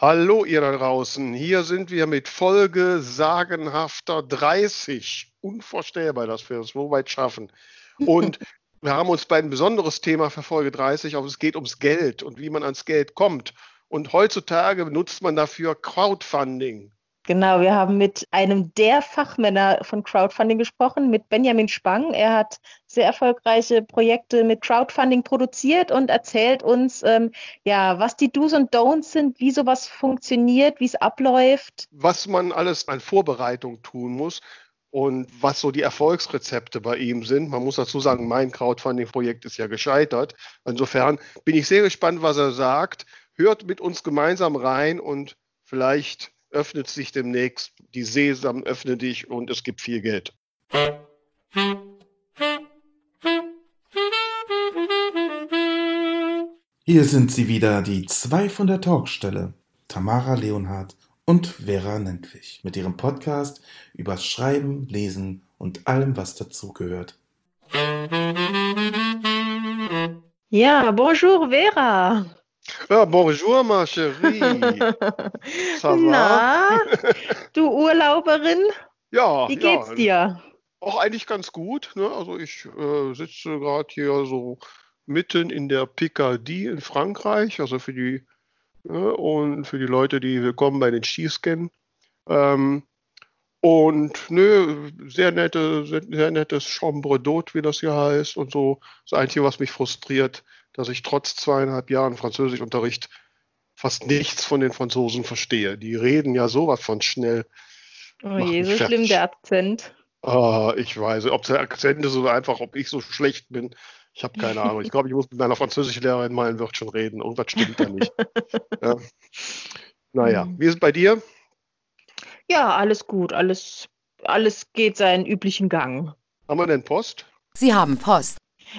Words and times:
Hallo 0.00 0.44
ihr 0.44 0.60
da 0.60 0.70
draußen, 0.70 1.34
hier 1.34 1.64
sind 1.64 1.90
wir 1.90 2.06
mit 2.06 2.28
Folge 2.28 3.00
sagenhafter 3.00 4.22
30. 4.22 5.32
Unvorstellbar, 5.40 6.28
dass 6.28 6.48
wir 6.48 6.60
es 6.60 6.68
so 6.68 6.92
weit 6.92 7.10
schaffen. 7.10 7.50
Und 8.06 8.38
wir 8.80 8.92
haben 8.92 9.08
uns 9.08 9.26
bei 9.26 9.38
ein 9.38 9.50
besonderes 9.50 10.00
Thema 10.00 10.30
für 10.30 10.44
Folge 10.44 10.70
30, 10.70 11.16
aber 11.16 11.26
es 11.26 11.40
geht 11.40 11.56
ums 11.56 11.80
Geld 11.80 12.22
und 12.22 12.38
wie 12.38 12.48
man 12.48 12.62
ans 12.62 12.84
Geld 12.84 13.16
kommt. 13.16 13.54
Und 13.88 14.12
heutzutage 14.12 14.84
benutzt 14.84 15.20
man 15.20 15.34
dafür 15.34 15.74
Crowdfunding. 15.74 16.92
Genau, 17.28 17.60
wir 17.60 17.74
haben 17.74 17.98
mit 17.98 18.26
einem 18.30 18.72
der 18.72 19.02
Fachmänner 19.02 19.80
von 19.82 20.02
Crowdfunding 20.02 20.56
gesprochen, 20.56 21.10
mit 21.10 21.28
Benjamin 21.28 21.68
Spang. 21.68 22.14
Er 22.14 22.32
hat 22.32 22.58
sehr 22.86 23.04
erfolgreiche 23.04 23.82
Projekte 23.82 24.44
mit 24.44 24.62
Crowdfunding 24.62 25.22
produziert 25.22 25.90
und 25.90 26.08
erzählt 26.08 26.62
uns, 26.62 27.02
ähm, 27.02 27.32
ja, 27.64 27.98
was 27.98 28.16
die 28.16 28.32
Do's 28.32 28.54
und 28.54 28.74
Don'ts 28.74 29.12
sind, 29.12 29.40
wie 29.40 29.50
sowas 29.50 29.86
funktioniert, 29.86 30.80
wie 30.80 30.86
es 30.86 30.94
abläuft. 30.94 31.84
Was 31.90 32.26
man 32.26 32.50
alles 32.50 32.88
an 32.88 32.98
Vorbereitung 32.98 33.82
tun 33.82 34.12
muss 34.12 34.40
und 34.88 35.28
was 35.42 35.60
so 35.60 35.70
die 35.70 35.82
Erfolgsrezepte 35.82 36.80
bei 36.80 36.96
ihm 36.96 37.26
sind. 37.26 37.50
Man 37.50 37.62
muss 37.62 37.76
dazu 37.76 38.00
sagen, 38.00 38.26
mein 38.26 38.52
Crowdfunding-Projekt 38.52 39.44
ist 39.44 39.58
ja 39.58 39.66
gescheitert. 39.66 40.34
Insofern 40.64 41.18
bin 41.44 41.56
ich 41.56 41.68
sehr 41.68 41.82
gespannt, 41.82 42.22
was 42.22 42.38
er 42.38 42.52
sagt. 42.52 43.04
Hört 43.34 43.66
mit 43.66 43.82
uns 43.82 44.02
gemeinsam 44.02 44.56
rein 44.56 44.98
und 44.98 45.36
vielleicht 45.62 46.32
öffnet 46.50 46.88
sich 46.88 47.12
demnächst, 47.12 47.72
die 47.94 48.02
Sesam 48.02 48.62
öffne 48.62 48.96
dich 48.96 49.30
und 49.30 49.50
es 49.50 49.62
gibt 49.62 49.80
viel 49.80 50.00
Geld. 50.00 50.32
Hier 56.84 57.04
sind 57.04 57.30
sie 57.30 57.48
wieder, 57.48 57.82
die 57.82 58.06
zwei 58.06 58.48
von 58.48 58.66
der 58.66 58.80
Talkstelle, 58.80 59.52
Tamara 59.88 60.34
Leonhardt 60.34 60.96
und 61.24 61.46
Vera 61.46 61.98
Nentwich, 61.98 62.60
mit 62.62 62.76
ihrem 62.76 62.96
Podcast 62.96 63.60
übers 63.92 64.24
Schreiben, 64.24 64.86
Lesen 64.88 65.42
und 65.58 65.86
allem, 65.86 66.16
was 66.16 66.34
dazugehört. 66.34 67.18
Ja, 70.48 70.90
bonjour 70.92 71.50
Vera. 71.50 72.24
Ja, 72.88 73.04
bonjour, 73.04 73.64
ma 73.64 73.84
chérie. 73.86 74.40
Na, 75.82 76.80
du 77.52 77.68
Urlauberin? 77.68 78.62
Ja. 79.10 79.48
Wie 79.48 79.56
geht's 79.56 79.88
ja. 79.90 79.94
dir? 79.94 80.42
Auch 80.80 80.98
eigentlich 80.98 81.26
ganz 81.26 81.52
gut. 81.52 81.90
Ne? 81.94 82.10
Also 82.10 82.38
ich 82.38 82.66
äh, 82.66 83.14
sitze 83.14 83.58
gerade 83.58 83.88
hier 83.90 84.24
so 84.26 84.58
mitten 85.06 85.50
in 85.50 85.68
der 85.68 85.86
Picardie 85.86 86.66
in 86.66 86.80
Frankreich, 86.80 87.60
also 87.60 87.78
für 87.78 87.92
die 87.92 88.26
ne? 88.84 89.14
und 89.14 89.64
für 89.64 89.78
die 89.78 89.86
Leute, 89.86 90.20
die 90.20 90.42
willkommen 90.42 90.80
bei 90.80 90.90
den 90.90 91.02
Skis 91.02 91.40
kennen. 91.42 91.70
Ähm, 92.28 92.84
und 93.60 94.30
nö, 94.30 94.90
sehr 95.08 95.32
nette, 95.32 95.84
sehr 95.84 96.30
nettes 96.30 96.64
Chambre 96.64 97.16
d'Hôte, 97.16 97.54
wie 97.54 97.62
das 97.62 97.80
hier 97.80 97.94
heißt 97.94 98.36
und 98.36 98.52
so. 98.52 98.80
Das 99.10 99.18
Einzige, 99.18 99.44
was 99.44 99.58
mich 99.58 99.72
frustriert, 99.72 100.44
dass 100.78 100.88
ich 100.88 101.02
trotz 101.02 101.34
zweieinhalb 101.34 101.90
Jahren 101.90 102.16
Französischunterricht 102.16 103.10
fast 103.74 104.06
nichts 104.06 104.44
von 104.44 104.60
den 104.60 104.72
Franzosen 104.72 105.24
verstehe. 105.24 105.76
Die 105.76 105.96
reden 105.96 106.36
ja 106.36 106.46
sowas 106.46 106.80
von 106.80 107.02
schnell. 107.02 107.46
Oh 108.22 108.38
je, 108.38 108.62
so 108.62 108.76
schlimm 108.76 109.08
der 109.08 109.24
Akzent. 109.24 109.92
Ah, 110.22 110.74
ich 110.76 110.98
weiß, 110.98 111.26
ob 111.26 111.42
der 111.42 111.58
Akzent 111.58 112.04
ist 112.04 112.14
oder 112.14 112.32
einfach, 112.32 112.60
ob 112.60 112.76
ich 112.76 112.88
so 112.88 113.00
schlecht 113.00 113.46
bin. 113.48 113.74
Ich 114.14 114.22
habe 114.22 114.38
keine 114.38 114.62
Ahnung. 114.62 114.82
Ich 114.82 114.90
glaube, 114.90 115.08
ich 115.08 115.14
muss 115.14 115.28
mit 115.28 115.40
meiner 115.40 115.56
Französischlehrerin 115.56 116.32
mal 116.32 116.48
ein 116.48 116.60
Wörtchen 116.60 116.88
reden. 116.88 117.22
Irgendwas 117.22 117.50
stimmt 117.50 117.80
da 117.80 117.88
nicht. 117.88 118.12
ja. 118.82 118.96
Naja, 120.12 120.44
hm. 120.44 120.60
wie 120.60 120.66
ist 120.66 120.74
es 120.74 120.80
bei 120.80 120.92
dir? 120.92 121.20
Ja, 122.48 122.76
alles 122.76 123.08
gut. 123.08 123.32
Alles, 123.32 123.88
alles 124.22 124.72
geht 124.74 124.96
seinen 124.96 125.26
üblichen 125.26 125.68
Gang. 125.68 126.14
Haben 126.48 126.60
wir 126.60 126.66
denn 126.68 126.84
Post? 126.84 127.26
Sie 127.54 127.74
haben 127.74 127.96
Post. 127.98 128.38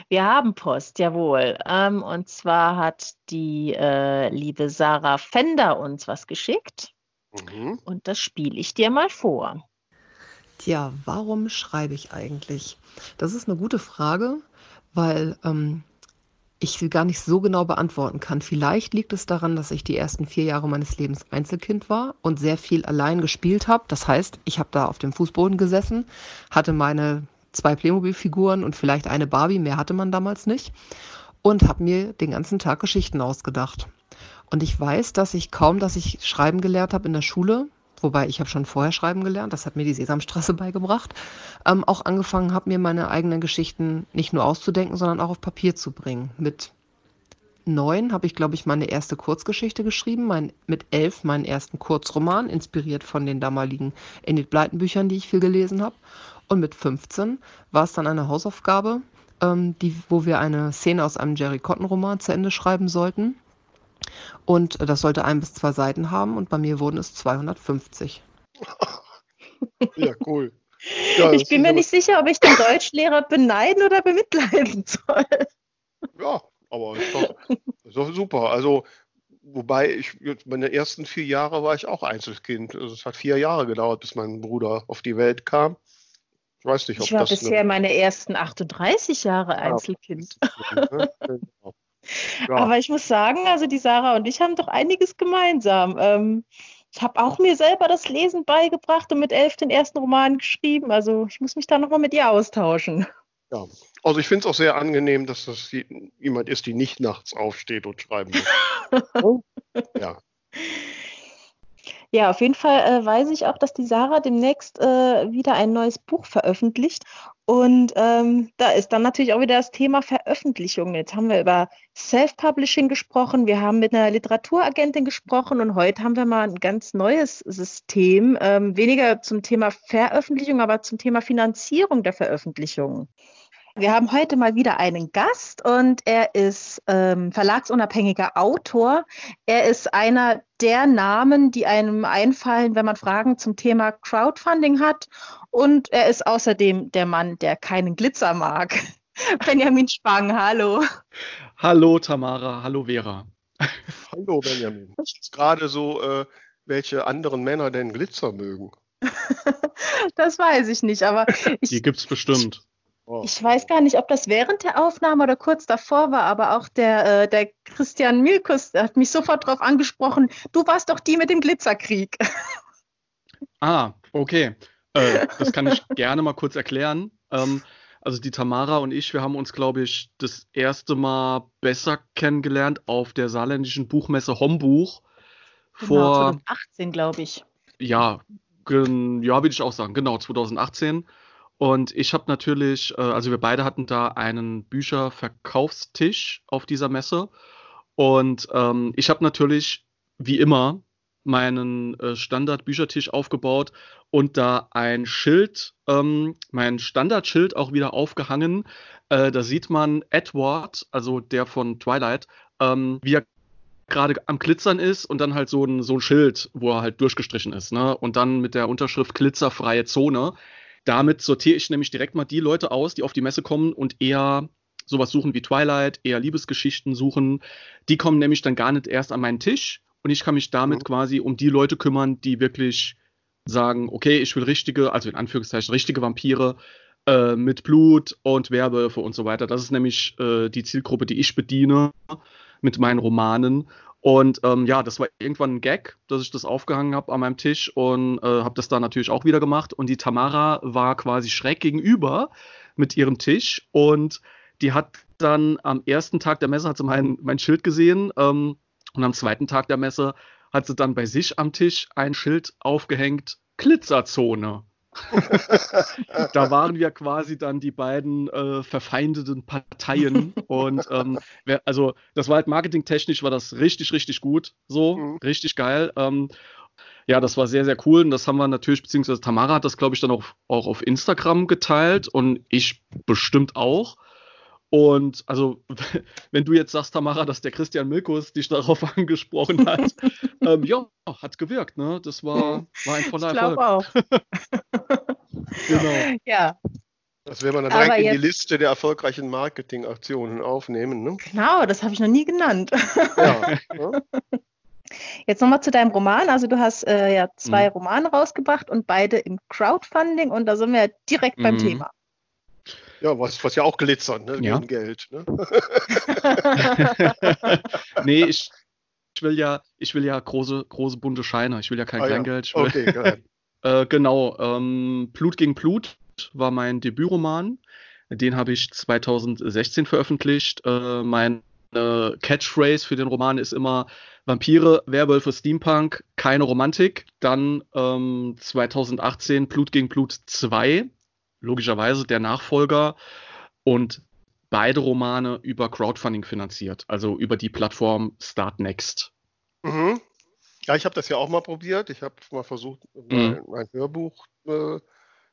Wir 0.09 0.23
haben 0.23 0.53
Post, 0.53 0.99
jawohl. 0.99 1.57
Ähm, 1.65 2.03
und 2.03 2.27
zwar 2.27 2.75
hat 2.75 3.13
die 3.29 3.73
äh, 3.73 4.29
liebe 4.29 4.69
Sarah 4.69 5.17
Fender 5.17 5.79
uns 5.79 6.07
was 6.07 6.27
geschickt. 6.27 6.93
Mhm. 7.31 7.79
Und 7.85 8.07
das 8.07 8.19
spiele 8.19 8.59
ich 8.59 8.73
dir 8.73 8.89
mal 8.89 9.09
vor. 9.09 9.63
Tja, 10.57 10.91
warum 11.05 11.49
schreibe 11.49 11.93
ich 11.93 12.11
eigentlich? 12.11 12.77
Das 13.17 13.33
ist 13.33 13.47
eine 13.47 13.57
gute 13.57 13.79
Frage, 13.79 14.37
weil 14.93 15.37
ähm, 15.43 15.83
ich 16.59 16.71
sie 16.71 16.89
gar 16.89 17.05
nicht 17.05 17.19
so 17.19 17.39
genau 17.39 17.63
beantworten 17.63 18.19
kann. 18.19 18.41
Vielleicht 18.41 18.93
liegt 18.93 19.13
es 19.13 19.25
daran, 19.25 19.55
dass 19.55 19.71
ich 19.71 19.83
die 19.83 19.95
ersten 19.95 20.25
vier 20.25 20.43
Jahre 20.43 20.67
meines 20.67 20.97
Lebens 20.97 21.25
Einzelkind 21.31 21.89
war 21.89 22.15
und 22.21 22.39
sehr 22.39 22.57
viel 22.57 22.85
allein 22.85 23.21
gespielt 23.21 23.67
habe. 23.67 23.85
Das 23.87 24.07
heißt, 24.07 24.39
ich 24.43 24.59
habe 24.59 24.69
da 24.71 24.85
auf 24.85 24.99
dem 24.99 25.13
Fußboden 25.13 25.57
gesessen, 25.57 26.05
hatte 26.51 26.73
meine 26.73 27.23
zwei 27.51 27.75
Playmobil-Figuren 27.75 28.63
und 28.63 28.75
vielleicht 28.75 29.07
eine 29.07 29.27
Barbie, 29.27 29.59
mehr 29.59 29.77
hatte 29.77 29.93
man 29.93 30.11
damals 30.11 30.47
nicht, 30.47 30.71
und 31.41 31.67
habe 31.67 31.83
mir 31.83 32.13
den 32.13 32.31
ganzen 32.31 32.59
Tag 32.59 32.79
Geschichten 32.79 33.21
ausgedacht. 33.21 33.87
Und 34.51 34.63
ich 34.63 34.79
weiß, 34.79 35.13
dass 35.13 35.33
ich 35.33 35.51
kaum, 35.51 35.79
dass 35.79 35.95
ich 35.95 36.19
schreiben 36.21 36.61
gelernt 36.61 36.93
habe 36.93 37.07
in 37.07 37.13
der 37.13 37.21
Schule, 37.21 37.67
wobei 38.01 38.27
ich 38.27 38.39
habe 38.39 38.49
schon 38.49 38.65
vorher 38.65 38.91
schreiben 38.91 39.23
gelernt, 39.23 39.53
das 39.53 39.65
hat 39.65 39.75
mir 39.75 39.85
die 39.85 39.93
Sesamstraße 39.93 40.53
beigebracht, 40.55 41.13
ähm, 41.65 41.83
auch 41.83 42.05
angefangen 42.05 42.53
habe, 42.53 42.69
mir 42.69 42.79
meine 42.79 43.09
eigenen 43.09 43.41
Geschichten 43.41 44.05
nicht 44.13 44.33
nur 44.33 44.45
auszudenken, 44.45 44.97
sondern 44.97 45.19
auch 45.19 45.29
auf 45.29 45.41
Papier 45.41 45.75
zu 45.75 45.91
bringen. 45.91 46.31
Mit 46.37 46.71
neun 47.65 48.11
habe 48.11 48.25
ich, 48.25 48.35
glaube 48.35 48.55
ich, 48.55 48.65
meine 48.65 48.85
erste 48.85 49.15
Kurzgeschichte 49.15 49.83
geschrieben, 49.83 50.25
mein, 50.25 50.51
mit 50.67 50.85
elf 50.91 51.23
meinen 51.23 51.45
ersten 51.45 51.79
Kurzroman, 51.79 52.49
inspiriert 52.49 53.03
von 53.03 53.25
den 53.25 53.39
damaligen 53.39 53.93
Enid 54.23 54.49
Blyton 54.49 54.79
Büchern, 54.79 55.09
die 55.09 55.17
ich 55.17 55.27
viel 55.27 55.39
gelesen 55.39 55.81
habe. 55.81 55.95
Und 56.49 56.59
mit 56.59 56.75
15 56.75 57.39
war 57.71 57.83
es 57.83 57.93
dann 57.93 58.07
eine 58.07 58.27
Hausaufgabe, 58.27 59.01
ähm, 59.41 59.77
die, 59.79 59.95
wo 60.09 60.25
wir 60.25 60.39
eine 60.39 60.73
Szene 60.73 61.05
aus 61.05 61.15
einem 61.15 61.35
Jerry 61.35 61.59
Cotton-Roman 61.59 62.19
zu 62.19 62.33
Ende 62.33 62.51
schreiben 62.51 62.89
sollten. 62.89 63.35
Und 64.45 64.77
das 64.81 65.01
sollte 65.01 65.25
ein 65.25 65.39
bis 65.39 65.53
zwei 65.53 65.71
Seiten 65.71 66.09
haben 66.09 66.37
und 66.37 66.49
bei 66.49 66.57
mir 66.57 66.79
wurden 66.79 66.97
es 66.97 67.13
250. 67.13 68.23
Ja, 69.97 70.13
cool. 70.25 70.53
Ja, 71.17 71.33
ich 71.33 71.49
bin 71.49 71.61
mir 71.61 71.73
nicht 71.73 71.89
sicher, 71.89 72.19
ob 72.19 72.27
ich 72.27 72.39
den 72.39 72.55
Deutschlehrer 72.55 73.23
beneiden 73.23 73.83
oder 73.83 74.01
bemitleiden 74.01 74.85
soll. 74.87 75.25
Ja, 76.17 76.41
aber 76.69 76.97
ist 76.97 77.13
doch, 77.13 77.35
ist 77.83 77.97
doch 77.97 78.13
super. 78.13 78.51
Also, 78.51 78.85
wobei 79.41 79.93
ich, 79.93 80.17
meine 80.45 80.71
ersten 80.71 81.05
vier 81.05 81.25
Jahre 81.25 81.63
war 81.63 81.75
ich 81.75 81.87
auch 81.87 82.03
Einzelkind. 82.03 82.75
Also, 82.75 82.93
es 82.93 83.05
hat 83.05 83.17
vier 83.17 83.37
Jahre 83.37 83.67
gedauert, 83.67 83.99
bis 83.99 84.15
mein 84.15 84.39
Bruder 84.39 84.85
auf 84.87 85.01
die 85.01 85.17
Welt 85.17 85.45
kam. 85.45 85.75
Ich 86.59 86.65
weiß 86.65 86.87
nicht, 86.89 86.99
ob 86.99 87.05
ich 87.05 87.13
war 87.13 87.21
das 87.21 87.29
bisher 87.29 87.63
meine 87.63 87.93
ersten 87.93 88.35
38 88.35 89.23
Jahre 89.23 89.55
Einzelkind. 89.57 90.37
Genau. 90.71 91.07
Ja. 92.47 92.55
Aber 92.55 92.77
ich 92.77 92.89
muss 92.89 93.07
sagen, 93.07 93.45
also 93.45 93.67
die 93.67 93.77
Sarah 93.77 94.15
und 94.15 94.25
ich 94.25 94.41
haben 94.41 94.55
doch 94.55 94.67
einiges 94.67 95.17
gemeinsam. 95.17 95.97
Ähm, 95.99 96.45
ich 96.93 97.01
habe 97.01 97.21
auch 97.21 97.37
mir 97.39 97.55
selber 97.55 97.87
das 97.87 98.09
Lesen 98.09 98.45
beigebracht 98.45 99.11
und 99.11 99.19
mit 99.19 99.31
elf 99.31 99.55
den 99.57 99.69
ersten 99.69 99.99
Roman 99.99 100.37
geschrieben. 100.37 100.91
Also 100.91 101.27
ich 101.29 101.39
muss 101.39 101.55
mich 101.55 101.67
da 101.67 101.77
nochmal 101.77 101.99
mit 101.99 102.13
ihr 102.13 102.29
austauschen. 102.29 103.05
Ja, 103.51 103.65
also 104.03 104.19
ich 104.19 104.27
finde 104.27 104.41
es 104.41 104.45
auch 104.45 104.55
sehr 104.55 104.75
angenehm, 104.75 105.25
dass 105.25 105.45
das 105.45 105.71
jemand 106.19 106.49
ist, 106.49 106.65
die 106.65 106.73
nicht 106.73 106.99
nachts 106.99 107.33
aufsteht 107.33 107.85
und 107.85 108.01
schreiben 108.01 108.31
muss. 108.31 109.43
ja. 109.99 110.17
Ja, 112.11 112.31
auf 112.31 112.41
jeden 112.41 112.55
Fall 112.55 113.01
äh, 113.01 113.05
weiß 113.05 113.29
ich 113.29 113.45
auch, 113.45 113.59
dass 113.59 113.73
die 113.73 113.85
Sarah 113.85 114.19
demnächst 114.19 114.79
äh, 114.79 115.31
wieder 115.31 115.53
ein 115.53 115.73
neues 115.73 115.99
Buch 115.99 116.25
veröffentlicht. 116.25 117.03
Und 117.45 117.93
ähm, 117.95 118.49
da 118.57 118.71
ist 118.71 118.89
dann 118.89 119.03
natürlich 119.03 119.33
auch 119.33 119.39
wieder 119.39 119.57
das 119.57 119.69
Thema 119.69 120.01
Veröffentlichung. 120.01 120.95
Jetzt 120.95 121.13
haben 121.15 121.29
wir 121.29 121.39
über 121.39 121.69
Self-Publishing 121.95 122.89
gesprochen, 122.89 123.45
wir 123.45 123.61
haben 123.61 123.79
mit 123.79 123.93
einer 123.93 124.09
Literaturagentin 124.09 125.05
gesprochen 125.05 125.61
und 125.61 125.75
heute 125.75 126.03
haben 126.03 126.15
wir 126.15 126.25
mal 126.25 126.49
ein 126.49 126.55
ganz 126.55 126.93
neues 126.95 127.39
System, 127.39 128.37
ähm, 128.41 128.75
weniger 128.75 129.21
zum 129.21 129.43
Thema 129.43 129.69
Veröffentlichung, 129.71 130.61
aber 130.61 130.81
zum 130.81 130.97
Thema 130.97 131.21
Finanzierung 131.21 132.01
der 132.01 132.13
Veröffentlichung. 132.13 133.07
Wir 133.79 133.93
haben 133.93 134.11
heute 134.11 134.35
mal 134.35 134.55
wieder 134.55 134.77
einen 134.77 135.13
Gast 135.13 135.63
und 135.63 136.01
er 136.03 136.35
ist 136.35 136.81
ähm, 136.87 137.31
verlagsunabhängiger 137.31 138.35
Autor. 138.35 139.05
Er 139.45 139.69
ist 139.69 139.93
einer 139.93 140.43
der 140.59 140.85
Namen, 140.85 141.49
die 141.51 141.65
einem 141.65 142.03
einfallen, 142.03 142.75
wenn 142.75 142.85
man 142.85 142.97
Fragen 142.97 143.37
zum 143.37 143.55
Thema 143.55 143.93
Crowdfunding 143.93 144.81
hat. 144.81 145.07
Und 145.49 145.93
er 145.93 146.09
ist 146.09 146.27
außerdem 146.27 146.91
der 146.91 147.05
Mann, 147.05 147.39
der 147.39 147.55
keinen 147.55 147.95
Glitzer 147.95 148.33
mag. 148.33 148.75
Benjamin 149.45 149.87
Spang, 149.87 150.37
hallo. 150.37 150.83
Hallo 151.55 151.99
Tamara, 151.99 152.61
hallo 152.61 152.83
Vera. 152.83 153.25
Hallo 154.11 154.41
Benjamin. 154.41 154.93
Gerade 155.31 155.69
so, 155.69 156.01
äh, 156.01 156.25
welche 156.65 157.07
anderen 157.07 157.43
Männer 157.43 157.71
denn 157.71 157.93
Glitzer 157.93 158.33
mögen. 158.33 158.71
das 160.15 160.37
weiß 160.37 160.67
ich 160.67 160.83
nicht, 160.83 161.03
aber 161.03 161.25
ich, 161.61 161.69
die 161.69 161.81
gibt 161.81 161.97
es 161.97 162.07
bestimmt. 162.07 162.61
Oh. 163.11 163.23
Ich 163.25 163.41
weiß 163.41 163.65
gar 163.65 163.81
nicht, 163.81 163.97
ob 163.97 164.07
das 164.07 164.27
während 164.27 164.63
der 164.63 164.79
Aufnahme 164.79 165.23
oder 165.23 165.35
kurz 165.35 165.65
davor 165.65 166.11
war, 166.11 166.21
aber 166.25 166.55
auch 166.55 166.69
der, 166.69 167.23
äh, 167.23 167.27
der 167.27 167.49
Christian 167.63 168.21
Milkus 168.21 168.71
hat 168.75 168.97
mich 168.97 169.09
sofort 169.09 169.47
darauf 169.47 169.61
angesprochen, 169.61 170.29
du 170.51 170.61
warst 170.67 170.91
doch 170.91 170.99
die 170.99 171.17
mit 171.17 171.31
dem 171.31 171.41
Glitzerkrieg. 171.41 172.17
Ah, 173.61 173.93
okay. 174.13 174.55
Äh, 174.93 175.27
das 175.37 175.51
kann 175.51 175.67
ich 175.67 175.85
gerne 175.89 176.21
mal 176.21 176.33
kurz 176.33 176.55
erklären. 176.55 177.11
Ähm, 177.29 177.61
also 178.01 178.19
die 178.19 178.31
Tamara 178.31 178.77
und 178.77 178.91
ich, 178.91 179.13
wir 179.13 179.21
haben 179.21 179.35
uns, 179.35 179.51
glaube 179.51 179.81
ich, 179.81 180.11
das 180.17 180.47
erste 180.53 180.95
Mal 180.95 181.49
besser 181.59 181.99
kennengelernt 182.15 182.81
auf 182.87 183.11
der 183.11 183.27
saarländischen 183.27 183.89
Buchmesse 183.89 184.39
Hombuch. 184.39 185.01
Genau, 185.79 185.87
vor 185.87 186.13
2018, 186.31 186.91
glaube 186.91 187.21
ich. 187.21 187.43
Ja, 187.79 188.19
ja, 188.69 189.43
würde 189.43 189.49
ich 189.49 189.61
auch 189.61 189.73
sagen. 189.73 189.93
Genau, 189.93 190.17
2018. 190.17 191.05
Und 191.59 191.93
ich 191.93 192.13
habe 192.13 192.23
natürlich, 192.27 192.97
äh, 192.97 193.01
also 193.01 193.31
wir 193.31 193.37
beide 193.37 193.65
hatten 193.65 193.85
da 193.85 194.07
einen 194.07 194.63
Bücherverkaufstisch 194.63 196.41
auf 196.47 196.65
dieser 196.65 196.87
Messe. 196.87 197.27
Und 197.95 198.47
ähm, 198.53 198.93
ich 198.95 199.09
habe 199.09 199.23
natürlich, 199.23 199.85
wie 200.17 200.39
immer, 200.39 200.81
meinen 201.25 201.99
äh, 201.99 202.15
Standard-Büchertisch 202.15 203.09
aufgebaut 203.09 203.73
und 204.09 204.37
da 204.37 204.69
ein 204.71 205.05
Schild, 205.05 205.73
ähm, 205.85 206.35
mein 206.51 206.79
Standardschild 206.79 207.57
auch 207.57 207.73
wieder 207.73 207.93
aufgehangen. 207.93 208.63
Äh, 209.09 209.29
da 209.29 209.43
sieht 209.43 209.69
man 209.69 210.05
Edward, 210.11 210.87
also 210.91 211.19
der 211.19 211.45
von 211.45 211.77
Twilight, 211.77 212.27
ähm, 212.61 212.99
wie 213.03 213.15
er 213.15 213.25
gerade 213.89 214.15
am 214.27 214.39
Glitzern 214.39 214.79
ist 214.79 215.03
und 215.03 215.19
dann 215.19 215.33
halt 215.33 215.49
so 215.49 215.65
ein, 215.65 215.83
so 215.83 215.95
ein 215.95 216.01
Schild, 216.01 216.49
wo 216.53 216.71
er 216.71 216.81
halt 216.81 217.01
durchgestrichen 217.01 217.51
ist. 217.51 217.73
Ne? 217.73 217.97
Und 217.97 218.15
dann 218.15 218.39
mit 218.39 218.55
der 218.55 218.69
Unterschrift 218.69 219.13
Glitzerfreie 219.13 219.83
Zone. 219.83 220.33
Damit 220.89 221.21
sortiere 221.21 221.55
ich 221.55 221.69
nämlich 221.69 221.91
direkt 221.91 222.15
mal 222.15 222.25
die 222.25 222.39
Leute 222.39 222.71
aus, 222.71 222.95
die 222.95 223.03
auf 223.03 223.13
die 223.13 223.21
Messe 223.21 223.43
kommen 223.43 223.73
und 223.73 223.97
eher 223.99 224.49
sowas 224.87 225.11
suchen 225.11 225.35
wie 225.35 225.41
Twilight, 225.43 225.99
eher 226.03 226.19
Liebesgeschichten 226.19 226.95
suchen. 226.95 227.41
Die 227.89 227.97
kommen 227.97 228.17
nämlich 228.17 228.41
dann 228.41 228.55
gar 228.55 228.71
nicht 228.71 228.87
erst 228.87 229.11
an 229.11 229.21
meinen 229.21 229.39
Tisch 229.39 229.83
und 230.01 230.09
ich 230.09 230.23
kann 230.23 230.33
mich 230.33 230.49
damit 230.49 230.79
mhm. 230.79 230.83
quasi 230.85 231.19
um 231.19 231.37
die 231.37 231.49
Leute 231.49 231.77
kümmern, 231.77 232.19
die 232.21 232.39
wirklich 232.39 232.95
sagen, 233.45 233.87
okay, 233.91 234.17
ich 234.17 234.35
will 234.35 234.41
richtige, 234.41 234.91
also 234.91 235.09
in 235.09 235.15
Anführungszeichen 235.15 235.71
richtige 235.71 236.01
Vampire 236.01 236.55
äh, 237.05 237.35
mit 237.35 237.61
Blut 237.61 238.17
und 238.23 238.49
Werwölfe 238.49 239.01
und 239.01 239.13
so 239.13 239.25
weiter. 239.25 239.45
Das 239.45 239.61
ist 239.61 239.69
nämlich 239.69 240.15
äh, 240.19 240.49
die 240.49 240.63
Zielgruppe, 240.63 241.05
die 241.05 241.19
ich 241.19 241.35
bediene 241.35 241.91
mit 242.61 242.79
meinen 242.79 242.97
Romanen. 242.97 243.69
Und 244.01 244.39
ähm, 244.43 244.65
ja, 244.65 244.81
das 244.81 244.99
war 244.99 245.07
irgendwann 245.19 245.55
ein 245.55 245.61
Gag, 245.61 245.97
dass 246.07 246.21
ich 246.21 246.31
das 246.31 246.45
aufgehangen 246.45 246.95
habe 246.95 247.11
an 247.11 247.19
meinem 247.19 247.37
Tisch 247.37 247.69
und 247.75 248.19
äh, 248.19 248.43
habe 248.43 248.55
das 248.55 248.69
da 248.69 248.79
natürlich 248.79 249.09
auch 249.09 249.25
wieder 249.25 249.39
gemacht. 249.39 249.73
Und 249.73 249.89
die 249.89 249.97
Tamara 249.97 250.59
war 250.63 250.95
quasi 250.95 251.29
schräg 251.29 251.59
gegenüber 251.59 252.29
mit 252.75 252.95
ihrem 252.95 253.17
Tisch 253.17 253.67
und 253.71 254.21
die 254.61 254.71
hat 254.71 254.99
dann 255.17 255.57
am 255.63 255.83
ersten 255.85 256.19
Tag 256.19 256.39
der 256.39 256.47
Messe 256.47 256.69
hat 256.69 256.77
sie 256.77 256.83
mein, 256.83 257.17
mein 257.21 257.39
Schild 257.39 257.63
gesehen 257.63 258.11
ähm, 258.17 258.57
und 258.93 259.03
am 259.03 259.13
zweiten 259.13 259.47
Tag 259.47 259.67
der 259.67 259.77
Messe 259.77 260.13
hat 260.53 260.65
sie 260.65 260.75
dann 260.75 260.95
bei 260.95 261.05
sich 261.05 261.37
am 261.37 261.51
Tisch 261.51 261.87
ein 261.95 262.13
Schild 262.13 262.53
aufgehängt, 262.59 263.37
Glitzerzone. 263.57 264.63
da 266.33 266.51
waren 266.51 266.75
wir 266.75 266.91
quasi 266.91 267.37
dann 267.37 267.59
die 267.59 267.71
beiden 267.71 268.27
äh, 268.29 268.63
verfeindeten 268.63 269.43
Parteien 269.43 270.33
und 270.47 270.87
ähm, 270.91 271.19
wer, 271.45 271.61
also 271.65 271.93
das 272.15 272.27
war 272.27 272.35
halt 272.35 272.47
marketingtechnisch 272.47 273.23
war 273.23 273.31
das 273.31 273.55
richtig 273.57 273.93
richtig 273.93 274.21
gut 274.21 274.53
so 274.67 274.97
mhm. 274.97 275.17
richtig 275.23 275.55
geil 275.55 275.91
ähm, 275.95 276.29
ja 277.07 277.19
das 277.19 277.37
war 277.37 277.47
sehr 277.47 277.65
sehr 277.65 277.77
cool 277.85 278.01
und 278.01 278.11
das 278.11 278.27
haben 278.27 278.37
wir 278.37 278.47
natürlich 278.47 278.81
beziehungsweise 278.81 279.21
Tamara 279.21 279.55
hat 279.55 279.65
das 279.65 279.77
glaube 279.77 279.95
ich 279.95 280.01
dann 280.01 280.11
auch, 280.11 280.23
auch 280.47 280.67
auf 280.67 280.85
Instagram 280.85 281.47
geteilt 281.47 282.07
und 282.07 282.45
ich 282.49 282.83
bestimmt 283.05 283.55
auch 283.55 283.97
und 284.69 285.23
also, 285.25 285.63
wenn 286.31 286.45
du 286.45 286.53
jetzt 286.53 286.71
sagst, 286.71 286.93
Tamara, 286.93 287.25
dass 287.25 287.41
der 287.41 287.51
Christian 287.51 287.89
Milkus 287.89 288.33
dich 288.33 288.47
darauf 288.47 288.83
angesprochen 288.97 289.67
hat, 289.67 289.95
ähm, 290.41 290.63
ja, 290.63 290.87
hat 291.07 291.37
gewirkt, 291.37 291.77
ne? 291.77 291.99
Das 292.03 292.23
war, 292.23 292.65
war 292.85 292.95
ein 292.95 293.03
voller 293.03 293.31
ich 293.31 293.37
Erfolg. 293.37 293.59
auch. 293.59 293.85
genau. 295.67 296.17
Ja. 296.25 296.59
Das 297.25 297.43
werden 297.43 297.57
wir 297.57 297.69
dann 297.69 297.87
direkt 297.87 298.05
in 298.05 298.11
die 298.11 298.27
Liste 298.27 298.57
der 298.57 298.69
erfolgreichen 298.69 299.29
Marketingaktionen 299.29 300.41
aufnehmen, 300.41 301.03
ne? 301.03 301.17
Genau, 301.31 301.65
das 301.65 301.83
habe 301.83 301.93
ich 301.93 301.99
noch 301.99 302.07
nie 302.07 302.25
genannt. 302.25 302.71
ja. 303.17 303.57
ja. 303.75 304.01
Jetzt 305.27 305.41
nochmal 305.41 305.61
zu 305.61 305.69
deinem 305.69 305.91
Roman. 305.91 306.29
Also 306.29 306.47
du 306.47 306.57
hast 306.57 306.87
äh, 306.87 307.13
ja 307.13 307.29
zwei 307.35 307.65
mhm. 307.65 307.73
Romane 307.73 308.09
rausgebracht 308.09 308.71
und 308.71 308.87
beide 308.87 309.17
im 309.17 309.37
Crowdfunding 309.49 310.31
und 310.31 310.47
da 310.47 310.55
sind 310.55 310.73
wir 310.73 310.91
direkt 311.07 311.37
mhm. 311.37 311.43
beim 311.43 311.57
Thema. 311.59 311.91
Ja, 313.01 313.17
was, 313.17 313.43
was 313.43 313.55
ja 313.55 313.63
auch 313.63 313.77
glitzert, 313.77 314.25
ne? 314.25 314.37
Ja. 314.41 314.59
Geld. 314.59 315.07
Ne? 315.11 315.25
nee, 318.05 318.23
ich, 318.25 318.49
ich, 319.15 319.21
will 319.21 319.37
ja, 319.37 319.61
ich 319.77 319.95
will 319.95 320.05
ja 320.05 320.19
große, 320.19 320.65
große 320.67 320.97
bunte 320.97 321.23
Scheine. 321.23 321.59
Ich 321.59 321.71
will 321.71 321.77
ja 321.77 321.85
kein 321.85 322.01
ah, 322.01 322.07
Kleingeld. 322.07 322.53
Ja. 322.53 322.61
Okay, 322.61 322.85
geil. 322.91 323.23
äh, 323.63 323.85
genau. 323.85 324.37
Ähm, 324.39 325.09
Blut 325.13 325.37
gegen 325.37 325.55
Blut 325.55 325.97
war 326.33 326.51
mein 326.51 326.81
Debütroman. 326.81 327.59
Den 328.09 328.35
habe 328.35 328.51
ich 328.51 328.71
2016 328.71 329.85
veröffentlicht. 329.85 330.61
Äh, 330.65 331.03
meine 331.03 331.41
Catchphrase 331.71 332.87
für 332.87 332.95
den 332.95 333.07
Roman 333.07 333.37
ist 333.37 333.53
immer 333.53 333.85
Vampire, 334.25 334.81
Werwölfe, 334.87 335.31
Steampunk, 335.31 336.03
keine 336.15 336.43
Romantik. 336.43 337.05
Dann 337.19 337.63
ähm, 337.75 338.35
2018 338.39 339.47
Blut 339.47 339.71
gegen 339.71 339.87
Blut 339.87 340.17
2 340.25 340.89
logischerweise 341.41 342.05
der 342.05 342.19
Nachfolger 342.19 342.95
und 343.63 344.03
beide 344.49 344.79
Romane 344.79 345.39
über 345.43 345.69
Crowdfunding 345.69 346.25
finanziert, 346.25 346.83
also 346.87 347.17
über 347.17 347.37
die 347.37 347.49
Plattform 347.49 348.15
Startnext. 348.19 349.11
Mhm. 349.63 350.01
Ja, 350.65 350.75
ich 350.75 350.85
habe 350.85 350.95
das 350.95 351.09
ja 351.09 351.17
auch 351.17 351.29
mal 351.29 351.41
probiert. 351.41 351.89
Ich 351.89 352.01
habe 352.01 352.15
mal 352.31 352.43
versucht, 352.43 352.81
mhm. 352.93 353.41
mein, 353.47 353.67
Hörbuch 353.73 354.25
äh, 354.45 354.79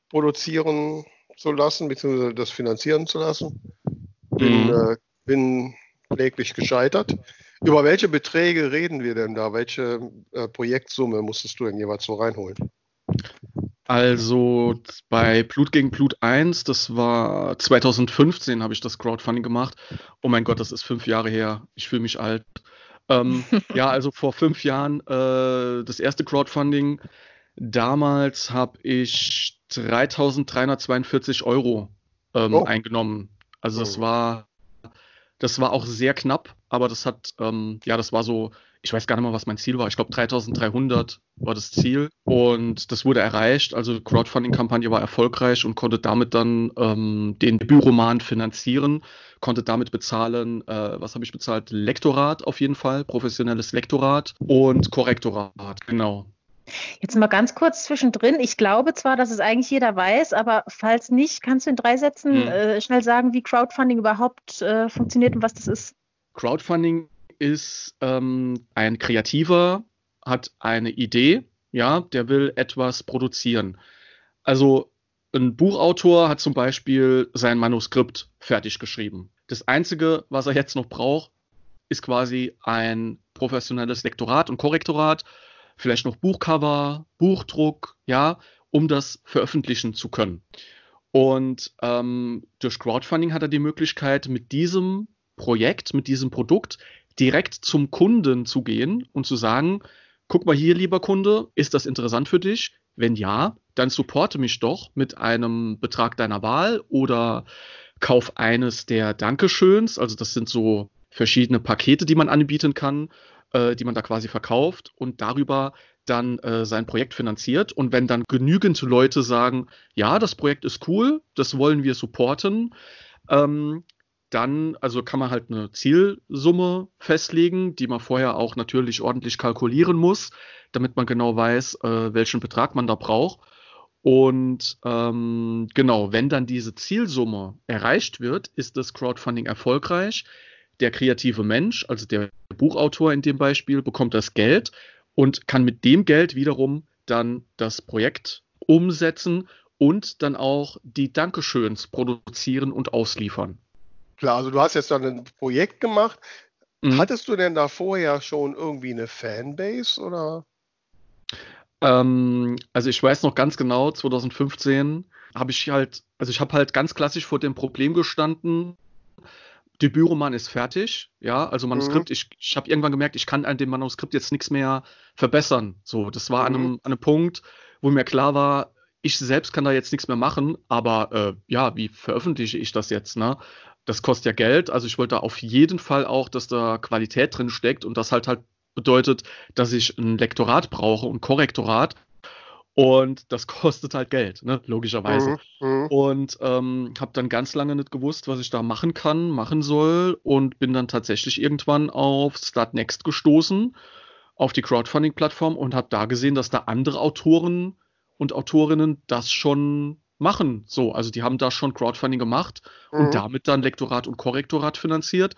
produzieren 0.09 1.05
zu 1.37 1.53
lassen, 1.53 1.89
beziehungsweise 1.89 2.35
das 2.35 2.51
finanzieren 2.51 3.07
zu 3.07 3.19
lassen. 3.19 3.61
Bin, 4.31 4.67
mhm. 4.67 4.73
äh, 4.73 4.97
bin 5.25 5.75
kläglich 6.11 6.55
gescheitert. 6.55 7.15
Über 7.65 7.85
welche 7.85 8.09
Beträge 8.09 8.71
reden 8.71 9.03
wir 9.03 9.15
denn 9.15 9.35
da? 9.35 9.53
Welche 9.53 10.11
äh, 10.33 10.47
Projektsumme 10.49 11.23
musstest 11.23 11.59
du 11.59 11.65
denn 11.65 11.79
jeweils 11.79 12.05
so 12.05 12.15
reinholen? 12.15 12.57
Also 13.89 14.75
bei 15.09 15.43
Blut 15.45 15.71
gegen 15.71 15.91
Blut 15.91 16.17
1, 16.21 16.65
das 16.65 16.97
war 16.97 17.59
2015, 17.59 18.63
habe 18.63 18.75
ich 18.75 18.81
das 18.81 18.99
Crowdfunding 18.99 19.45
gemacht. 19.45 19.77
Oh 20.23 20.29
mein 20.29 20.45
Gott, 20.45 20.59
das 20.59 20.73
ist 20.73 20.83
fünf 20.83 21.07
Jahre 21.07 21.31
her. 21.31 21.63
Ich 21.75 21.89
fühle 21.89 22.03
mich 22.03 22.19
alt. 22.19 22.45
Ähm, 23.09 23.45
ja, 23.75 23.89
also 23.89 24.11
vor 24.11 24.33
fünf 24.33 24.65
Jahren 24.65 25.01
äh, 25.07 25.85
das 25.85 26.01
erste 26.01 26.25
Crowdfunding. 26.25 27.01
Damals 27.55 28.51
habe 28.51 28.79
ich 28.83 29.59
3.342 29.71 31.45
Euro 31.45 31.89
ähm, 32.35 32.55
oh. 32.55 32.65
eingenommen. 32.65 33.31
Also 33.61 33.81
das 33.81 33.99
oh. 33.99 34.01
war, 34.03 34.49
das 35.39 35.61
war 35.61 35.73
auch 35.73 35.87
sehr 35.87 36.15
knapp, 36.15 36.55
aber 36.69 36.89
das 36.89 37.07
hat, 37.07 37.35
ähm, 37.39 37.81
ja, 37.85 37.97
das 37.97 38.13
war 38.13 38.25
so 38.25 38.51
ich 38.87 38.93
weiß 38.93 39.07
gar 39.07 39.17
nicht 39.17 39.25
mehr, 39.25 39.33
was 39.33 39.47
mein 39.47 39.57
Ziel 39.57 39.79
war. 39.79 39.89
Ich 39.89 39.97
glaube, 39.97 40.13
3300 40.13 41.21
war 41.37 41.55
das 41.55 41.73
Ziel 41.73 42.09
und 42.25 42.93
das 42.93 43.05
wurde 43.05 43.21
erreicht. 43.21 43.75
Also 43.75 44.01
Crowdfunding-Kampagne 44.01 44.91
war 44.91 45.01
erfolgreich 45.01 45.65
und 45.65 45.75
konnte 45.75 45.99
damit 45.99 46.35
dann 46.35 46.71
ähm, 46.79 47.37
den 47.43 47.59
Debütroman 47.59 48.21
finanzieren, 48.21 49.03
konnte 49.41 49.65
damit 49.65 49.91
bezahlen, 49.91 50.67
äh, 50.69 51.01
was 51.01 51.17
habe 51.17 51.25
ich 51.25 51.33
bezahlt? 51.33 51.71
Lektorat 51.71 52.47
auf 52.47 52.61
jeden 52.61 52.77
Fall, 52.77 53.05
professionelles 53.05 53.73
Lektorat 53.73 54.35
und 54.39 54.93
Korrektorat, 54.93 55.85
genau. 55.87 56.27
Jetzt 57.01 57.17
mal 57.17 57.27
ganz 57.27 57.55
kurz 57.55 57.85
zwischendrin. 57.85 58.39
Ich 58.41 58.57
glaube 58.57 58.95
zwar, 58.95 59.17
dass 59.17 59.31
es 59.31 59.41
eigentlich 59.41 59.71
jeder 59.71 59.95
weiß, 59.97 60.33
aber 60.33 60.65
falls 60.69 61.11
nicht, 61.11 61.43
kannst 61.43 61.67
du 61.67 61.71
in 61.71 61.77
drei 61.77 61.97
Sätzen 61.97 62.33
hm. 62.33 62.49
äh, 62.49 62.81
schnell 62.81 63.03
sagen, 63.03 63.33
wie 63.33 63.43
Crowdfunding 63.43 63.99
überhaupt 63.99 64.63
äh, 64.63 64.89
funktioniert 64.89 65.35
und 65.35 65.43
was 65.43 65.55
das 65.55 65.67
ist? 65.67 65.95
Crowdfunding 66.35 67.09
ist 67.39 67.97
ähm, 68.01 68.67
ein 68.75 68.99
Kreativer, 68.99 69.85
hat 70.25 70.51
eine 70.59 70.91
Idee, 70.91 71.45
ja, 71.73 72.01
der 72.01 72.29
will 72.29 72.53
etwas 72.57 73.03
produzieren. 73.03 73.79
Also 74.43 74.91
ein 75.35 75.57
Buchautor 75.57 76.29
hat 76.29 76.41
zum 76.41 76.55
Beispiel 76.55 77.31
sein 77.35 77.59
Manuskript 77.59 78.31
fertig 78.39 78.79
geschrieben. 78.79 79.31
Das 79.49 79.69
Einzige, 79.69 80.25
was 80.29 80.47
er 80.47 80.55
jetzt 80.55 80.77
noch 80.77 80.87
braucht, 80.87 81.31
ist 81.89 82.03
quasi 82.03 82.57
ein 82.63 83.19
professionelles 83.35 84.03
Lektorat 84.03 84.51
und 84.51 84.57
Korrektorat, 84.57 85.25
vielleicht 85.77 86.07
noch 86.07 86.17
Buchcover, 86.17 87.07
Buchdruck, 87.19 87.97
ja, 88.07 88.39
um 88.71 88.89
das 88.89 89.21
veröffentlichen 89.25 89.95
zu 89.95 90.09
können. 90.09 90.43
Und 91.13 91.73
ähm, 91.83 92.47
durch 92.59 92.79
Crowdfunding 92.79 93.33
hat 93.33 93.43
er 93.43 93.49
die 93.49 93.59
Möglichkeit, 93.59 94.29
mit 94.29 94.53
diesem 94.53 95.09
Projekt, 95.37 95.95
mit 95.95 96.09
diesem 96.09 96.31
Produkt 96.31 96.79
direkt 97.19 97.55
zum 97.55 97.91
Kunden 97.91 98.47
zu 98.47 98.63
gehen 98.63 99.09
und 99.13 99.27
zu 99.27 99.37
sagen, 99.37 99.81
guck 100.29 100.47
mal 100.47 100.55
hier, 100.55 100.75
lieber 100.75 101.01
Kunde, 101.01 101.49
ist 101.55 101.75
das 101.75 101.87
interessant 101.87 102.29
für 102.29 102.41
dich? 102.41 102.73
Wenn 102.97 103.15
ja, 103.15 103.57
dann 103.75 103.91
supporte 103.91 104.39
mich 104.39 104.59
doch 104.61 104.91
mit 104.95 105.19
einem 105.19 105.79
Betrag 105.81 106.17
deiner 106.17 106.43
Wahl 106.43 106.83
oder 106.89 107.45
kauf 108.01 108.37
eines 108.37 108.87
der 108.87 109.15
Dankeschöns. 109.15 109.99
Also 109.99 110.17
das 110.17 110.33
sind 110.33 110.49
so 110.49 110.91
verschiedene 111.11 111.61
Pakete, 111.61 112.07
die 112.07 112.15
man 112.15 112.29
anbieten 112.29 112.75
kann, 112.75 113.09
äh, 113.53 113.77
die 113.77 113.85
man 113.85 113.95
da 113.95 114.03
quasi 114.03 114.29
verkauft 114.29 114.93
und 114.97 115.21
darüber 115.21 115.73
dann 116.07 116.39
äh, 116.39 116.65
sein 116.65 116.87
Projekt 116.87 117.15
finanziert. 117.15 117.73
Und 117.73 117.93
wenn 117.93 118.07
dann 118.07 118.25
genügend 118.29 118.81
Leute 118.83 119.23
sagen, 119.23 119.67
ja, 119.95 120.19
das 120.19 120.35
Projekt 120.35 120.65
ist 120.65 120.87
cool, 120.89 121.23
das 121.35 121.59
wollen 121.59 121.83
wir 121.83 121.95
supporten, 121.95 122.75
ähm, 123.29 123.85
dann, 124.31 124.77
also 124.81 125.03
kann 125.03 125.21
man 125.21 125.31
halt 125.31 125.51
eine 125.51 125.71
Zielsumme 125.71 126.89
festlegen, 126.99 127.77
die 127.77 127.87
man 127.87 128.01
vorher 128.01 128.37
auch 128.37 128.57
natürlich 128.57 129.01
ordentlich 129.01 129.39
kalkulieren 129.39 129.97
muss, 129.97 130.31
damit 130.73 130.97
man 130.97 131.07
genau 131.07 131.37
weiß, 131.37 131.79
äh, 131.83 132.15
welchen 132.15 132.41
Betrag 132.41 132.75
man 132.75 132.87
da 132.87 132.97
braucht. 132.97 133.41
Und 134.03 134.79
ähm, 134.85 135.69
genau, 135.75 136.13
wenn 136.13 136.29
dann 136.29 136.47
diese 136.47 136.75
Zielsumme 136.75 137.59
erreicht 137.67 138.21
wird, 138.21 138.49
ist 138.55 138.77
das 138.77 138.95
Crowdfunding 138.95 139.47
erfolgreich. 139.47 140.25
Der 140.81 140.91
kreative 140.91 141.43
Mensch, 141.43 141.85
also 141.89 142.07
der 142.07 142.31
Buchautor 142.57 143.13
in 143.13 143.23
dem 143.23 143.39
Beispiel, 143.39 143.83
bekommt 143.83 144.15
das 144.15 144.35
Geld 144.35 144.71
und 145.15 145.49
kann 145.49 145.65
mit 145.65 145.85
dem 145.85 146.05
Geld 146.05 146.35
wiederum 146.35 146.87
dann 147.07 147.45
das 147.57 147.83
Projekt 147.83 148.43
umsetzen 148.59 149.49
und 149.79 150.23
dann 150.23 150.37
auch 150.37 150.77
die 150.83 151.13
Dankeschöns 151.13 151.87
produzieren 151.87 152.73
und 152.73 152.93
ausliefern. 152.93 153.59
Klar, 154.17 154.37
also 154.37 154.51
du 154.51 154.61
hast 154.61 154.75
jetzt 154.75 154.91
dann 154.91 155.05
ein 155.05 155.25
Projekt 155.39 155.81
gemacht. 155.81 156.19
Mhm. 156.83 156.99
Hattest 156.99 157.29
du 157.29 157.37
denn 157.37 157.55
da 157.55 157.69
vorher 157.69 158.21
schon 158.21 158.55
irgendwie 158.55 158.93
eine 158.93 159.07
Fanbase 159.07 160.01
oder? 160.01 160.45
Ähm, 161.81 162.57
also 162.73 162.91
ich 162.91 163.03
weiß 163.03 163.23
noch 163.23 163.35
ganz 163.35 163.57
genau, 163.57 163.91
2015 163.91 165.05
habe 165.35 165.51
ich 165.51 165.69
halt, 165.69 166.03
also 166.19 166.31
ich 166.31 166.41
habe 166.41 166.53
halt 166.55 166.73
ganz 166.73 166.95
klassisch 166.95 167.27
vor 167.27 167.39
dem 167.39 167.55
Problem 167.55 167.95
gestanden. 167.95 168.77
Der 169.83 169.91
Büromann 169.91 170.33
ist 170.33 170.49
fertig, 170.49 171.11
ja, 171.21 171.47
also 171.49 171.67
Manuskript. 171.67 172.09
Mhm. 172.09 172.13
Ich, 172.13 172.31
ich 172.39 172.57
habe 172.57 172.71
irgendwann 172.71 172.93
gemerkt, 172.93 173.15
ich 173.15 173.27
kann 173.27 173.45
an 173.45 173.59
dem 173.59 173.69
Manuskript 173.69 174.15
jetzt 174.15 174.33
nichts 174.33 174.51
mehr 174.51 174.85
verbessern. 175.15 175.75
So, 175.85 176.09
das 176.09 176.31
war 176.31 176.41
mhm. 176.41 176.47
an, 176.47 176.55
einem, 176.55 176.73
an 176.83 176.93
einem 176.93 176.99
Punkt, 176.99 177.43
wo 177.83 177.91
mir 177.91 178.05
klar 178.05 178.33
war, 178.33 178.73
ich 179.03 179.19
selbst 179.19 179.53
kann 179.53 179.65
da 179.65 179.73
jetzt 179.73 179.93
nichts 179.93 180.09
mehr 180.09 180.17
machen, 180.17 180.57
aber 180.69 181.13
äh, 181.13 181.35
ja, 181.47 181.77
wie 181.77 181.89
veröffentliche 181.89 182.59
ich 182.59 182.73
das 182.73 182.91
jetzt, 182.91 183.17
ne? 183.17 183.37
Das 183.87 184.03
kostet 184.03 184.27
ja 184.27 184.33
Geld. 184.33 184.69
Also 184.69 184.87
ich 184.87 184.99
wollte 184.99 185.23
auf 185.23 185.41
jeden 185.41 185.79
Fall 185.79 186.05
auch, 186.05 186.29
dass 186.29 186.49
da 186.49 186.77
Qualität 186.77 187.37
drin 187.37 187.49
steckt 187.49 187.85
und 187.87 187.97
das 187.97 188.13
halt 188.13 188.29
halt 188.29 188.41
bedeutet, 188.75 189.23
dass 189.55 189.73
ich 189.73 189.97
ein 189.97 190.19
Lektorat 190.19 190.69
brauche 190.69 191.07
und 191.07 191.23
Korrektorat. 191.23 191.95
Und 192.75 193.33
das 193.33 193.47
kostet 193.47 193.95
halt 193.95 194.11
Geld, 194.11 194.43
ne? 194.43 194.61
logischerweise. 194.67 195.39
Mhm, 195.61 195.69
mhm. 195.69 195.87
und 195.87 196.39
ähm, 196.43 196.93
habe 197.01 197.13
dann 197.15 197.31
ganz 197.31 197.55
lange 197.55 197.75
nicht 197.75 197.91
gewusst, 197.91 198.29
was 198.29 198.39
ich 198.39 198.51
da 198.51 198.63
machen 198.63 198.93
kann, 198.93 199.31
machen 199.31 199.63
soll 199.63 200.21
und 200.23 200.59
bin 200.59 200.75
dann 200.75 200.89
tatsächlich 200.89 201.41
irgendwann 201.41 201.89
auf 201.89 202.37
Startnext 202.37 203.03
gestoßen, 203.05 203.75
auf 204.35 204.53
die 204.53 204.63
Crowdfunding-Plattform 204.63 205.57
und 205.57 205.75
habe 205.75 205.87
da 205.89 206.05
gesehen, 206.05 206.35
dass 206.35 206.51
da 206.51 206.65
andere 206.67 207.01
Autoren 207.01 207.77
und 208.19 208.35
Autorinnen 208.35 209.01
das 209.07 209.31
schon 209.31 209.99
machen. 210.19 210.65
So, 210.67 210.93
also 210.93 211.11
die 211.11 211.23
haben 211.23 211.39
da 211.39 211.51
schon 211.51 211.75
Crowdfunding 211.75 212.19
gemacht 212.19 212.63
mhm. 212.93 213.01
und 213.01 213.15
damit 213.15 213.49
dann 213.49 213.63
Lektorat 213.63 214.07
und 214.07 214.17
Korrektorat 214.17 214.77
finanziert. 214.77 215.35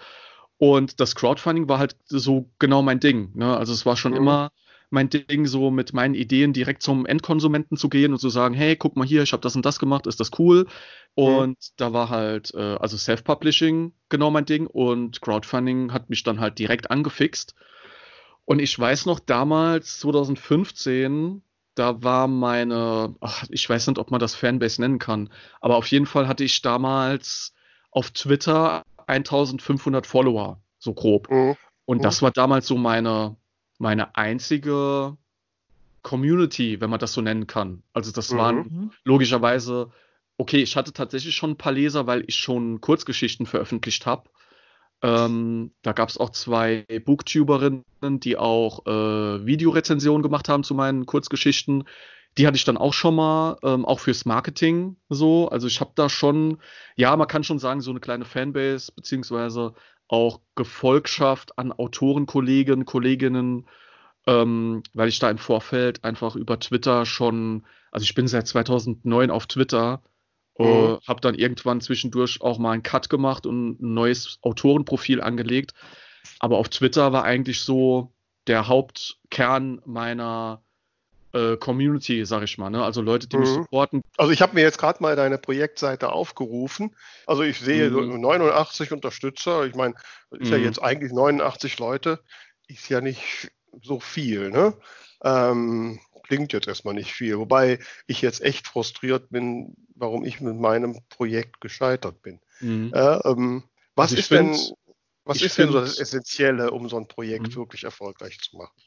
Und 0.58 1.00
das 1.00 1.14
Crowdfunding 1.14 1.68
war 1.68 1.78
halt 1.78 1.96
so 2.06 2.50
genau 2.58 2.82
mein 2.82 3.00
Ding. 3.00 3.30
Ne? 3.34 3.56
Also 3.56 3.72
es 3.72 3.86
war 3.86 3.96
schon 3.96 4.12
mhm. 4.12 4.18
immer 4.18 4.50
mein 4.90 5.10
Ding, 5.10 5.46
so 5.46 5.70
mit 5.70 5.92
meinen 5.92 6.14
Ideen 6.14 6.52
direkt 6.52 6.82
zum 6.82 7.04
Endkonsumenten 7.04 7.76
zu 7.76 7.88
gehen 7.88 8.12
und 8.12 8.18
zu 8.18 8.30
sagen, 8.30 8.54
hey, 8.54 8.74
guck 8.74 8.96
mal 8.96 9.06
hier, 9.06 9.22
ich 9.22 9.32
habe 9.32 9.42
das 9.42 9.54
und 9.54 9.66
das 9.66 9.78
gemacht, 9.78 10.06
ist 10.06 10.18
das 10.18 10.30
cool? 10.38 10.64
Mhm. 11.16 11.24
Und 11.24 11.48
mhm. 11.48 11.74
da 11.76 11.92
war 11.92 12.08
halt, 12.08 12.54
äh, 12.54 12.76
also 12.80 12.96
Self-Publishing 12.96 13.92
genau 14.08 14.30
mein 14.30 14.46
Ding 14.46 14.66
und 14.66 15.20
Crowdfunding 15.20 15.92
hat 15.92 16.10
mich 16.10 16.22
dann 16.22 16.40
halt 16.40 16.58
direkt 16.58 16.90
angefixt. 16.90 17.54
Und 18.44 18.60
ich 18.60 18.78
weiß 18.78 19.04
noch 19.04 19.20
damals, 19.20 19.98
2015, 19.98 21.42
da 21.78 22.02
war 22.02 22.26
meine, 22.26 23.14
ach, 23.20 23.44
ich 23.50 23.68
weiß 23.68 23.86
nicht, 23.86 23.98
ob 23.98 24.10
man 24.10 24.20
das 24.20 24.34
Fanbase 24.34 24.80
nennen 24.80 24.98
kann, 24.98 25.30
aber 25.60 25.76
auf 25.76 25.86
jeden 25.86 26.06
Fall 26.06 26.26
hatte 26.28 26.44
ich 26.44 26.62
damals 26.62 27.54
auf 27.90 28.10
Twitter 28.10 28.82
1500 29.06 30.06
Follower, 30.06 30.60
so 30.78 30.92
grob. 30.92 31.30
Mhm. 31.30 31.56
Und 31.84 32.04
das 32.04 32.20
mhm. 32.20 32.26
war 32.26 32.30
damals 32.32 32.66
so 32.66 32.76
meine, 32.76 33.36
meine 33.78 34.16
einzige 34.16 35.16
Community, 36.02 36.80
wenn 36.80 36.90
man 36.90 37.00
das 37.00 37.12
so 37.12 37.20
nennen 37.20 37.46
kann. 37.46 37.82
Also 37.92 38.12
das 38.12 38.32
mhm. 38.32 38.36
waren 38.38 38.92
logischerweise, 39.04 39.90
okay, 40.36 40.62
ich 40.62 40.76
hatte 40.76 40.92
tatsächlich 40.92 41.34
schon 41.34 41.50
ein 41.52 41.58
paar 41.58 41.72
Leser, 41.72 42.06
weil 42.06 42.24
ich 42.26 42.36
schon 42.36 42.80
Kurzgeschichten 42.80 43.46
veröffentlicht 43.46 44.06
habe. 44.06 44.28
Ähm, 45.02 45.72
da 45.82 45.92
gab 45.92 46.08
es 46.08 46.18
auch 46.18 46.30
zwei 46.30 46.84
Booktuberinnen, 47.04 47.84
die 48.02 48.36
auch 48.36 48.84
äh, 48.86 49.46
Videorezensionen 49.46 50.22
gemacht 50.22 50.48
haben 50.48 50.64
zu 50.64 50.74
meinen 50.74 51.06
Kurzgeschichten. 51.06 51.84
Die 52.36 52.46
hatte 52.46 52.56
ich 52.56 52.64
dann 52.64 52.76
auch 52.76 52.92
schon 52.92 53.14
mal, 53.14 53.58
ähm, 53.62 53.84
auch 53.84 54.00
fürs 54.00 54.24
Marketing 54.24 54.96
so. 55.08 55.48
Also 55.48 55.66
ich 55.66 55.80
habe 55.80 55.92
da 55.94 56.08
schon, 56.08 56.58
ja, 56.96 57.16
man 57.16 57.28
kann 57.28 57.44
schon 57.44 57.58
sagen, 57.58 57.80
so 57.80 57.90
eine 57.90 58.00
kleine 58.00 58.24
Fanbase, 58.24 58.92
beziehungsweise 58.92 59.74
auch 60.08 60.40
Gefolgschaft 60.54 61.58
an 61.58 61.72
Autoren, 61.72 62.26
Kollegen, 62.26 62.84
Kolleginnen, 62.84 63.66
ähm, 64.26 64.82
weil 64.94 65.08
ich 65.08 65.18
da 65.18 65.30
im 65.30 65.38
Vorfeld 65.38 66.04
einfach 66.04 66.34
über 66.34 66.58
Twitter 66.58 67.06
schon, 67.06 67.64
also 67.92 68.04
ich 68.04 68.14
bin 68.14 68.26
seit 68.26 68.46
2009 68.48 69.30
auf 69.30 69.46
Twitter 69.46 70.02
Mhm. 70.58 70.66
Äh, 70.66 70.98
habe 71.06 71.20
dann 71.20 71.34
irgendwann 71.34 71.80
zwischendurch 71.80 72.40
auch 72.40 72.58
mal 72.58 72.72
einen 72.72 72.82
Cut 72.82 73.08
gemacht 73.08 73.46
und 73.46 73.80
ein 73.80 73.94
neues 73.94 74.38
Autorenprofil 74.42 75.20
angelegt. 75.20 75.72
Aber 76.40 76.58
auf 76.58 76.68
Twitter 76.68 77.12
war 77.12 77.24
eigentlich 77.24 77.60
so 77.60 78.12
der 78.46 78.68
Hauptkern 78.68 79.80
meiner 79.84 80.62
äh, 81.32 81.56
Community, 81.56 82.24
sag 82.24 82.42
ich 82.42 82.58
mal. 82.58 82.70
Ne? 82.70 82.82
Also 82.82 83.02
Leute, 83.02 83.28
die 83.28 83.36
mhm. 83.36 83.42
mich 83.42 83.50
supporten. 83.50 84.02
Also 84.16 84.32
ich 84.32 84.42
habe 84.42 84.54
mir 84.54 84.62
jetzt 84.62 84.78
gerade 84.78 85.02
mal 85.02 85.16
deine 85.16 85.38
Projektseite 85.38 86.10
aufgerufen. 86.10 86.94
Also 87.26 87.42
ich 87.42 87.60
sehe 87.60 87.90
mhm. 87.90 88.20
89 88.20 88.92
Unterstützer. 88.92 89.64
Ich 89.64 89.74
meine, 89.74 89.94
ist 90.30 90.50
ja 90.50 90.58
mhm. 90.58 90.64
jetzt 90.64 90.82
eigentlich 90.82 91.12
89 91.12 91.78
Leute. 91.78 92.20
Ist 92.66 92.88
ja 92.88 93.00
nicht 93.00 93.50
so 93.82 94.00
viel. 94.00 94.50
Ne? 94.50 94.74
Ähm, 95.22 96.00
klingt 96.28 96.52
jetzt 96.52 96.68
erstmal 96.68 96.94
nicht 96.94 97.12
viel. 97.12 97.38
Wobei 97.38 97.80
ich 98.06 98.22
jetzt 98.22 98.40
echt 98.40 98.68
frustriert 98.68 99.30
bin, 99.30 99.74
warum 99.94 100.24
ich 100.24 100.40
mit 100.40 100.56
meinem 100.56 101.00
Projekt 101.08 101.60
gescheitert 101.60 102.22
bin. 102.22 102.40
Mhm. 102.60 102.92
Äh, 102.94 103.18
ähm, 103.28 103.64
was 103.96 104.12
also 104.12 104.20
ist 104.20 104.30
denn, 104.30 104.56
was 105.24 105.42
ist 105.42 105.58
denn 105.58 105.72
so 105.72 105.80
das 105.80 105.98
Essentielle, 105.98 106.70
um 106.70 106.88
so 106.88 106.96
ein 106.96 107.08
Projekt 107.08 107.48
mhm. 107.48 107.56
wirklich 107.56 107.84
erfolgreich 107.84 108.38
zu 108.40 108.56
machen? 108.56 108.80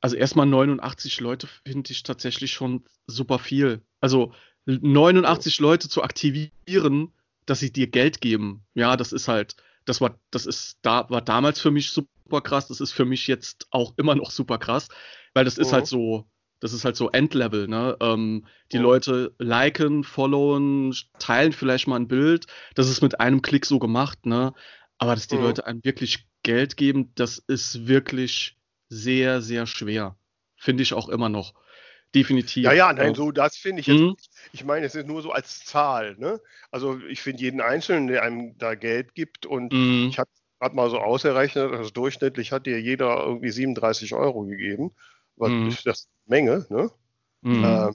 Also 0.00 0.16
erstmal 0.16 0.46
89 0.46 1.20
Leute 1.20 1.48
finde 1.64 1.90
ich 1.92 2.02
tatsächlich 2.02 2.52
schon 2.52 2.84
super 3.06 3.38
viel. 3.38 3.82
Also 4.00 4.32
89 4.66 5.58
Leute 5.60 5.88
zu 5.88 6.02
aktivieren, 6.02 7.12
dass 7.46 7.60
sie 7.60 7.72
dir 7.72 7.86
Geld 7.86 8.20
geben. 8.20 8.64
Ja, 8.74 8.96
das 8.96 9.12
ist 9.12 9.28
halt, 9.28 9.56
das 9.84 10.00
war, 10.00 10.18
das 10.30 10.46
ist 10.46 10.78
da, 10.82 11.08
war 11.08 11.22
damals 11.22 11.60
für 11.60 11.70
mich 11.70 11.90
super 11.90 12.40
krass. 12.40 12.68
Das 12.68 12.80
ist 12.80 12.92
für 12.92 13.04
mich 13.04 13.26
jetzt 13.26 13.66
auch 13.70 13.94
immer 13.96 14.14
noch 14.14 14.30
super 14.30 14.58
krass, 14.58 14.88
weil 15.34 15.44
das 15.44 15.58
ist 15.58 15.72
halt 15.72 15.84
mhm. 15.84 15.88
so, 15.88 16.30
das 16.60 16.72
ist 16.72 16.84
halt 16.84 16.96
so 16.96 17.10
Endlevel, 17.10 17.68
ne? 17.68 17.96
Ähm, 18.00 18.46
die 18.72 18.78
oh. 18.78 18.82
Leute 18.82 19.34
liken, 19.38 20.04
followen, 20.04 20.94
teilen 21.18 21.52
vielleicht 21.52 21.86
mal 21.86 21.96
ein 21.96 22.08
Bild. 22.08 22.46
Das 22.74 22.88
ist 22.88 23.02
mit 23.02 23.20
einem 23.20 23.42
Klick 23.42 23.66
so 23.66 23.78
gemacht, 23.78 24.26
ne? 24.26 24.54
Aber 24.98 25.14
dass 25.14 25.28
die 25.28 25.36
oh. 25.36 25.42
Leute 25.42 25.66
einem 25.66 25.84
wirklich 25.84 26.26
Geld 26.42 26.76
geben, 26.76 27.12
das 27.14 27.38
ist 27.38 27.86
wirklich 27.86 28.56
sehr, 28.88 29.42
sehr 29.42 29.66
schwer. 29.66 30.16
Finde 30.56 30.82
ich 30.82 30.94
auch 30.94 31.08
immer 31.08 31.28
noch. 31.28 31.54
Definitiv. 32.14 32.64
Ja, 32.64 32.72
ja, 32.72 32.92
nein, 32.92 33.14
so 33.14 33.30
das 33.30 33.56
finde 33.56 33.80
ich 33.80 33.88
jetzt. 33.88 34.00
Mhm. 34.00 34.16
Ich 34.52 34.64
meine, 34.64 34.86
es 34.86 34.94
ist 34.94 35.06
nur 35.06 35.20
so 35.20 35.32
als 35.32 35.64
Zahl, 35.64 36.16
ne? 36.18 36.40
Also 36.70 36.98
ich 37.08 37.20
finde 37.20 37.42
jeden 37.42 37.60
Einzelnen, 37.60 38.06
der 38.06 38.22
einem 38.22 38.56
da 38.56 38.74
Geld 38.74 39.14
gibt 39.14 39.44
und 39.44 39.72
mhm. 39.72 40.06
ich 40.08 40.18
habe 40.18 40.30
gerade 40.58 40.74
mal 40.74 40.88
so 40.88 40.98
ausgerechnet, 40.98 41.72
also 41.72 41.90
durchschnittlich 41.90 42.52
hat 42.52 42.64
dir 42.64 42.80
jeder 42.80 43.22
irgendwie 43.22 43.50
37 43.50 44.14
Euro 44.14 44.44
gegeben. 44.44 44.92
Was 45.36 45.50
mhm. 45.50 45.68
ist 45.68 45.86
das? 45.86 46.08
Menge, 46.26 46.66
ne? 46.70 46.90
Mhm. 47.42 47.64
Äh, 47.64 47.92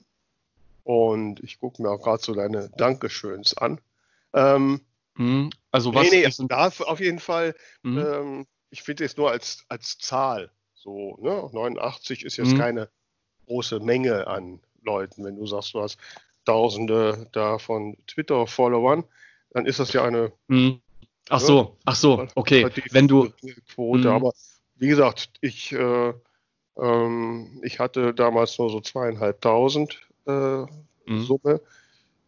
und 0.83 1.39
ich 1.41 1.60
gucke 1.60 1.81
mir 1.81 1.89
auch 1.89 2.01
gerade 2.01 2.24
so 2.24 2.33
deine 2.33 2.69
Dankeschöns 2.77 3.57
an. 3.57 3.79
Ähm, 4.33 4.81
mhm. 5.15 5.51
Also 5.71 5.93
was 5.93 6.10
nee, 6.10 6.25
nee, 6.25 6.48
da 6.48 6.67
auf 6.67 7.00
jeden 7.00 7.19
Fall, 7.19 7.55
mhm. 7.83 7.98
ähm, 7.98 8.48
ich 8.69 8.81
finde 8.81 9.05
es 9.05 9.17
nur 9.17 9.31
als, 9.31 9.65
als 9.67 9.98
Zahl 9.98 10.50
so, 10.74 11.17
ne? 11.21 11.50
89 11.51 12.25
ist 12.25 12.38
jetzt 12.38 12.53
mhm. 12.53 12.57
keine 12.57 12.89
große 13.45 13.79
Menge 13.79 14.27
an 14.27 14.60
Leuten. 14.81 15.24
Wenn 15.24 15.36
du 15.36 15.45
sagst, 15.45 15.74
du 15.74 15.81
hast 15.81 15.98
Tausende 16.43 17.27
da 17.33 17.60
von 17.60 17.95
Twitter-Followern, 18.07 19.03
dann 19.51 19.67
ist 19.67 19.79
das 19.79 19.93
ja 19.93 20.03
eine. 20.03 20.31
Mhm. 20.48 20.81
Ach 21.29 21.39
ne? 21.39 21.45
so, 21.45 21.77
ach 21.86 21.95
so, 21.95 22.27
okay. 22.33 22.67
Wenn 22.89 23.07
du. 23.07 23.31
Quote, 23.74 24.12
aber 24.12 24.33
wie 24.75 24.88
gesagt, 24.88 25.29
ich 25.41 25.71
äh, 25.71 26.13
ähm, 26.81 27.61
ich 27.63 27.79
hatte 27.79 28.13
damals 28.13 28.57
nur 28.57 28.69
so 28.69 28.81
zweieinhalbtausend 28.81 30.01
äh, 30.27 30.65
mhm. 31.05 31.23
Summe. 31.23 31.61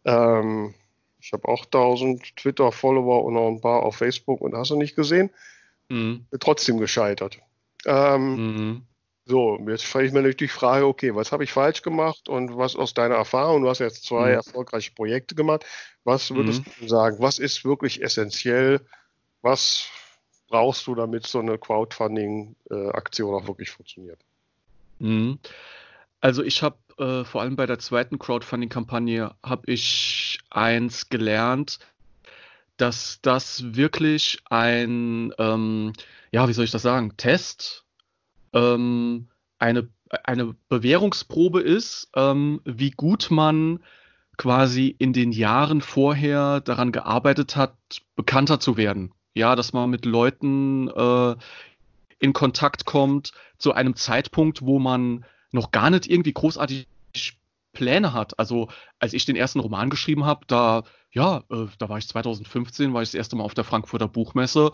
Ähm, 0.04 0.74
ich 1.20 1.32
habe 1.32 1.48
auch 1.48 1.64
1000 1.64 2.36
Twitter-Follower 2.36 3.24
und 3.24 3.34
noch 3.34 3.48
ein 3.48 3.60
paar 3.60 3.82
auf 3.82 3.96
Facebook 3.96 4.40
und 4.40 4.54
hast 4.54 4.70
du 4.70 4.76
nicht 4.76 4.94
gesehen. 4.94 5.30
Mhm. 5.88 6.26
Trotzdem 6.38 6.78
gescheitert. 6.78 7.38
Ähm, 7.84 8.36
mhm. 8.36 8.82
So, 9.26 9.58
jetzt 9.68 9.84
stelle 9.84 10.04
ich 10.04 10.12
mir 10.12 10.18
natürlich 10.18 10.36
die 10.36 10.48
Frage, 10.48 10.86
okay, 10.86 11.14
was 11.14 11.32
habe 11.32 11.44
ich 11.44 11.52
falsch 11.52 11.82
gemacht 11.82 12.28
und 12.28 12.56
was 12.58 12.76
aus 12.76 12.92
deiner 12.92 13.14
Erfahrung, 13.14 13.62
du 13.62 13.70
hast 13.70 13.78
jetzt 13.78 14.04
zwei 14.04 14.28
mhm. 14.28 14.34
erfolgreiche 14.34 14.92
Projekte 14.92 15.34
gemacht, 15.34 15.64
was 16.04 16.30
würdest 16.30 16.66
mhm. 16.66 16.70
du 16.80 16.88
sagen, 16.88 17.16
was 17.20 17.38
ist 17.38 17.64
wirklich 17.64 18.02
essentiell, 18.02 18.82
was 19.40 19.86
brauchst 20.48 20.86
du, 20.86 20.94
damit 20.94 21.26
so 21.26 21.38
eine 21.40 21.56
Crowdfunding-Aktion 21.56 23.34
auch 23.34 23.48
wirklich 23.48 23.70
funktioniert? 23.70 24.20
Mhm. 25.04 25.38
Also 26.20 26.42
ich 26.42 26.62
habe 26.62 26.78
äh, 26.96 27.24
vor 27.24 27.42
allem 27.42 27.56
bei 27.56 27.66
der 27.66 27.78
zweiten 27.78 28.18
Crowdfunding-Kampagne 28.18 29.34
habe 29.44 29.70
ich 29.70 30.38
eins 30.50 31.10
gelernt, 31.10 31.78
dass 32.78 33.18
das 33.20 33.74
wirklich 33.76 34.40
ein, 34.48 35.32
ähm, 35.38 35.92
ja, 36.32 36.48
wie 36.48 36.54
soll 36.54 36.64
ich 36.64 36.70
das 36.70 36.82
sagen, 36.82 37.16
Test, 37.18 37.84
ähm, 38.54 39.28
eine, 39.58 39.88
eine 40.24 40.56
Bewährungsprobe 40.70 41.60
ist, 41.60 42.08
ähm, 42.16 42.62
wie 42.64 42.90
gut 42.90 43.30
man 43.30 43.80
quasi 44.38 44.96
in 44.98 45.12
den 45.12 45.32
Jahren 45.32 45.82
vorher 45.82 46.60
daran 46.60 46.92
gearbeitet 46.92 47.56
hat, 47.56 47.76
bekannter 48.16 48.58
zu 48.58 48.78
werden. 48.78 49.12
Ja, 49.34 49.54
dass 49.54 49.74
man 49.74 49.90
mit 49.90 50.06
Leuten 50.06 50.88
äh, 50.88 51.36
in 52.24 52.32
Kontakt 52.32 52.86
kommt 52.86 53.32
zu 53.58 53.74
einem 53.74 53.96
Zeitpunkt, 53.96 54.62
wo 54.62 54.78
man 54.78 55.26
noch 55.52 55.70
gar 55.72 55.90
nicht 55.90 56.10
irgendwie 56.10 56.32
großartig 56.32 56.88
Pläne 57.74 58.14
hat. 58.14 58.38
Also 58.38 58.68
als 58.98 59.12
ich 59.12 59.26
den 59.26 59.36
ersten 59.36 59.60
Roman 59.60 59.90
geschrieben 59.90 60.24
habe, 60.24 60.46
da 60.46 60.84
ja, 61.12 61.44
äh, 61.50 61.66
da 61.78 61.88
war 61.88 61.98
ich 61.98 62.08
2015, 62.08 62.94
war 62.94 63.02
ich 63.02 63.10
das 63.10 63.14
erste 63.14 63.36
Mal 63.36 63.44
auf 63.44 63.54
der 63.54 63.64
Frankfurter 63.64 64.08
Buchmesse 64.08 64.72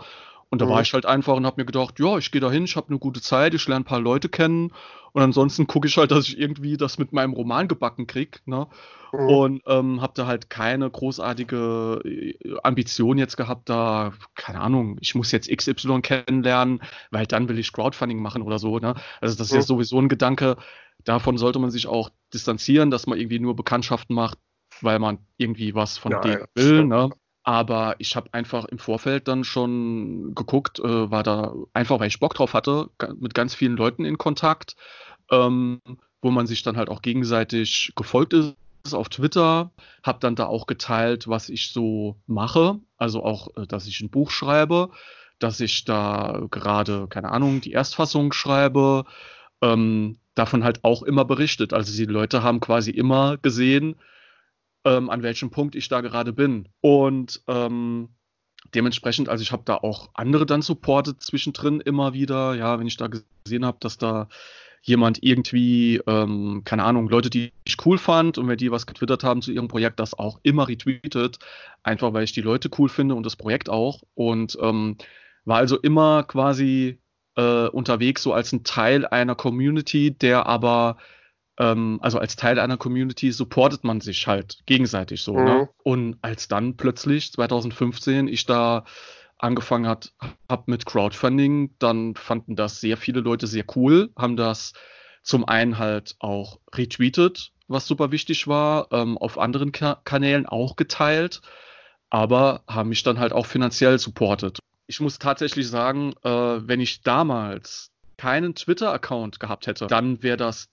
und 0.50 0.61
da 0.61 0.66
mhm. 0.66 0.71
war 0.71 0.83
ich 0.83 0.92
halt 0.92 1.07
einfach 1.07 1.37
und 1.37 1.47
habe 1.47 1.61
mir 1.61 1.66
gedacht, 1.66 1.99
ja, 2.00 2.19
ich 2.19 2.30
gehe 2.30 2.40
da 2.40 2.50
hin, 2.50 2.64
ich 2.64 2.76
habe 2.76 2.88
eine 2.88 2.99
gute 2.99 3.21
Zeit, 3.21 3.54
ich 3.54 3.66
lerne 3.66 3.83
ein 3.83 3.85
paar 3.85 4.00
Leute 4.00 4.28
kennen 4.28 4.73
und 5.12 5.23
ansonsten 5.23 5.66
gucke 5.66 5.88
ich 5.88 5.97
halt, 5.97 6.11
dass 6.11 6.28
ich 6.28 6.38
irgendwie 6.38 6.76
das 6.76 6.99
mit 6.99 7.12
meinem 7.12 7.33
Roman 7.33 7.69
gebacken 7.69 8.07
kriege. 8.07 8.38
Ne? 8.45 8.66
Mhm. 9.12 9.19
Und 9.19 9.62
ähm, 9.66 10.00
habe 10.00 10.12
da 10.14 10.26
halt 10.26 10.50
keine 10.50 10.88
großartige 10.90 12.00
äh, 12.04 12.35
Ambition 12.62 13.19
jetzt 13.19 13.37
gehabt, 13.37 13.69
da, 13.69 14.12
keine 14.35 14.61
Ahnung, 14.61 14.99
ich 15.00 15.14
muss 15.14 15.33
jetzt 15.33 15.50
XY 15.50 16.02
kennenlernen, 16.02 16.83
weil 17.11 17.26
dann 17.26 17.49
will 17.49 17.59
ich 17.59 17.73
Crowdfunding 17.73 18.21
machen 18.21 18.42
oder 18.42 18.59
so. 18.59 18.78
Ne? 18.78 18.95
Also 19.21 19.37
das 19.37 19.49
ist 19.49 19.54
ja 19.54 19.59
mhm. 19.59 19.64
sowieso 19.64 20.00
ein 20.00 20.09
Gedanke, 20.09 20.57
davon 21.04 21.38
sollte 21.38 21.59
man 21.59 21.71
sich 21.71 21.87
auch 21.87 22.11
distanzieren, 22.33 22.90
dass 22.90 23.07
man 23.07 23.19
irgendwie 23.19 23.40
nur 23.40 23.57
Bekanntschaften 23.57 24.14
macht, 24.14 24.38
weil 24.80 24.99
man 24.99 25.19
irgendwie 25.37 25.75
was 25.75 25.99
von 25.99 26.12
ja, 26.12 26.21
denen 26.21 26.40
ja, 26.40 26.47
will. 26.54 26.85
Ne? 26.85 27.11
Aber 27.50 27.97
ich 27.99 28.14
habe 28.14 28.33
einfach 28.33 28.64
im 28.66 28.78
Vorfeld 28.78 29.26
dann 29.26 29.42
schon 29.42 30.37
geguckt, 30.37 30.78
äh, 30.78 31.11
war 31.11 31.25
da 31.25 31.52
einfach, 31.75 31.99
weil 31.99 32.07
ich 32.07 32.21
Bock 32.21 32.35
drauf 32.35 32.54
hatte, 32.54 32.90
mit 33.19 33.35
ganz 33.35 33.57
vielen 33.57 33.76
Leuten 33.76 34.04
in 34.04 34.19
Kontakt, 34.19 34.76
ähm, 35.33 35.80
wo 36.23 36.30
man 36.30 36.47
sich 36.47 36.62
dann 36.62 36.76
halt 36.76 36.88
auch 36.88 37.02
gegenseitig 37.02 37.92
gefolgt 37.97 38.35
ist 38.35 38.54
auf 38.92 39.09
Twitter, 39.09 39.73
habe 40.04 40.21
dann 40.21 40.37
da 40.37 40.47
auch 40.47 40.69
geteilt, 40.69 41.26
was 41.26 41.49
ich 41.49 41.73
so 41.73 42.14
mache, 42.28 42.78
also 42.99 43.25
auch, 43.25 43.49
äh, 43.57 43.66
dass 43.66 43.88
ich 43.88 44.00
ein 44.00 44.11
Buch 44.11 44.30
schreibe, 44.30 44.90
dass 45.40 45.59
ich 45.59 45.85
da 45.85 46.47
gerade, 46.52 47.09
keine 47.09 47.33
Ahnung, 47.33 47.61
die 47.61 47.73
Erstfassung 47.73 48.33
schreibe, 48.33 49.07
ähm, 49.61 50.19
davon 50.37 50.62
halt 50.62 50.85
auch 50.85 51.02
immer 51.02 51.25
berichtet. 51.25 51.73
Also 51.73 51.92
die 51.97 52.04
Leute 52.04 52.45
haben 52.45 52.61
quasi 52.61 52.92
immer 52.92 53.38
gesehen, 53.38 53.97
ähm, 54.84 55.10
an 55.10 55.22
welchem 55.22 55.50
Punkt 55.50 55.75
ich 55.75 55.88
da 55.88 56.00
gerade 56.00 56.32
bin. 56.32 56.68
Und 56.80 57.42
ähm, 57.49 58.10
dementsprechend, 58.75 59.28
also 59.28 59.42
ich 59.42 59.52
habe 59.52 59.62
da 59.64 59.76
auch 59.76 60.10
andere 60.14 60.46
dann 60.46 60.62
supportet 60.62 61.22
zwischendrin 61.22 61.80
immer 61.80 62.12
wieder, 62.12 62.54
ja, 62.54 62.78
wenn 62.78 62.87
ich 62.87 62.96
da 62.96 63.08
gesehen 63.08 63.64
habe, 63.64 63.78
dass 63.80 63.99
da 63.99 64.28
jemand 64.82 65.22
irgendwie, 65.22 66.00
ähm, 66.06 66.62
keine 66.64 66.84
Ahnung, 66.84 67.08
Leute, 67.08 67.28
die 67.28 67.52
ich 67.64 67.76
cool 67.84 67.99
fand 67.99 68.38
und 68.38 68.49
wenn 68.49 68.56
die 68.56 68.70
was 68.70 68.87
getwittert 68.87 69.25
haben 69.25 69.42
zu 69.42 69.52
ihrem 69.52 69.69
Projekt, 69.69 70.00
das 70.00 70.19
auch 70.19 70.40
immer 70.43 70.69
retweetet, 70.69 71.38
einfach 71.82 72.12
weil 72.14 72.25
ich 72.25 72.32
die 72.32 72.40
Leute 72.40 72.71
cool 72.78 72.88
finde 72.88 73.14
und 73.14 73.26
das 73.26 73.36
Projekt 73.36 73.69
auch. 73.69 74.02
Und 74.14 74.56
ähm, 74.60 74.97
war 75.45 75.58
also 75.58 75.78
immer 75.78 76.23
quasi 76.25 76.99
äh, 77.36 77.66
unterwegs, 77.69 78.23
so 78.23 78.32
als 78.32 78.52
ein 78.52 78.64
Teil 78.64 79.06
einer 79.06 79.34
Community, 79.34 80.12
der 80.12 80.47
aber 80.47 80.97
ähm, 81.60 81.99
also 82.02 82.18
als 82.18 82.34
Teil 82.36 82.58
einer 82.58 82.78
Community 82.78 83.30
supportet 83.30 83.84
man 83.84 84.00
sich 84.00 84.26
halt 84.26 84.58
gegenseitig 84.66 85.23
so. 85.23 85.34
Ne? 85.34 85.40
Mhm. 85.40 85.46
Ne? 85.46 85.68
Und 85.84 86.16
als 86.23 86.49
dann 86.49 86.76
plötzlich 86.76 87.32
2015 87.32 88.26
ich 88.26 88.46
da 88.46 88.84
angefangen 89.38 89.86
hat, 89.86 90.12
habe 90.49 90.64
mit 90.66 90.86
Crowdfunding, 90.86 91.75
dann 91.78 92.14
fanden 92.14 92.56
das 92.56 92.80
sehr 92.80 92.96
viele 92.96 93.20
Leute 93.20 93.46
sehr 93.46 93.64
cool, 93.76 94.10
haben 94.16 94.36
das 94.36 94.73
zum 95.23 95.46
einen 95.46 95.78
halt 95.78 96.16
auch 96.18 96.58
retweetet, 96.75 97.52
was 97.68 97.86
super 97.86 98.10
wichtig 98.10 98.49
war, 98.49 98.88
ähm, 98.90 99.16
auf 99.18 99.38
anderen 99.38 99.70
Ka 99.73 100.00
Kanälen 100.04 100.46
auch 100.46 100.76
geteilt, 100.76 101.40
aber 102.08 102.62
haben 102.66 102.88
mich 102.88 103.02
dann 103.02 103.18
halt 103.18 103.32
auch 103.32 103.46
finanziell 103.46 103.99
supportet. 103.99 104.58
Ich 104.86 105.00
muss 105.00 105.18
tatsächlich 105.18 105.68
sagen, 105.68 106.14
äh, 106.23 106.28
wenn 106.30 106.80
ich 106.80 107.02
damals 107.02 107.92
keinen 108.16 108.54
Twitter-Account 108.54 109.40
gehabt 109.40 109.66
hätte, 109.66 109.86
dann 109.86 110.23
wäre 110.23 110.36
das 110.36 110.68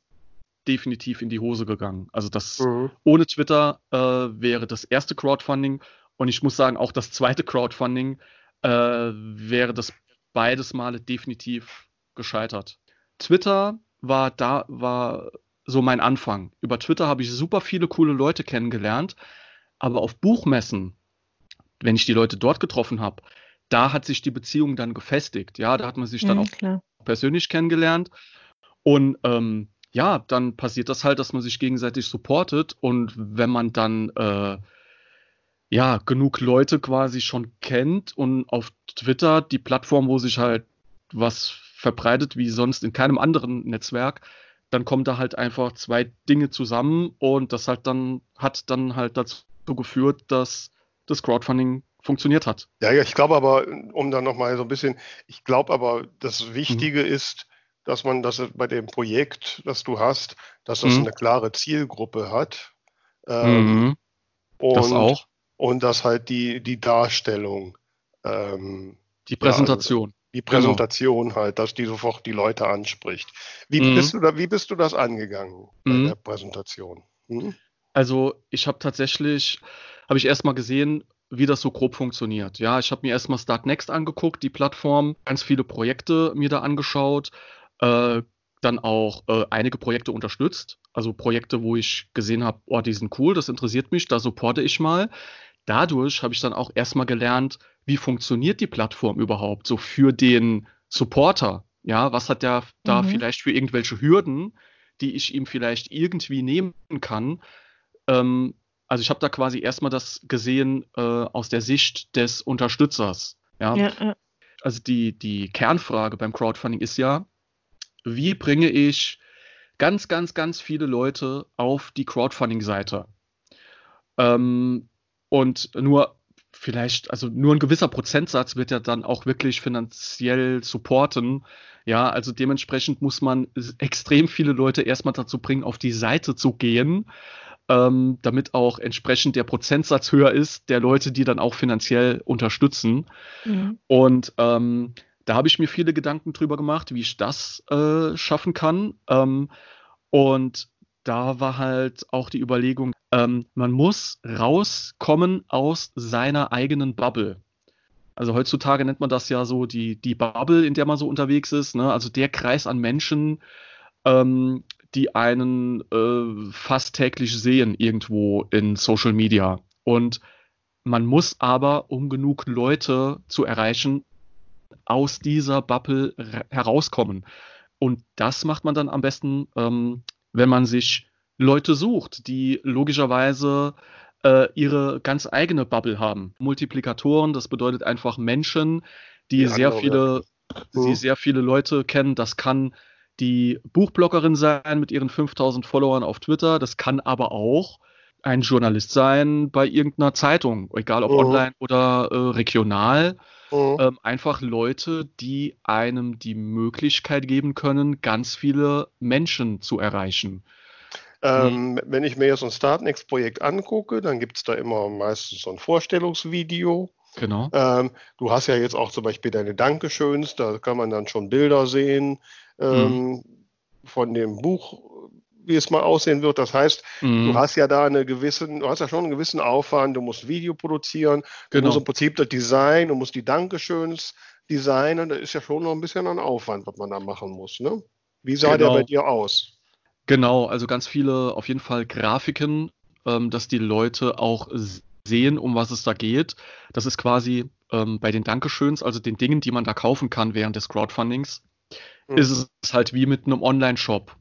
definitiv 0.67 1.21
in 1.21 1.29
die 1.29 1.39
Hose 1.39 1.65
gegangen. 1.65 2.07
Also 2.11 2.29
das 2.29 2.59
mhm. 2.59 2.91
ohne 3.03 3.25
Twitter 3.25 3.79
äh, 3.91 3.97
wäre 3.97 4.67
das 4.67 4.83
erste 4.83 5.15
Crowdfunding 5.15 5.81
und 6.17 6.27
ich 6.27 6.43
muss 6.43 6.57
sagen, 6.57 6.77
auch 6.77 6.91
das 6.91 7.11
zweite 7.11 7.43
Crowdfunding 7.43 8.19
äh, 8.61 8.69
wäre 8.69 9.73
das 9.73 9.93
beides 10.33 10.73
Male 10.73 10.99
definitiv 10.99 11.87
gescheitert. 12.15 12.79
Twitter 13.19 13.79
war 14.01 14.31
da, 14.31 14.65
war 14.67 15.31
so 15.65 15.81
mein 15.81 15.99
Anfang. 15.99 16.51
Über 16.61 16.79
Twitter 16.79 17.07
habe 17.07 17.21
ich 17.21 17.31
super 17.31 17.61
viele 17.61 17.87
coole 17.87 18.13
Leute 18.13 18.43
kennengelernt, 18.43 19.15
aber 19.79 20.01
auf 20.01 20.15
Buchmessen, 20.19 20.95
wenn 21.81 21.95
ich 21.95 22.05
die 22.05 22.13
Leute 22.13 22.37
dort 22.37 22.59
getroffen 22.59 22.99
habe, 22.99 23.21
da 23.69 23.93
hat 23.93 24.05
sich 24.05 24.21
die 24.21 24.31
Beziehung 24.31 24.75
dann 24.75 24.93
gefestigt. 24.93 25.59
Ja, 25.59 25.77
da 25.77 25.85
hat 25.85 25.97
man 25.97 26.07
sich 26.07 26.21
dann 26.21 26.37
mhm, 26.37 26.43
auch 26.43 26.51
klar. 26.51 26.83
persönlich 27.03 27.49
kennengelernt. 27.49 28.09
Und 28.83 29.17
ähm, 29.23 29.67
ja, 29.91 30.19
dann 30.27 30.55
passiert 30.55 30.89
das 30.89 31.03
halt, 31.03 31.19
dass 31.19 31.33
man 31.33 31.41
sich 31.41 31.59
gegenseitig 31.59 32.07
supportet 32.07 32.75
und 32.79 33.13
wenn 33.15 33.49
man 33.49 33.73
dann 33.73 34.09
äh, 34.15 34.57
ja 35.69 35.97
genug 36.05 36.39
Leute 36.39 36.79
quasi 36.79 37.21
schon 37.21 37.51
kennt 37.61 38.17
und 38.17 38.45
auf 38.49 38.71
Twitter, 38.95 39.41
die 39.41 39.59
Plattform, 39.59 40.07
wo 40.07 40.17
sich 40.17 40.37
halt 40.37 40.65
was 41.13 41.49
verbreitet 41.49 42.35
wie 42.35 42.49
sonst 42.49 42.83
in 42.83 42.93
keinem 42.93 43.17
anderen 43.17 43.63
Netzwerk, 43.65 44.21
dann 44.69 44.85
kommen 44.85 45.03
da 45.03 45.17
halt 45.17 45.37
einfach 45.37 45.73
zwei 45.73 46.11
Dinge 46.27 46.49
zusammen 46.49 47.15
und 47.19 47.53
das 47.53 47.67
halt 47.67 47.87
dann 47.87 48.21
hat 48.37 48.69
dann 48.69 48.95
halt 48.95 49.15
dazu 49.15 49.43
geführt, 49.67 50.23
dass 50.27 50.71
das 51.05 51.23
Crowdfunding 51.23 51.83
funktioniert 52.01 52.47
hat. 52.47 52.67
Ja, 52.81 52.91
ja, 52.91 53.01
ich 53.01 53.13
glaube 53.13 53.35
aber, 53.35 53.65
um 53.93 54.11
dann 54.11 54.23
nochmal 54.23 54.55
so 54.57 54.63
ein 54.63 54.67
bisschen, 54.67 54.97
ich 55.27 55.43
glaube 55.43 55.73
aber, 55.73 56.07
das 56.19 56.53
Wichtige 56.53 57.01
mhm. 57.01 57.11
ist, 57.11 57.47
dass 57.87 58.03
man 58.03 58.21
das 58.21 58.41
bei 58.53 58.67
dem 58.67 58.85
Projekt, 58.85 59.61
das 59.65 59.83
du 59.83 59.97
hast, 59.97 60.35
dass 60.65 60.81
das 60.81 60.95
mhm. 60.95 61.03
eine 61.03 61.11
klare 61.11 61.53
Zielgruppe 61.53 62.31
hat. 62.31 62.73
Ähm, 63.25 63.85
mhm. 63.85 63.95
und, 64.57 64.75
das 64.75 64.91
auch. 64.91 65.25
Und 65.55 65.83
dass 65.83 66.03
halt 66.03 66.27
die, 66.27 66.61
die 66.61 66.81
Darstellung. 66.81 67.77
Ähm, 68.25 68.97
die 69.29 69.37
Präsentation. 69.37 70.09
Ja, 70.09 70.15
die 70.33 70.41
Präsentation 70.41 71.29
genau. 71.29 71.39
halt, 71.39 71.59
dass 71.59 71.73
die 71.73 71.85
sofort 71.85 72.25
die 72.25 72.33
Leute 72.33 72.67
anspricht. 72.67 73.31
Wie, 73.69 73.79
mhm. 73.79 73.95
bist, 73.95 74.13
du 74.13 74.19
da, 74.19 74.37
wie 74.37 74.47
bist 74.47 74.69
du 74.69 74.75
das 74.75 74.93
angegangen 74.93 75.69
bei 75.85 75.91
mhm. 75.91 76.07
der 76.07 76.15
Präsentation? 76.15 77.03
Hm? 77.29 77.55
Also 77.93 78.35
ich 78.49 78.67
habe 78.67 78.79
tatsächlich, 78.79 79.61
habe 80.09 80.17
ich 80.17 80.25
erstmal 80.25 80.55
gesehen, 80.55 81.05
wie 81.29 81.45
das 81.45 81.61
so 81.61 81.71
grob 81.71 81.95
funktioniert. 81.95 82.59
Ja, 82.59 82.79
ich 82.79 82.91
habe 82.91 83.07
mir 83.07 83.11
erstmal 83.11 83.39
Start 83.39 83.65
Next 83.65 83.89
angeguckt, 83.89 84.43
die 84.43 84.49
Plattform, 84.49 85.15
ganz 85.23 85.41
viele 85.41 85.63
Projekte 85.63 86.33
mir 86.35 86.49
da 86.49 86.59
angeschaut, 86.59 87.31
äh, 87.79 88.21
dann 88.61 88.79
auch 88.79 89.23
äh, 89.27 89.45
einige 89.49 89.77
Projekte 89.77 90.11
unterstützt. 90.11 90.79
Also 90.93 91.13
Projekte, 91.13 91.61
wo 91.61 91.75
ich 91.75 92.09
gesehen 92.13 92.43
habe, 92.43 92.61
oh, 92.65 92.81
die 92.81 92.93
sind 92.93 93.17
cool, 93.19 93.33
das 93.33 93.49
interessiert 93.49 93.91
mich, 93.91 94.07
da 94.07 94.19
supporte 94.19 94.61
ich 94.61 94.79
mal. 94.79 95.09
Dadurch 95.65 96.23
habe 96.23 96.33
ich 96.33 96.39
dann 96.39 96.53
auch 96.53 96.71
erstmal 96.73 97.05
gelernt, 97.05 97.59
wie 97.85 97.97
funktioniert 97.97 98.59
die 98.61 98.67
Plattform 98.67 99.19
überhaupt 99.19 99.67
so 99.67 99.77
für 99.77 100.11
den 100.11 100.67
Supporter. 100.89 101.65
Ja, 101.83 102.11
was 102.11 102.29
hat 102.29 102.43
der 102.43 102.63
da 102.83 103.01
mhm. 103.01 103.09
vielleicht 103.09 103.41
für 103.41 103.51
irgendwelche 103.51 104.01
Hürden, 104.01 104.57
die 105.01 105.15
ich 105.15 105.33
ihm 105.35 105.45
vielleicht 105.45 105.91
irgendwie 105.91 106.41
nehmen 106.41 106.73
kann. 107.01 107.41
Ähm, 108.07 108.55
also 108.87 109.01
ich 109.01 109.09
habe 109.09 109.19
da 109.19 109.29
quasi 109.29 109.59
erstmal 109.59 109.91
das 109.91 110.21
gesehen 110.23 110.85
äh, 110.95 111.01
aus 111.01 111.49
der 111.49 111.61
Sicht 111.61 112.15
des 112.15 112.41
Unterstützers. 112.41 113.37
Ja? 113.59 113.75
ja, 113.75 113.91
ja. 113.99 114.15
Also 114.61 114.81
die, 114.81 115.17
die 115.17 115.49
Kernfrage 115.49 116.17
beim 116.17 116.33
Crowdfunding 116.33 116.81
ist 116.81 116.97
ja, 116.97 117.25
wie 118.15 118.33
bringe 118.33 118.69
ich 118.69 119.19
ganz, 119.77 120.07
ganz, 120.07 120.33
ganz 120.33 120.61
viele 120.61 120.85
Leute 120.85 121.45
auf 121.55 121.91
die 121.91 122.05
Crowdfunding-Seite. 122.05 123.05
Ähm, 124.17 124.89
und 125.29 125.69
nur 125.75 126.15
vielleicht, 126.51 127.11
also 127.11 127.27
nur 127.27 127.55
ein 127.55 127.59
gewisser 127.59 127.87
Prozentsatz 127.87 128.55
wird 128.55 128.71
ja 128.71 128.79
dann 128.79 129.03
auch 129.03 129.25
wirklich 129.25 129.61
finanziell 129.61 130.63
supporten. 130.63 131.45
Ja, 131.85 132.09
also 132.09 132.31
dementsprechend 132.31 133.01
muss 133.01 133.21
man 133.21 133.47
extrem 133.77 134.27
viele 134.27 134.51
Leute 134.51 134.81
erstmal 134.81 135.13
dazu 135.13 135.39
bringen, 135.39 135.63
auf 135.63 135.77
die 135.77 135.91
Seite 135.91 136.35
zu 136.35 136.53
gehen, 136.53 137.05
ähm, 137.69 138.17
damit 138.21 138.53
auch 138.53 138.79
entsprechend 138.79 139.35
der 139.35 139.43
Prozentsatz 139.43 140.11
höher 140.11 140.31
ist 140.31 140.69
der 140.69 140.79
Leute, 140.79 141.11
die 141.11 141.23
dann 141.23 141.39
auch 141.39 141.53
finanziell 141.53 142.21
unterstützen. 142.25 143.05
Mhm. 143.45 143.77
Und 143.87 144.33
ähm, 144.37 144.93
da 145.27 145.35
habe 145.35 145.49
ich 145.49 145.59
mir 145.59 145.67
viele 145.67 145.93
Gedanken 145.93 146.31
drüber 146.31 146.55
gemacht, 146.55 146.93
wie 146.93 147.01
ich 147.01 147.17
das 147.17 147.61
äh, 147.69 148.15
schaffen 148.15 148.53
kann. 148.53 148.93
Ähm, 149.09 149.49
und 150.09 150.69
da 151.03 151.41
war 151.41 151.57
halt 151.57 152.05
auch 152.13 152.29
die 152.29 152.39
Überlegung, 152.39 152.93
ähm, 153.11 153.45
man 153.53 153.71
muss 153.71 154.21
rauskommen 154.25 155.43
aus 155.49 155.91
seiner 155.95 156.53
eigenen 156.53 156.95
Bubble. 156.95 157.41
Also 158.15 158.33
heutzutage 158.33 158.85
nennt 158.85 159.01
man 159.01 159.09
das 159.09 159.27
ja 159.27 159.43
so 159.43 159.65
die, 159.65 159.97
die 159.99 160.15
Bubble, 160.15 160.65
in 160.65 160.73
der 160.73 160.85
man 160.85 160.97
so 160.97 161.09
unterwegs 161.09 161.51
ist. 161.51 161.75
Ne? 161.75 161.91
Also 161.91 162.07
der 162.07 162.29
Kreis 162.29 162.65
an 162.65 162.79
Menschen, 162.79 163.39
ähm, 164.05 164.63
die 164.95 165.13
einen 165.13 165.81
äh, 165.91 166.51
fast 166.51 166.95
täglich 166.95 167.37
sehen 167.37 167.75
irgendwo 167.77 168.45
in 168.49 168.77
Social 168.77 169.11
Media. 169.11 169.59
Und 169.83 170.21
man 170.85 171.05
muss 171.05 171.35
aber, 171.39 171.91
um 171.91 172.07
genug 172.07 172.45
Leute 172.47 173.19
zu 173.27 173.43
erreichen, 173.43 174.05
aus 174.87 175.19
dieser 175.19 175.61
Bubble 175.61 176.13
herauskommen. 176.49 177.25
Und 177.79 178.03
das 178.15 178.45
macht 178.45 178.63
man 178.63 178.73
dann 178.73 178.89
am 178.89 179.01
besten, 179.01 179.47
ähm, 179.55 180.03
wenn 180.33 180.49
man 180.49 180.65
sich 180.65 181.07
Leute 181.37 181.75
sucht, 181.75 182.27
die 182.27 182.59
logischerweise 182.63 183.75
äh, 184.23 184.47
ihre 184.55 184.99
ganz 185.01 185.27
eigene 185.31 185.65
Bubble 185.65 185.99
haben. 185.99 186.33
Multiplikatoren, 186.39 187.33
das 187.33 187.47
bedeutet 187.47 187.83
einfach 187.83 188.17
Menschen, 188.17 188.83
die 189.29 189.41
ja, 189.41 189.49
sehr 189.49 189.69
genau, 189.69 189.81
viele, 189.81 190.21
die 190.73 190.95
sehr 190.95 191.15
viele 191.15 191.41
Leute 191.41 191.83
kennen. 191.83 192.15
Das 192.15 192.37
kann 192.37 192.73
die 193.19 193.59
Buchbloggerin 193.73 194.35
sein 194.35 194.79
mit 194.79 194.91
ihren 194.91 195.09
5000 195.09 195.65
Followern 195.65 196.03
auf 196.03 196.19
Twitter. 196.19 196.59
Das 196.59 196.77
kann 196.77 196.99
aber 196.99 197.31
auch 197.31 197.79
ein 198.27 198.41
Journalist 198.41 198.91
sein 198.91 199.49
bei 199.51 199.65
irgendeiner 199.65 200.13
Zeitung, 200.13 200.69
egal 200.75 201.03
ob 201.03 201.11
mhm. 201.11 201.17
online 201.17 201.51
oder 201.59 202.09
äh, 202.11 202.15
regional. 202.15 203.17
Mhm. 203.49 203.77
Ähm, 203.79 203.99
einfach 204.03 204.41
Leute, 204.41 205.05
die 205.19 205.55
einem 205.63 206.19
die 206.19 206.35
Möglichkeit 206.35 207.27
geben 207.27 207.55
können, 207.55 208.01
ganz 208.01 208.35
viele 208.35 208.89
Menschen 208.99 209.61
zu 209.61 209.79
erreichen. 209.79 210.43
Ähm, 211.21 211.73
mhm. 211.73 211.81
Wenn 211.85 212.03
ich 212.03 212.17
mir 212.17 212.27
jetzt 212.27 212.41
so 212.41 212.45
ein 212.45 212.51
Startnext-Projekt 212.51 213.41
angucke, 213.41 214.01
dann 214.01 214.19
gibt 214.19 214.37
es 214.37 214.43
da 214.43 214.53
immer 214.53 214.89
meistens 214.89 215.41
so 215.41 215.51
ein 215.51 215.57
Vorstellungsvideo. 215.57 216.89
Genau. 217.15 217.49
Ähm, 217.53 217.91
du 218.17 218.31
hast 218.31 218.47
ja 218.47 218.55
jetzt 218.55 218.75
auch 218.75 218.91
zum 218.91 219.03
Beispiel 219.03 219.31
deine 219.31 219.55
Dankeschöns, 219.55 220.35
da 220.35 220.59
kann 220.59 220.77
man 220.77 220.89
dann 220.89 221.07
schon 221.07 221.29
Bilder 221.29 221.65
sehen 221.65 222.19
ähm, 222.59 223.07
mhm. 223.07 223.23
von 223.85 224.13
dem 224.13 224.41
Buch, 224.41 224.79
wie 225.47 225.55
es 225.55 225.69
mal 225.69 225.81
aussehen 225.81 226.21
wird. 226.21 226.37
Das 226.37 226.53
heißt, 226.53 226.83
mhm. 227.01 227.27
du 227.27 227.33
hast 227.35 227.55
ja 227.55 227.67
da 227.67 227.85
eine 227.85 228.05
gewissen, 228.05 228.59
du 228.59 228.69
hast 228.69 228.79
ja 228.79 228.87
schon 228.87 229.05
einen 229.05 229.11
gewissen 229.11 229.39
Aufwand, 229.39 229.95
du 229.95 230.01
musst 230.01 230.27
Video 230.27 230.53
produzieren, 230.53 231.23
genau. 231.49 231.61
du 231.61 231.67
musst 231.67 231.77
im 231.77 231.83
Prinzip 231.85 232.15
das 232.17 232.29
Design, 232.29 232.89
du 232.89 232.95
musst 232.95 233.15
die 233.15 233.23
Dankeschöns 233.25 234.13
designen, 234.49 235.09
das 235.09 235.19
ist 235.19 235.33
ja 235.33 235.41
schon 235.41 235.63
noch 235.63 235.71
ein 235.71 235.81
bisschen 235.81 236.07
ein 236.07 236.19
Aufwand, 236.19 236.67
was 236.67 236.77
man 236.77 236.89
da 236.89 236.99
machen 236.99 237.31
muss. 237.31 237.59
Ne? 237.59 237.81
Wie 238.23 238.35
sah 238.35 238.55
genau. 238.55 238.71
der 238.71 238.79
bei 238.79 238.83
dir 238.83 239.07
aus? 239.07 239.57
Genau, 240.05 240.45
also 240.45 240.67
ganz 240.67 240.87
viele 240.87 241.33
auf 241.35 241.47
jeden 241.47 241.59
Fall 241.59 241.85
Grafiken, 241.85 242.71
ähm, 243.05 243.29
dass 243.29 243.47
die 243.47 243.57
Leute 243.57 244.19
auch 244.19 244.49
sehen, 245.05 245.37
um 245.37 245.55
was 245.55 245.71
es 245.71 245.83
da 245.83 245.93
geht. 245.93 246.35
Das 246.73 246.85
ist 246.85 246.97
quasi 246.97 247.49
ähm, 247.71 247.99
bei 247.99 248.11
den 248.11 248.23
Dankeschöns, 248.23 248.83
also 248.83 248.99
den 248.99 249.17
Dingen, 249.17 249.41
die 249.41 249.51
man 249.51 249.63
da 249.63 249.73
kaufen 249.73 250.09
kann 250.09 250.33
während 250.33 250.55
des 250.55 250.69
Crowdfundings, 250.69 251.43
mhm. 252.07 252.17
ist 252.17 252.29
es 252.29 252.73
halt 252.73 252.93
wie 252.93 253.05
mit 253.05 253.25
einem 253.25 253.41
Online-Shop. 253.41 254.15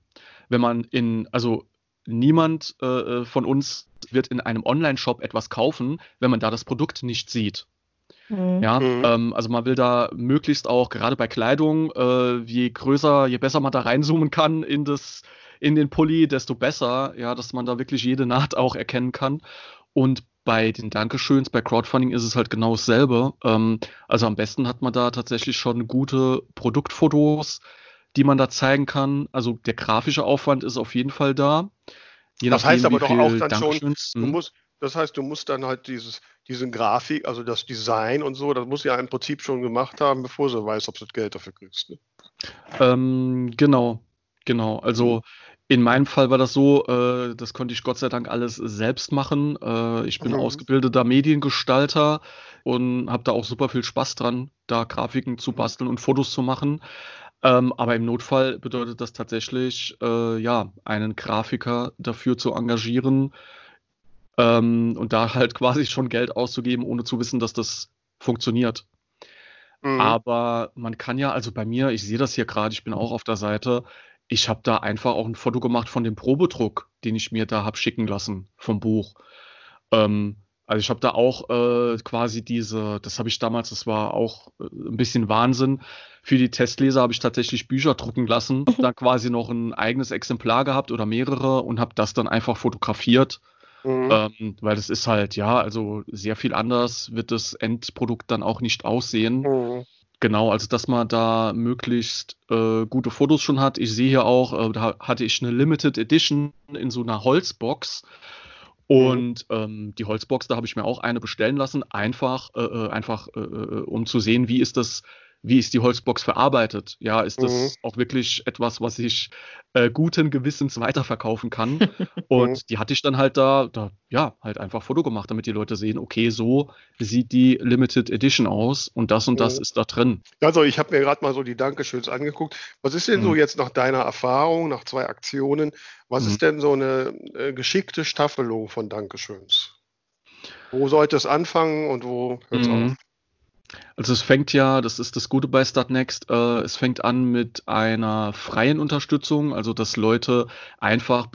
Wenn 0.49 0.61
man 0.61 0.85
in, 0.85 1.29
also 1.33 1.65
niemand 2.07 2.77
äh, 2.81 2.87
äh, 2.87 3.25
von 3.25 3.45
uns 3.45 3.89
wird 4.11 4.29
in 4.29 4.41
einem 4.41 4.65
Online-Shop 4.65 5.21
etwas 5.23 5.51
kaufen, 5.51 6.01
wenn 6.21 6.31
man 6.31 6.41
da 6.41 6.51
das 6.51 6.65
Produkt 6.65 7.03
nicht 7.03 7.31
sieht. 7.31 7.67
Mhm. 8.29 8.63
Ja, 8.63 8.81
mhm. 8.81 9.03
ähm, 9.05 9.33
also 9.35 9.49
man 9.49 9.65
will 9.65 9.75
da 9.75 10.11
möglichst 10.15 10.69
auch, 10.69 10.89
gerade 10.89 11.17
bei 11.17 11.29
Kleidung, 11.29 11.91
äh, 11.93 12.37
je 12.39 12.71
größer, 12.71 13.27
je 13.27 13.39
besser 13.39 13.61
man 13.61 13.73
da 13.73 13.81
reinzoomen 13.81 14.31
kann 14.31 14.63
in 14.63 14.85
das 14.85 15.23
in 15.59 15.75
den 15.75 15.89
Pulli, 15.89 16.29
desto 16.29 16.55
besser, 16.55 17.15
ja, 17.17 17.35
dass 17.35 17.55
man 17.55 17.65
da 17.65 17.79
wirklich 17.79 18.05
jede 18.05 18.27
Naht 18.27 18.57
auch 18.57 18.77
erkennen 18.77 19.13
kann. 19.13 19.41
Und 19.95 20.23
bei 20.45 20.71
den 20.71 20.91
Dankeschöns, 20.91 21.49
bei 21.49 21.63
Crowdfunding 21.63 22.13
ist 22.13 22.23
es 22.23 22.37
halt 22.37 22.51
genau 22.51 22.73
dasselbe. 22.73 23.33
Ähm, 23.43 23.81
also 24.07 24.27
am 24.27 24.37
besten 24.37 24.69
hat 24.69 24.83
man 24.83 24.93
da 24.93 25.11
tatsächlich 25.11 25.57
schon 25.57 25.89
gute 25.89 26.43
Produktfotos, 26.55 27.61
die 28.17 28.25
man 28.25 28.39
da 28.39 28.49
zeigen 28.49 28.87
kann. 28.87 29.29
Also 29.33 29.59
der 29.67 29.75
grafische 29.75 30.25
Aufwand 30.25 30.65
ist 30.65 30.77
auf 30.77 30.95
jeden 30.95 31.11
Fall 31.11 31.35
da. 31.35 31.71
Je 32.41 32.51
das 32.51 32.65
heißt 32.65 32.85
aber 32.85 32.99
doch 32.99 33.11
auch 33.11 33.39
dann 33.39 33.51
schon, 33.55 33.95
du 34.15 34.23
hm? 34.23 34.31
musst, 34.31 34.53
das 34.81 34.95
heißt, 34.95 35.17
du 35.17 35.23
musst 35.23 35.49
dann 35.49 35.65
halt 35.65 35.87
dieses, 35.87 36.21
diesen 36.49 36.71
Grafik, 36.71 37.27
also 37.27 37.43
das 37.43 37.65
Design 37.65 38.23
und 38.23 38.35
so, 38.35 38.53
das 38.53 38.67
muss 38.67 38.85
ja 38.85 38.95
im 38.97 39.09
Prinzip 39.09 39.43
schon 39.43 39.63
gemacht 39.63 40.01
haben, 40.01 40.23
bevor 40.23 40.51
du 40.51 40.65
weißt, 40.65 40.89
ob 40.89 40.99
du 40.99 41.05
das 41.05 41.13
Geld 41.13 41.35
dafür 41.35 41.53
kriegst. 41.53 41.91
Ne? 41.91 41.99
Ähm, 42.79 43.53
genau, 43.57 44.03
genau. 44.45 44.79
Also 44.79 45.23
in 45.69 45.83
meinem 45.83 46.07
Fall 46.07 46.31
war 46.31 46.39
das 46.39 46.53
so, 46.53 46.85
äh, 46.87 47.35
das 47.35 47.53
konnte 47.53 47.73
ich 47.75 47.83
Gott 47.83 47.99
sei 47.99 48.09
Dank 48.09 48.29
alles 48.29 48.57
selbst 48.57 49.13
machen. 49.13 49.57
Äh, 49.61 50.07
ich 50.07 50.21
bin 50.21 50.33
mhm. 50.33 50.41
ausgebildeter 50.41 51.05
Mediengestalter 51.05 52.21
und 52.63 53.11
habe 53.11 53.25
da 53.25 53.33
auch 53.33 53.45
super 53.45 53.69
viel 53.69 53.83
Spaß 53.83 54.15
dran, 54.15 54.51
da 54.67 54.85
Grafiken 54.85 55.39
zu 55.39 55.53
mhm. 55.53 55.57
basteln 55.57 55.89
und 55.89 56.01
Fotos 56.01 56.31
zu 56.31 56.43
machen. 56.43 56.83
Ähm, 57.43 57.73
aber 57.75 57.95
im 57.95 58.05
Notfall 58.05 58.59
bedeutet 58.59 59.01
das 59.01 59.13
tatsächlich, 59.13 59.97
äh, 60.03 60.39
ja, 60.39 60.73
einen 60.85 61.17
Grafiker 61.17 61.93
dafür 61.99 62.39
zu 62.39 62.53
engagieren 62.55 63.35
ähm, 64.39 64.97
und 64.97 65.13
da 65.13 65.35
halt 65.35 65.55
quasi 65.55 65.87
schon 65.87 66.09
Geld 66.09 66.37
auszugeben, 66.37 66.85
ohne 66.85 67.05
zu 67.05 67.19
wissen, 67.19 67.39
dass 67.39 67.53
das 67.53 67.91
funktioniert. 68.19 68.87
Mhm. 69.83 70.01
Aber 70.01 70.73
man 70.75 70.97
kann 70.99 71.19
ja, 71.19 71.33
also 71.33 71.53
bei 71.53 71.65
mir, 71.65 71.91
ich 71.91 72.03
sehe 72.03 72.19
das 72.19 72.35
hier 72.35 72.47
gerade, 72.47 72.73
ich 72.73 72.85
bin 72.85 72.95
auch 72.95 73.13
auf 73.13 73.25
der 73.25 73.37
Seite, 73.37 73.85
ich 74.29 74.49
habe 74.49 74.61
da 74.63 74.79
einfach 74.79 75.13
auch 75.13 75.27
ein 75.27 75.35
Foto 75.35 75.61
gemacht 75.61 75.89
von 75.89 76.03
dem 76.03 76.17
Probedruck, 76.17 76.91
den 77.05 77.15
ich 77.15 77.31
mir 77.31 77.47
da 77.47 77.65
habe 77.65 77.77
schicken 77.77 78.07
lassen 78.07 78.49
vom 78.57 78.81
Buch. 78.81 79.15
Ähm, 79.93 80.37
also 80.67 80.81
ich 80.81 80.91
habe 80.91 81.01
da 81.01 81.11
auch 81.11 81.49
äh, 81.49 81.97
quasi 81.99 82.45
diese, 82.45 82.99
das 83.01 83.19
habe 83.19 83.29
ich 83.29 83.39
damals, 83.39 83.71
das 83.71 83.87
war 83.87 84.15
auch 84.15 84.49
äh, 84.61 84.65
ein 84.65 84.97
bisschen 84.97 85.29
Wahnsinn. 85.29 85.81
Für 86.23 86.39
die 86.39 86.51
Testleser 86.51 87.03
habe 87.03 87.13
ich 87.13 87.21
tatsächlich 87.21 87.69
Bücher 87.69 87.95
drucken 87.95 88.27
lassen, 88.27 88.61
mhm. 88.61 88.75
dann 88.79 88.95
quasi 88.95 89.31
noch 89.31 89.49
ein 89.49 89.73
eigenes 89.73 90.11
Exemplar 90.11 90.65
gehabt 90.65 90.91
oder 90.91 91.07
mehrere 91.07 91.63
und 91.63 91.79
habe 91.79 91.95
das 91.95 92.15
dann 92.15 92.27
einfach 92.27 92.57
fotografiert. 92.57 93.41
Mhm. 93.85 94.09
Ähm, 94.11 94.57
weil 94.61 94.75
das 94.75 94.91
ist 94.91 95.07
halt, 95.07 95.37
ja, 95.37 95.57
also 95.57 96.03
sehr 96.09 96.35
viel 96.35 96.53
anders 96.53 97.13
wird 97.15 97.31
das 97.31 97.55
Endprodukt 97.55 98.29
dann 98.31 98.43
auch 98.43 98.61
nicht 98.61 98.85
aussehen. 98.85 99.43
Mhm. 99.43 99.85
Genau, 100.19 100.51
also 100.51 100.67
dass 100.67 100.89
man 100.89 101.07
da 101.07 101.53
möglichst 101.55 102.37
äh, 102.51 102.87
gute 102.87 103.11
Fotos 103.11 103.43
schon 103.43 103.61
hat. 103.61 103.79
Ich 103.79 103.95
sehe 103.95 104.09
hier 104.09 104.25
auch, 104.25 104.69
äh, 104.69 104.73
da 104.73 104.97
hatte 104.99 105.25
ich 105.25 105.43
eine 105.43 105.53
Limited 105.53 105.99
Edition 105.99 106.53
in 106.73 106.91
so 106.91 107.03
einer 107.03 107.23
Holzbox. 107.23 108.03
Mhm. 108.89 108.97
Und 108.97 109.47
ähm, 109.51 109.95
die 109.97 110.05
Holzbox, 110.05 110.47
da 110.47 110.57
habe 110.57 110.67
ich 110.67 110.77
mir 110.77 110.85
auch 110.85 111.01
eine 111.01 111.21
bestellen 111.21 111.57
lassen, 111.57 111.83
einfach, 111.91 112.51
äh, 112.55 112.61
äh 112.61 112.89
einfach, 112.91 113.29
äh, 113.35 113.41
äh, 113.41 113.83
um 113.85 114.07
zu 114.07 114.21
sehen, 114.21 114.49
wie 114.49 114.61
ist 114.61 114.77
das 114.77 115.03
wie 115.43 115.59
ist 115.59 115.75
die 115.75 115.79
Holzbox 115.79 116.23
verarbeitet? 116.23 116.97
Ja, 116.99 117.21
ist 117.21 117.43
das 117.43 117.53
mhm. 117.53 117.71
auch 117.83 117.97
wirklich 117.97 118.43
etwas, 118.47 118.81
was 118.81 118.99
ich 118.99 119.31
äh, 119.75 119.91
guten 119.91 120.31
Gewissens 120.31 120.81
weiterverkaufen 120.81 121.51
kann? 121.51 121.79
und 122.29 122.51
mhm. 122.51 122.61
die 122.69 122.79
hatte 122.79 122.93
ich 122.93 123.03
dann 123.03 123.17
halt 123.17 123.37
da, 123.37 123.69
da, 123.73 123.93
ja, 124.09 124.37
halt 124.43 124.59
einfach 124.59 124.83
Foto 124.83 125.03
gemacht, 125.03 125.31
damit 125.31 125.47
die 125.47 125.53
Leute 125.53 125.77
sehen, 125.77 125.99
okay, 125.99 126.31
so 126.31 126.73
sieht 126.99 127.33
die 127.33 127.59
Limited 127.63 128.11
Edition 128.11 128.47
aus 128.47 128.89
und 128.89 129.11
das 129.11 129.29
und 129.29 129.35
mhm. 129.35 129.39
das 129.39 129.59
ist 129.59 129.77
da 129.77 129.85
drin. 129.85 130.23
Also 130.41 130.65
ich 130.65 130.79
habe 130.79 130.95
mir 130.95 131.01
gerade 131.01 131.25
mal 131.25 131.35
so 131.35 131.43
die 131.43 131.57
Dankeschöns 131.57 132.09
angeguckt. 132.09 132.57
Was 132.83 132.95
ist 132.95 133.09
denn 133.09 133.23
so 133.23 133.31
mhm. 133.31 133.37
jetzt 133.37 133.57
nach 133.57 133.71
deiner 133.71 134.01
Erfahrung, 134.01 134.69
nach 134.69 134.85
zwei 134.85 135.07
Aktionen, 135.07 135.73
was 136.09 136.27
ist 136.27 136.43
mhm. 136.43 136.47
denn 136.47 136.61
so 136.61 136.73
eine 136.73 137.15
äh, 137.35 137.53
geschickte 137.53 138.05
Staffelung 138.05 138.69
von 138.69 138.89
Dankeschöns? 138.89 139.75
Wo 140.73 140.89
sollte 140.89 141.17
es 141.17 141.27
anfangen 141.27 141.91
und 141.91 142.05
wo 142.05 142.41
hört 142.51 142.63
es 142.63 142.69
auf? 142.69 142.97
Also 143.97 144.13
es 144.13 144.23
fängt 144.23 144.53
ja, 144.53 144.81
das 144.81 144.99
ist 144.99 145.17
das 145.17 145.29
Gute 145.29 145.49
bei 145.49 145.65
Startnext, 145.65 146.31
äh, 146.31 146.61
es 146.61 146.77
fängt 146.77 147.05
an 147.05 147.25
mit 147.25 147.63
einer 147.67 148.33
freien 148.33 148.79
Unterstützung, 148.79 149.55
also 149.55 149.73
dass 149.73 149.97
Leute 149.97 150.47
einfach 150.79 151.29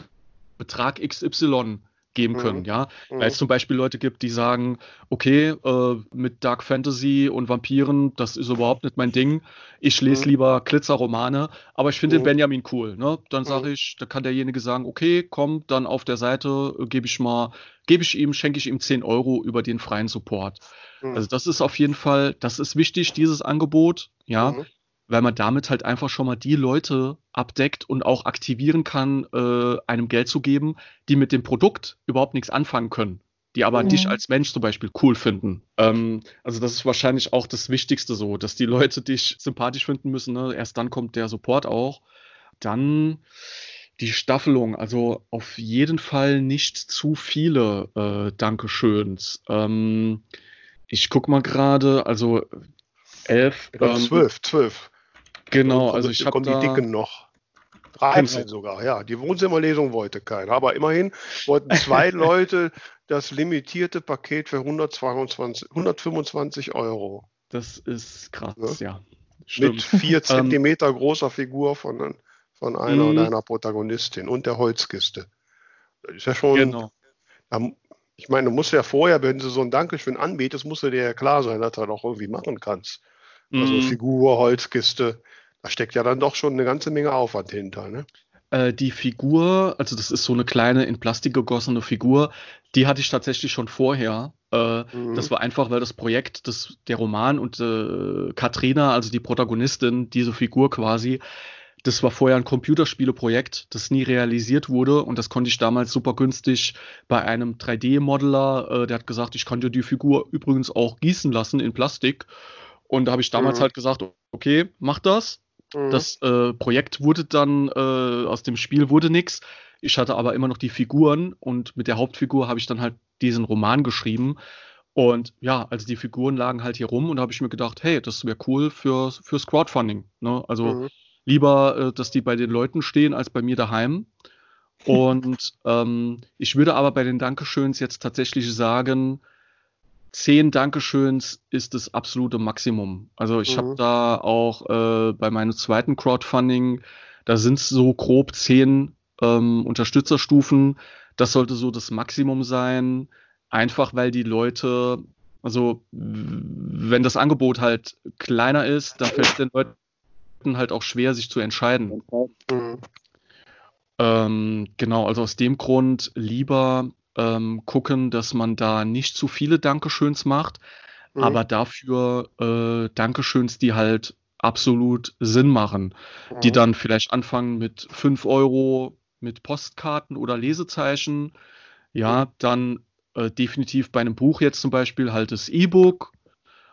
Betrag 0.57 1.01
XY 1.01 1.79
geben 2.13 2.35
können, 2.35 2.59
Mhm. 2.59 2.65
ja. 2.65 2.87
Mhm. 3.09 3.19
Weil 3.19 3.27
es 3.27 3.37
zum 3.37 3.47
Beispiel 3.47 3.75
Leute 3.77 3.97
gibt, 3.99 4.21
die 4.21 4.29
sagen, 4.29 4.77
okay, 5.09 5.49
äh, 5.63 5.95
mit 6.13 6.43
Dark 6.43 6.63
Fantasy 6.63 7.29
und 7.29 7.49
Vampiren, 7.49 8.13
das 8.15 8.37
ist 8.37 8.49
überhaupt 8.49 8.83
nicht 8.83 8.97
mein 8.97 9.11
Ding. 9.11 9.41
Ich 9.79 10.01
lese 10.01 10.25
Mhm. 10.25 10.29
lieber 10.29 10.61
Glitzerromane, 10.61 11.49
aber 11.73 11.89
ich 11.89 11.99
finde 11.99 12.17
den 12.17 12.21
Mhm. 12.21 12.25
Benjamin 12.25 12.63
cool, 12.71 12.97
ne? 12.97 13.19
Dann 13.29 13.45
sage 13.45 13.67
Mhm. 13.67 13.73
ich, 13.73 13.95
da 13.99 14.05
kann 14.05 14.23
derjenige 14.23 14.59
sagen, 14.59 14.85
okay, 14.85 15.23
komm, 15.23 15.63
dann 15.67 15.85
auf 15.87 16.03
der 16.05 16.17
Seite 16.17 16.73
äh, 16.79 16.85
gebe 16.85 17.07
ich 17.07 17.19
mal, 17.19 17.51
gebe 17.87 18.03
ich 18.03 18.17
ihm, 18.17 18.33
schenke 18.33 18.57
ich 18.59 18.67
ihm 18.67 18.79
10 18.79 19.03
Euro 19.03 19.43
über 19.43 19.63
den 19.63 19.79
freien 19.79 20.07
Support. 20.07 20.59
Mhm. 21.01 21.15
Also 21.15 21.27
das 21.27 21.47
ist 21.47 21.61
auf 21.61 21.77
jeden 21.79 21.95
Fall, 21.95 22.35
das 22.39 22.59
ist 22.59 22.75
wichtig, 22.75 23.13
dieses 23.13 23.41
Angebot, 23.41 24.09
ja 24.25 24.51
Mhm. 24.51 24.65
Weil 25.11 25.21
man 25.21 25.35
damit 25.35 25.69
halt 25.69 25.83
einfach 25.83 26.09
schon 26.09 26.25
mal 26.25 26.37
die 26.37 26.55
Leute 26.55 27.17
abdeckt 27.33 27.87
und 27.89 28.05
auch 28.05 28.25
aktivieren 28.25 28.83
kann, 28.85 29.25
äh, 29.33 29.75
einem 29.85 30.07
Geld 30.07 30.29
zu 30.29 30.39
geben, 30.39 30.75
die 31.09 31.17
mit 31.17 31.33
dem 31.33 31.43
Produkt 31.43 31.97
überhaupt 32.05 32.33
nichts 32.33 32.49
anfangen 32.49 32.89
können, 32.89 33.19
die 33.55 33.65
aber 33.65 33.83
Mhm. 33.83 33.89
dich 33.89 34.09
als 34.09 34.29
Mensch 34.29 34.53
zum 34.53 34.61
Beispiel 34.61 34.89
cool 35.01 35.15
finden. 35.15 35.63
Ähm, 35.77 36.21
also 36.43 36.61
das 36.61 36.71
ist 36.71 36.85
wahrscheinlich 36.85 37.33
auch 37.33 37.45
das 37.45 37.69
Wichtigste 37.69 38.15
so, 38.15 38.37
dass 38.37 38.55
die 38.55 38.65
Leute 38.65 39.01
dich 39.01 39.35
sympathisch 39.37 39.85
finden 39.85 40.11
müssen. 40.11 40.33
Ne? 40.33 40.55
Erst 40.55 40.77
dann 40.77 40.89
kommt 40.89 41.17
der 41.17 41.27
Support 41.27 41.65
auch. 41.65 42.01
Dann 42.61 43.17
die 43.99 44.13
Staffelung, 44.13 44.75
also 44.75 45.25
auf 45.29 45.57
jeden 45.57 45.99
Fall 45.99 46.41
nicht 46.41 46.77
zu 46.77 47.15
viele 47.15 47.89
äh, 47.95 48.31
Dankeschöns. 48.37 49.43
Ähm, 49.49 50.23
ich 50.87 51.09
guck 51.09 51.27
mal 51.27 51.41
gerade, 51.41 52.05
also 52.05 52.45
elf. 53.25 53.69
Ich 53.73 53.79
glaube, 53.79 53.95
ähm, 53.95 54.01
zwölf, 54.01 54.41
zwölf. 54.41 54.90
Genau, 55.51 55.91
also 55.91 56.09
ich 56.09 56.25
habe 56.25 56.41
da, 56.41 56.59
die 56.59 56.67
Dicken 56.67 56.91
noch. 56.91 57.29
13 57.93 58.25
Genau. 58.41 58.47
sogar, 58.47 58.83
ja. 58.83 59.03
Die 59.03 59.19
Wohnzimmerlesung 59.19 59.91
wollte 59.93 60.21
keiner. 60.21 60.53
Aber 60.53 60.75
immerhin 60.75 61.11
wollten 61.45 61.69
zwei 61.75 62.09
Leute 62.09 62.71
das 63.07 63.31
limitierte 63.31 64.01
Paket 64.01 64.49
für 64.49 64.57
122, 64.59 65.69
125 65.71 66.73
Euro. 66.73 67.25
das 67.49 67.77
ist 67.77 68.31
krass, 68.31 68.79
Ja. 68.79 69.01
ja. 69.59 69.69
Mit 69.69 69.81
vier 69.81 70.23
Zentimeter 70.23 70.91
großer 70.91 71.29
Figur 71.29 71.75
von, 71.75 72.15
von 72.53 72.75
einer 72.77 73.03
Mhm. 73.03 73.09
oder 73.11 73.25
einer 73.27 73.41
Protagonistin 73.41 74.29
und 74.29 74.45
der 74.45 74.57
Holzkiste. 74.57 75.27
Das 76.03 76.15
ist 76.15 76.25
ja 76.25 76.33
schon. 76.33 76.55
Genau. 76.55 76.91
Ich 78.15 78.29
meine, 78.29 78.45
du 78.49 78.51
musst 78.55 78.71
ja 78.71 78.83
vorher, 78.83 79.21
wenn 79.23 79.39
du 79.39 79.49
so 79.49 79.61
ein 79.61 79.71
Dankeschön 79.71 80.15
anbietest, 80.15 80.63
musst 80.65 80.83
du 80.83 80.89
dir 80.91 81.03
ja 81.03 81.13
klar 81.13 81.43
sein, 81.43 81.59
dass 81.59 81.71
du 81.73 81.81
das 81.81 81.89
auch 81.89 82.03
irgendwie 82.05 82.27
machen 82.27 82.59
kannst. 82.59 83.01
Also 83.51 83.73
Mhm. 83.75 83.81
Figur, 83.81 84.37
Holzkiste, 84.37 85.21
da 85.63 85.69
steckt 85.69 85.95
ja 85.95 86.03
dann 86.03 86.19
doch 86.19 86.35
schon 86.35 86.53
eine 86.53 86.65
ganze 86.65 86.91
Menge 86.91 87.13
Aufwand 87.13 87.51
hinter. 87.51 87.87
Ne? 87.89 88.05
Äh, 88.49 88.73
die 88.73 88.91
Figur, 88.91 89.75
also 89.77 89.95
das 89.95 90.11
ist 90.11 90.23
so 90.23 90.33
eine 90.33 90.45
kleine 90.45 90.85
in 90.85 90.99
Plastik 90.99 91.33
gegossene 91.33 91.81
Figur, 91.81 92.31
die 92.75 92.87
hatte 92.87 93.01
ich 93.01 93.09
tatsächlich 93.09 93.51
schon 93.51 93.67
vorher. 93.67 94.33
Äh, 94.51 94.83
Mhm. 94.93 95.15
Das 95.15 95.31
war 95.31 95.39
einfach, 95.39 95.69
weil 95.69 95.79
das 95.79 95.93
Projekt, 95.93 96.47
das, 96.47 96.77
der 96.87 96.97
Roman 96.97 97.39
und 97.39 97.59
äh, 97.59 98.33
Katrina, 98.33 98.93
also 98.93 99.09
die 99.09 99.19
Protagonistin, 99.21 100.09
diese 100.09 100.33
Figur 100.33 100.69
quasi, 100.69 101.19
das 101.83 102.03
war 102.03 102.11
vorher 102.11 102.37
ein 102.37 102.43
Computerspieleprojekt, 102.43 103.73
das 103.73 103.89
nie 103.91 104.03
realisiert 104.03 104.69
wurde 104.69 105.03
und 105.03 105.17
das 105.17 105.29
konnte 105.29 105.47
ich 105.47 105.57
damals 105.57 105.91
super 105.91 106.15
günstig 106.15 106.73
bei 107.07 107.21
einem 107.23 107.57
3D-Modeler, 107.57 108.83
äh, 108.83 108.87
der 108.87 108.95
hat 108.95 109.07
gesagt, 109.07 109.35
ich 109.35 109.45
kann 109.45 109.61
dir 109.61 109.69
die 109.69 109.81
Figur 109.83 110.27
übrigens 110.31 110.69
auch 110.69 110.99
gießen 110.99 111.31
lassen 111.31 111.59
in 111.59 111.73
Plastik. 111.73 112.25
Und 112.87 113.05
da 113.05 113.13
habe 113.13 113.21
ich 113.21 113.31
damals 113.31 113.57
Mhm. 113.59 113.61
halt 113.63 113.73
gesagt, 113.73 114.03
okay, 114.31 114.69
mach 114.79 114.99
das. 114.99 115.39
Mhm. 115.73 115.91
Das 115.91 116.21
äh, 116.21 116.53
Projekt 116.53 117.01
wurde 117.01 117.25
dann, 117.25 117.69
äh, 117.69 117.71
aus 118.27 118.43
dem 118.43 118.57
Spiel 118.57 118.89
wurde 118.89 119.09
nichts. 119.09 119.41
Ich 119.81 119.97
hatte 119.97 120.15
aber 120.15 120.33
immer 120.33 120.47
noch 120.47 120.57
die 120.57 120.69
Figuren 120.69 121.33
und 121.39 121.75
mit 121.75 121.87
der 121.87 121.97
Hauptfigur 121.97 122.47
habe 122.47 122.59
ich 122.59 122.65
dann 122.67 122.81
halt 122.81 122.95
diesen 123.21 123.45
Roman 123.45 123.83
geschrieben. 123.83 124.35
Und 124.93 125.33
ja, 125.39 125.67
also 125.69 125.85
die 125.85 125.95
Figuren 125.95 126.35
lagen 126.37 126.63
halt 126.63 126.77
hier 126.77 126.87
rum 126.87 127.09
und 127.09 127.17
da 127.17 127.21
habe 127.21 127.31
ich 127.31 127.41
mir 127.41 127.49
gedacht, 127.49 127.83
hey, 127.83 128.01
das 128.01 128.25
wäre 128.25 128.37
cool 128.47 128.69
für, 128.69 129.11
fürs 129.11 129.47
Crowdfunding. 129.47 130.05
Ne? 130.19 130.43
Also 130.47 130.79
Mhm. 130.81 130.89
lieber, 131.25 131.77
äh, 131.77 131.93
dass 131.93 132.11
die 132.11 132.21
bei 132.21 132.35
den 132.35 132.49
Leuten 132.49 132.81
stehen, 132.81 133.13
als 133.13 133.29
bei 133.29 133.41
mir 133.41 133.55
daheim. 133.55 134.07
Und 134.85 135.53
ähm, 135.65 136.21
ich 136.37 136.55
würde 136.55 136.73
aber 136.73 136.91
bei 136.91 137.03
den 137.03 137.19
Dankeschöns 137.19 137.79
jetzt 137.79 138.01
tatsächlich 138.01 138.53
sagen, 138.53 139.21
zehn 140.11 140.51
Dankeschöns 140.51 141.43
ist 141.49 141.73
das 141.73 141.93
absolute 141.93 142.37
Maximum. 142.37 143.09
Also 143.15 143.41
ich 143.41 143.55
Mhm. 143.55 143.61
habe 143.61 143.75
da 143.75 144.15
auch 144.15 144.69
äh, 144.69 145.13
bei 145.13 145.31
meinem 145.31 145.53
zweiten 145.53 145.95
Crowdfunding, 145.95 146.81
da 147.25 147.37
sind 147.37 147.59
es 147.59 147.69
so 147.69 147.93
grob 147.93 148.35
zehn 148.35 148.95
ähm, 149.21 149.65
Unterstützerstufen. 149.65 150.79
Das 151.15 151.31
sollte 151.31 151.55
so 151.55 151.71
das 151.71 151.91
Maximum 151.91 152.43
sein, 152.43 153.07
einfach 153.49 153.93
weil 153.93 154.11
die 154.11 154.23
Leute, 154.23 154.97
also 155.41 155.83
wenn 155.91 157.03
das 157.03 157.17
Angebot 157.17 157.59
halt 157.59 157.97
kleiner 158.17 158.65
ist, 158.65 158.99
dann 158.99 159.09
fällt 159.09 159.27
es 159.27 159.35
den 159.35 159.49
Leuten 159.53 160.57
halt 160.57 160.71
auch 160.71 160.81
schwer, 160.81 161.13
sich 161.13 161.29
zu 161.29 161.39
entscheiden. 161.39 162.01
Mhm. 162.49 162.79
Ähm, 163.99 164.67
genau, 164.77 165.05
also 165.05 165.21
aus 165.21 165.35
dem 165.35 165.57
Grund 165.57 166.11
lieber 166.15 166.89
ähm, 167.17 167.61
gucken, 167.65 168.11
dass 168.11 168.33
man 168.33 168.55
da 168.55 168.85
nicht 168.85 169.15
zu 169.17 169.27
viele 169.27 169.59
Dankeschöns 169.59 170.25
macht, 170.25 170.59
Mhm. 171.15 171.21
aber 171.23 171.43
dafür 171.43 172.29
äh, 172.39 172.89
Dankeschöns, 172.95 173.57
die 173.59 173.73
halt 173.73 174.15
absolut 174.39 175.15
Sinn 175.19 175.47
machen, 175.47 175.95
die 176.43 176.51
Mhm. 176.51 176.53
dann 176.53 176.73
vielleicht 176.73 177.13
anfangen 177.13 177.57
mit 177.57 177.87
5 177.91 178.25
Euro 178.25 178.97
mit 179.19 179.43
Postkarten 179.43 180.17
oder 180.17 180.37
Lesezeichen. 180.37 181.33
Ja, 181.93 182.31
dann 182.39 182.79
äh, 183.15 183.31
definitiv 183.31 183.91
bei 183.91 184.01
einem 184.01 184.15
Buch 184.15 184.41
jetzt 184.41 184.61
zum 184.61 184.71
Beispiel 184.71 185.13
halt 185.13 185.31
das 185.31 185.49
E-Book 185.49 186.13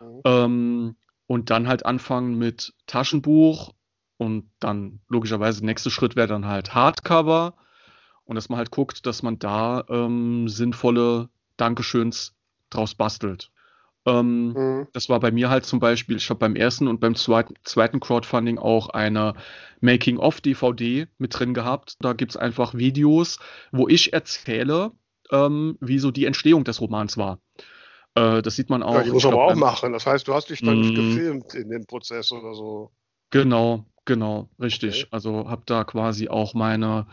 Mhm. 0.01 0.21
ähm, 0.25 0.95
und 1.27 1.49
dann 1.49 1.67
halt 1.67 1.85
anfangen 1.85 2.37
mit 2.37 2.73
Taschenbuch 2.87 3.73
und 4.17 4.49
dann 4.59 4.99
logischerweise 5.07 5.61
der 5.61 5.67
nächste 5.67 5.91
Schritt 5.91 6.15
wäre 6.15 6.27
dann 6.27 6.45
halt 6.47 6.73
Hardcover 6.73 7.55
und 8.29 8.35
dass 8.35 8.47
man 8.47 8.59
halt 8.59 8.69
guckt, 8.69 9.07
dass 9.07 9.23
man 9.23 9.39
da 9.39 9.83
ähm, 9.89 10.47
sinnvolle 10.47 11.29
Dankeschöns 11.57 12.35
draus 12.69 12.93
bastelt. 12.93 13.49
Ähm, 14.05 14.53
Mhm. 14.55 14.87
das 14.93 15.09
war 15.09 15.19
bei 15.19 15.31
mir 15.31 15.49
halt 15.49 15.65
zum 15.65 15.79
Beispiel, 15.79 16.17
ich 16.17 16.29
habe 16.29 16.37
beim 16.39 16.55
ersten 16.55 16.87
und 16.87 16.99
beim 16.99 17.15
zweiten, 17.15 17.55
zweiten 17.63 17.99
Crowdfunding 17.99 18.59
auch 18.59 18.89
eine 18.89 19.33
Making-of-DVD 19.81 21.07
mit 21.17 21.39
drin 21.39 21.55
gehabt. 21.55 21.95
Da 22.01 22.13
gibt 22.13 22.33
es 22.33 22.37
einfach 22.37 22.75
Videos, 22.75 23.39
wo 23.71 23.87
ich 23.87 24.13
erzähle, 24.13 24.91
ähm, 25.31 25.77
wie 25.81 25.97
so 25.97 26.11
die 26.11 26.25
Entstehung 26.25 26.63
des 26.63 26.81
Romans 26.81 27.17
war. 27.17 27.39
Äh, 28.13 28.43
das 28.43 28.55
sieht 28.55 28.69
man 28.69 28.83
auch. 28.83 28.93
Ja, 28.93 29.03
die 29.03 29.11
muss 29.11 29.23
man 29.23 29.33
aber 29.33 29.45
auch 29.45 29.55
machen. 29.55 29.91
Das 29.91 30.05
heißt, 30.05 30.27
du 30.27 30.35
hast 30.35 30.51
dich 30.51 30.61
dann 30.61 30.77
nicht 30.77 30.93
Mhm. 30.93 30.97
gefilmt 30.97 31.55
in 31.55 31.69
dem 31.69 31.87
Prozess 31.87 32.31
oder 32.31 32.53
so. 32.53 32.91
Genau, 33.31 33.85
genau, 34.05 34.49
richtig. 34.59 35.01
Okay. 35.01 35.07
Also 35.09 35.49
habe 35.49 35.63
da 35.65 35.83
quasi 35.83 36.29
auch 36.29 36.53
meine 36.53 37.07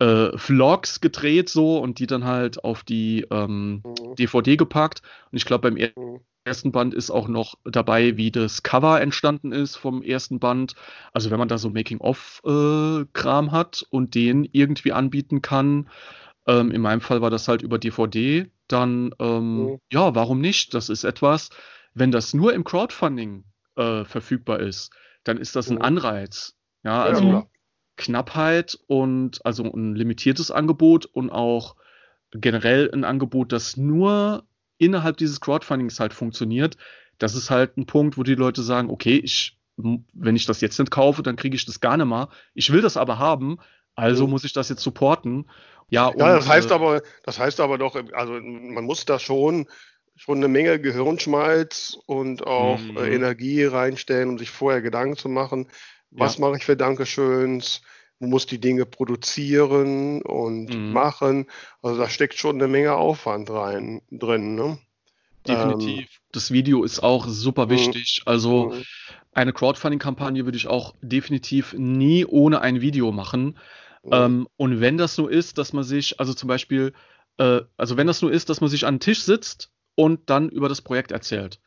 äh, 0.00 0.36
Vlogs 0.36 1.00
gedreht 1.00 1.48
so 1.48 1.78
und 1.78 1.98
die 1.98 2.06
dann 2.06 2.24
halt 2.24 2.64
auf 2.64 2.82
die 2.84 3.26
ähm, 3.30 3.84
Mhm. 3.84 4.14
DVD 4.18 4.56
gepackt. 4.56 5.02
Und 5.30 5.36
ich 5.36 5.44
glaube, 5.44 5.62
beim 5.70 5.76
er 5.76 5.92
Mhm. 5.96 6.24
ersten 6.46 6.72
Band 6.72 6.92
ist 6.94 7.10
auch 7.10 7.28
noch 7.28 7.54
dabei, 7.64 8.16
wie 8.18 8.30
das 8.30 8.62
Cover 8.62 9.00
entstanden 9.00 9.52
ist 9.52 9.76
vom 9.76 10.02
ersten 10.02 10.40
Band. 10.40 10.74
Also 11.12 11.30
wenn 11.30 11.38
man 11.38 11.48
da 11.48 11.56
so 11.58 11.70
Making-of-Kram 11.70 13.52
hat 13.52 13.86
und 13.90 14.14
den 14.14 14.44
irgendwie 14.52 14.92
anbieten 14.92 15.40
kann. 15.42 15.88
Ähm, 16.46 16.70
in 16.70 16.80
meinem 16.82 17.00
Fall 17.00 17.22
war 17.22 17.30
das 17.30 17.48
halt 17.48 17.62
über 17.62 17.78
DVD. 17.78 18.50
Dann, 18.68 19.14
ähm, 19.20 19.74
Mhm. 19.74 19.78
ja, 19.92 20.14
warum 20.14 20.40
nicht? 20.40 20.74
Das 20.74 20.88
ist 20.88 21.04
etwas, 21.04 21.50
wenn 21.94 22.10
das 22.10 22.34
nur 22.34 22.52
im 22.54 22.64
Crowdfunding 22.64 23.44
äh, 23.76 24.04
verfügbar 24.04 24.60
ist, 24.60 24.92
dann 25.24 25.38
ist 25.38 25.56
das 25.56 25.70
ein 25.70 25.76
Mhm. 25.76 25.82
Anreiz. 25.82 26.54
Ja, 26.82 27.02
also. 27.04 27.48
Knappheit 27.96 28.78
und 28.86 29.44
also 29.46 29.64
ein 29.64 29.94
limitiertes 29.94 30.50
Angebot 30.50 31.06
und 31.06 31.30
auch 31.30 31.76
generell 32.32 32.90
ein 32.92 33.04
Angebot, 33.04 33.52
das 33.52 33.76
nur 33.76 34.44
innerhalb 34.78 35.16
dieses 35.16 35.40
Crowdfundings 35.40 36.00
halt 36.00 36.12
funktioniert. 36.14 36.76
Das 37.18 37.34
ist 37.36 37.50
halt 37.50 37.76
ein 37.76 37.86
Punkt, 37.86 38.18
wo 38.18 38.24
die 38.24 38.34
Leute 38.34 38.62
sagen, 38.62 38.90
okay, 38.90 39.16
ich, 39.16 39.56
wenn 39.76 40.36
ich 40.36 40.46
das 40.46 40.60
jetzt 40.60 40.78
nicht 40.78 40.90
kaufe, 40.90 41.22
dann 41.22 41.36
kriege 41.36 41.54
ich 41.56 41.64
das 41.64 41.80
gar 41.80 41.96
nicht 41.96 42.06
mehr. 42.06 42.28
Ich 42.54 42.72
will 42.72 42.82
das 42.82 42.96
aber 42.96 43.18
haben, 43.18 43.58
also 43.94 44.24
Mhm. 44.24 44.30
muss 44.30 44.44
ich 44.44 44.52
das 44.52 44.68
jetzt 44.68 44.82
supporten. 44.82 45.48
Ja, 45.90 46.08
Ja, 46.08 46.12
und, 46.26 46.36
das 46.36 46.48
heißt 46.48 46.70
äh, 46.70 46.74
aber, 46.74 47.02
das 47.22 47.38
heißt 47.38 47.60
aber 47.60 47.78
doch, 47.78 47.96
also 48.12 48.32
man 48.40 48.84
muss 48.84 49.04
da 49.04 49.18
schon, 49.18 49.68
schon 50.16 50.38
eine 50.38 50.48
Menge 50.48 50.80
Gehirnschmalz 50.80 51.96
und 52.06 52.46
auch 52.46 52.90
Mhm. 52.90 52.96
äh, 52.96 53.14
Energie 53.14 53.64
reinstellen, 53.64 54.28
um 54.30 54.38
sich 54.38 54.50
vorher 54.50 54.82
Gedanken 54.82 55.16
zu 55.16 55.28
machen, 55.28 55.68
was 56.14 56.38
Ja. 56.38 56.46
mache 56.46 56.56
ich 56.58 56.64
für 56.64 56.76
Dankeschöns, 56.76 57.82
man 58.20 58.30
muss 58.30 58.46
die 58.46 58.60
Dinge 58.60 58.86
produzieren 58.86 60.22
und 60.22 60.74
Mhm. 60.74 60.92
machen. 60.92 61.46
Also 61.82 62.00
da 62.00 62.08
steckt 62.08 62.34
schon 62.34 62.56
eine 62.56 62.68
Menge 62.68 62.94
Aufwand 62.94 63.50
rein 63.50 64.00
drin. 64.10 64.54
Ne? 64.54 64.78
definitiv. 65.46 66.20
das 66.32 66.50
Video 66.50 66.84
ist 66.84 67.00
auch 67.00 67.26
super 67.28 67.66
Mhm. 67.66 67.70
wichtig. 67.70 68.22
Also 68.24 68.72
Mhm. 68.72 68.84
eine 69.32 69.52
Crowdfunding-Kampagne 69.52 70.44
würde 70.46 70.56
ich 70.56 70.68
auch 70.68 70.94
definitiv 71.02 71.74
nie 71.74 72.24
ohne 72.24 72.60
ein 72.60 72.80
Video 72.80 73.12
machen. 73.12 73.58
Mhm. 74.04 74.12
Ähm, 74.12 74.48
und 74.56 74.80
wenn 74.80 74.96
das 74.96 75.14
so 75.14 75.28
ist, 75.28 75.58
dass 75.58 75.72
man 75.72 75.84
sich, 75.84 76.18
also 76.20 76.32
zum 76.34 76.48
Beispiel 76.48 76.92
äh, 77.38 77.60
also 77.76 77.96
wenn 77.96 78.06
das 78.06 78.22
nur 78.22 78.32
ist, 78.32 78.48
dass 78.48 78.60
man 78.60 78.70
sich 78.70 78.86
an 78.86 78.94
den 78.96 79.00
Tisch 79.00 79.22
sitzt 79.22 79.70
und 79.96 80.30
dann 80.30 80.48
über 80.48 80.68
das 80.68 80.82
Projekt 80.82 81.12
erzählt. 81.12 81.60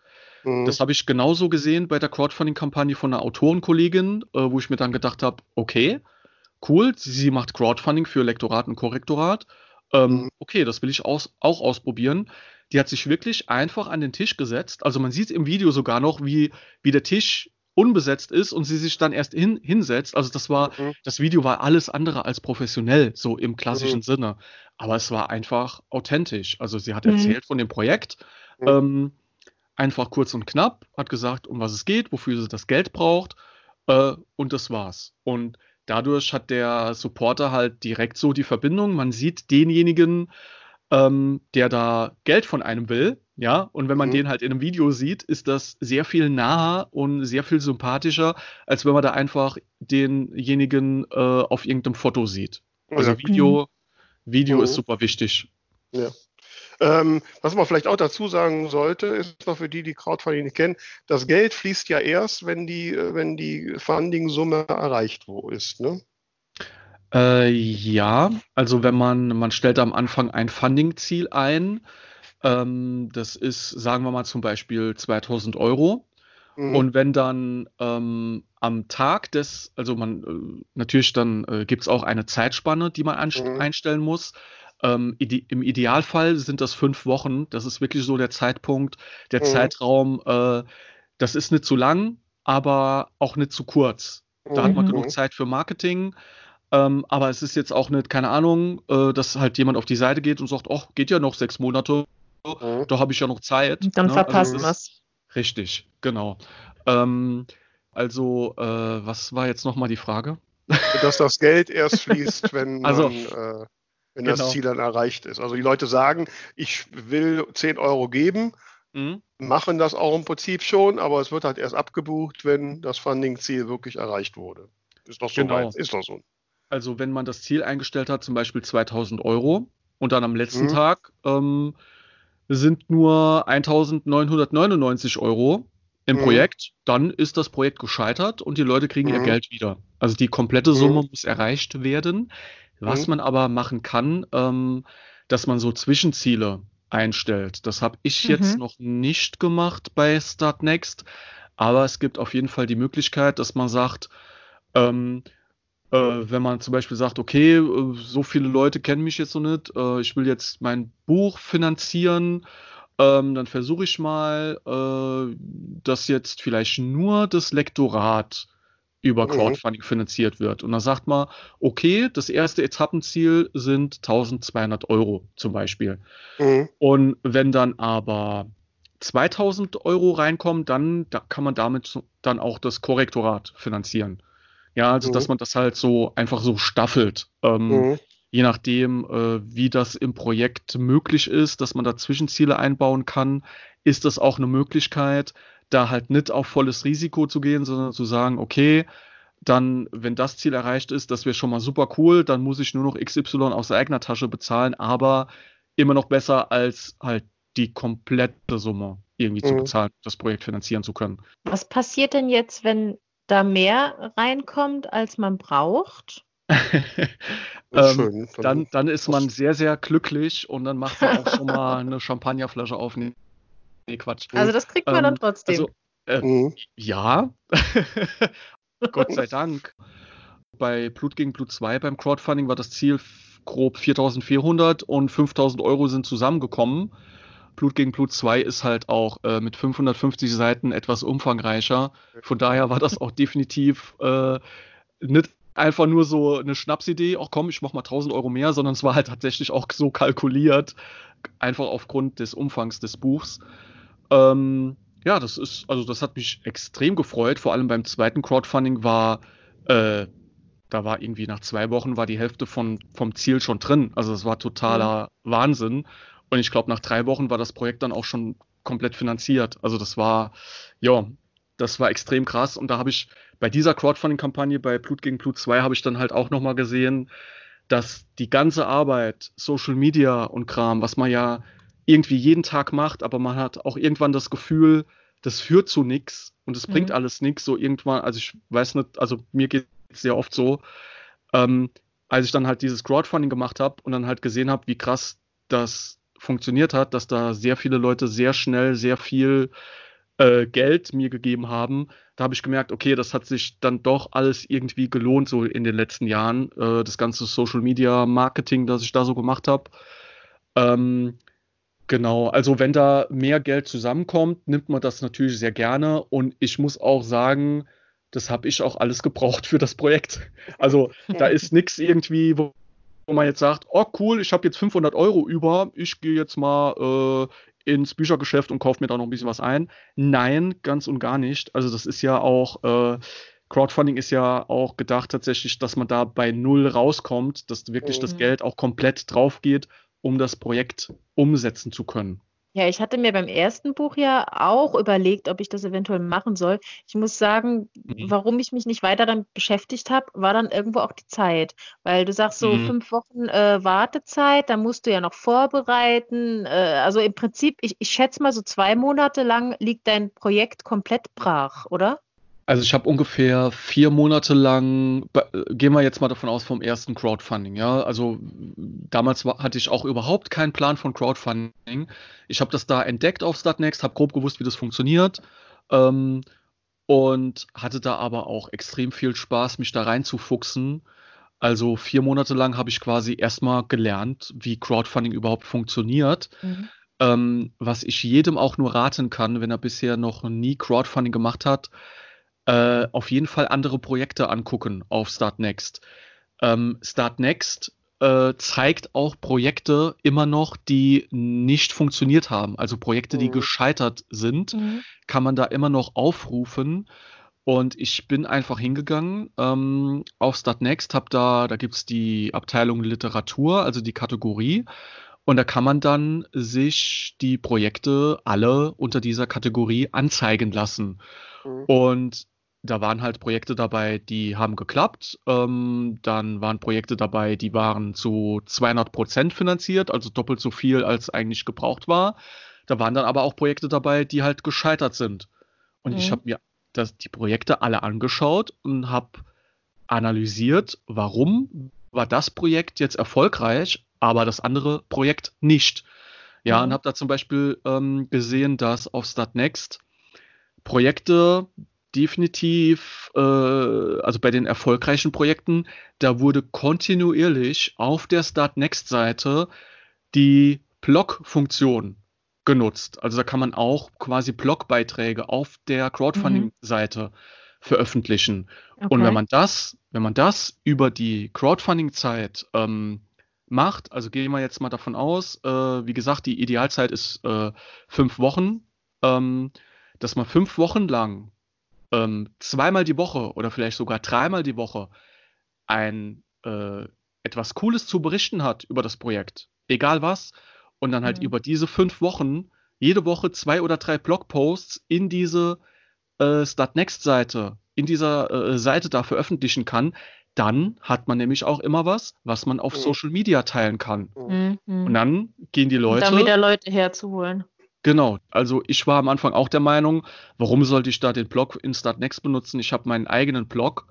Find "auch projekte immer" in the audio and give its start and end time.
398.96-400.26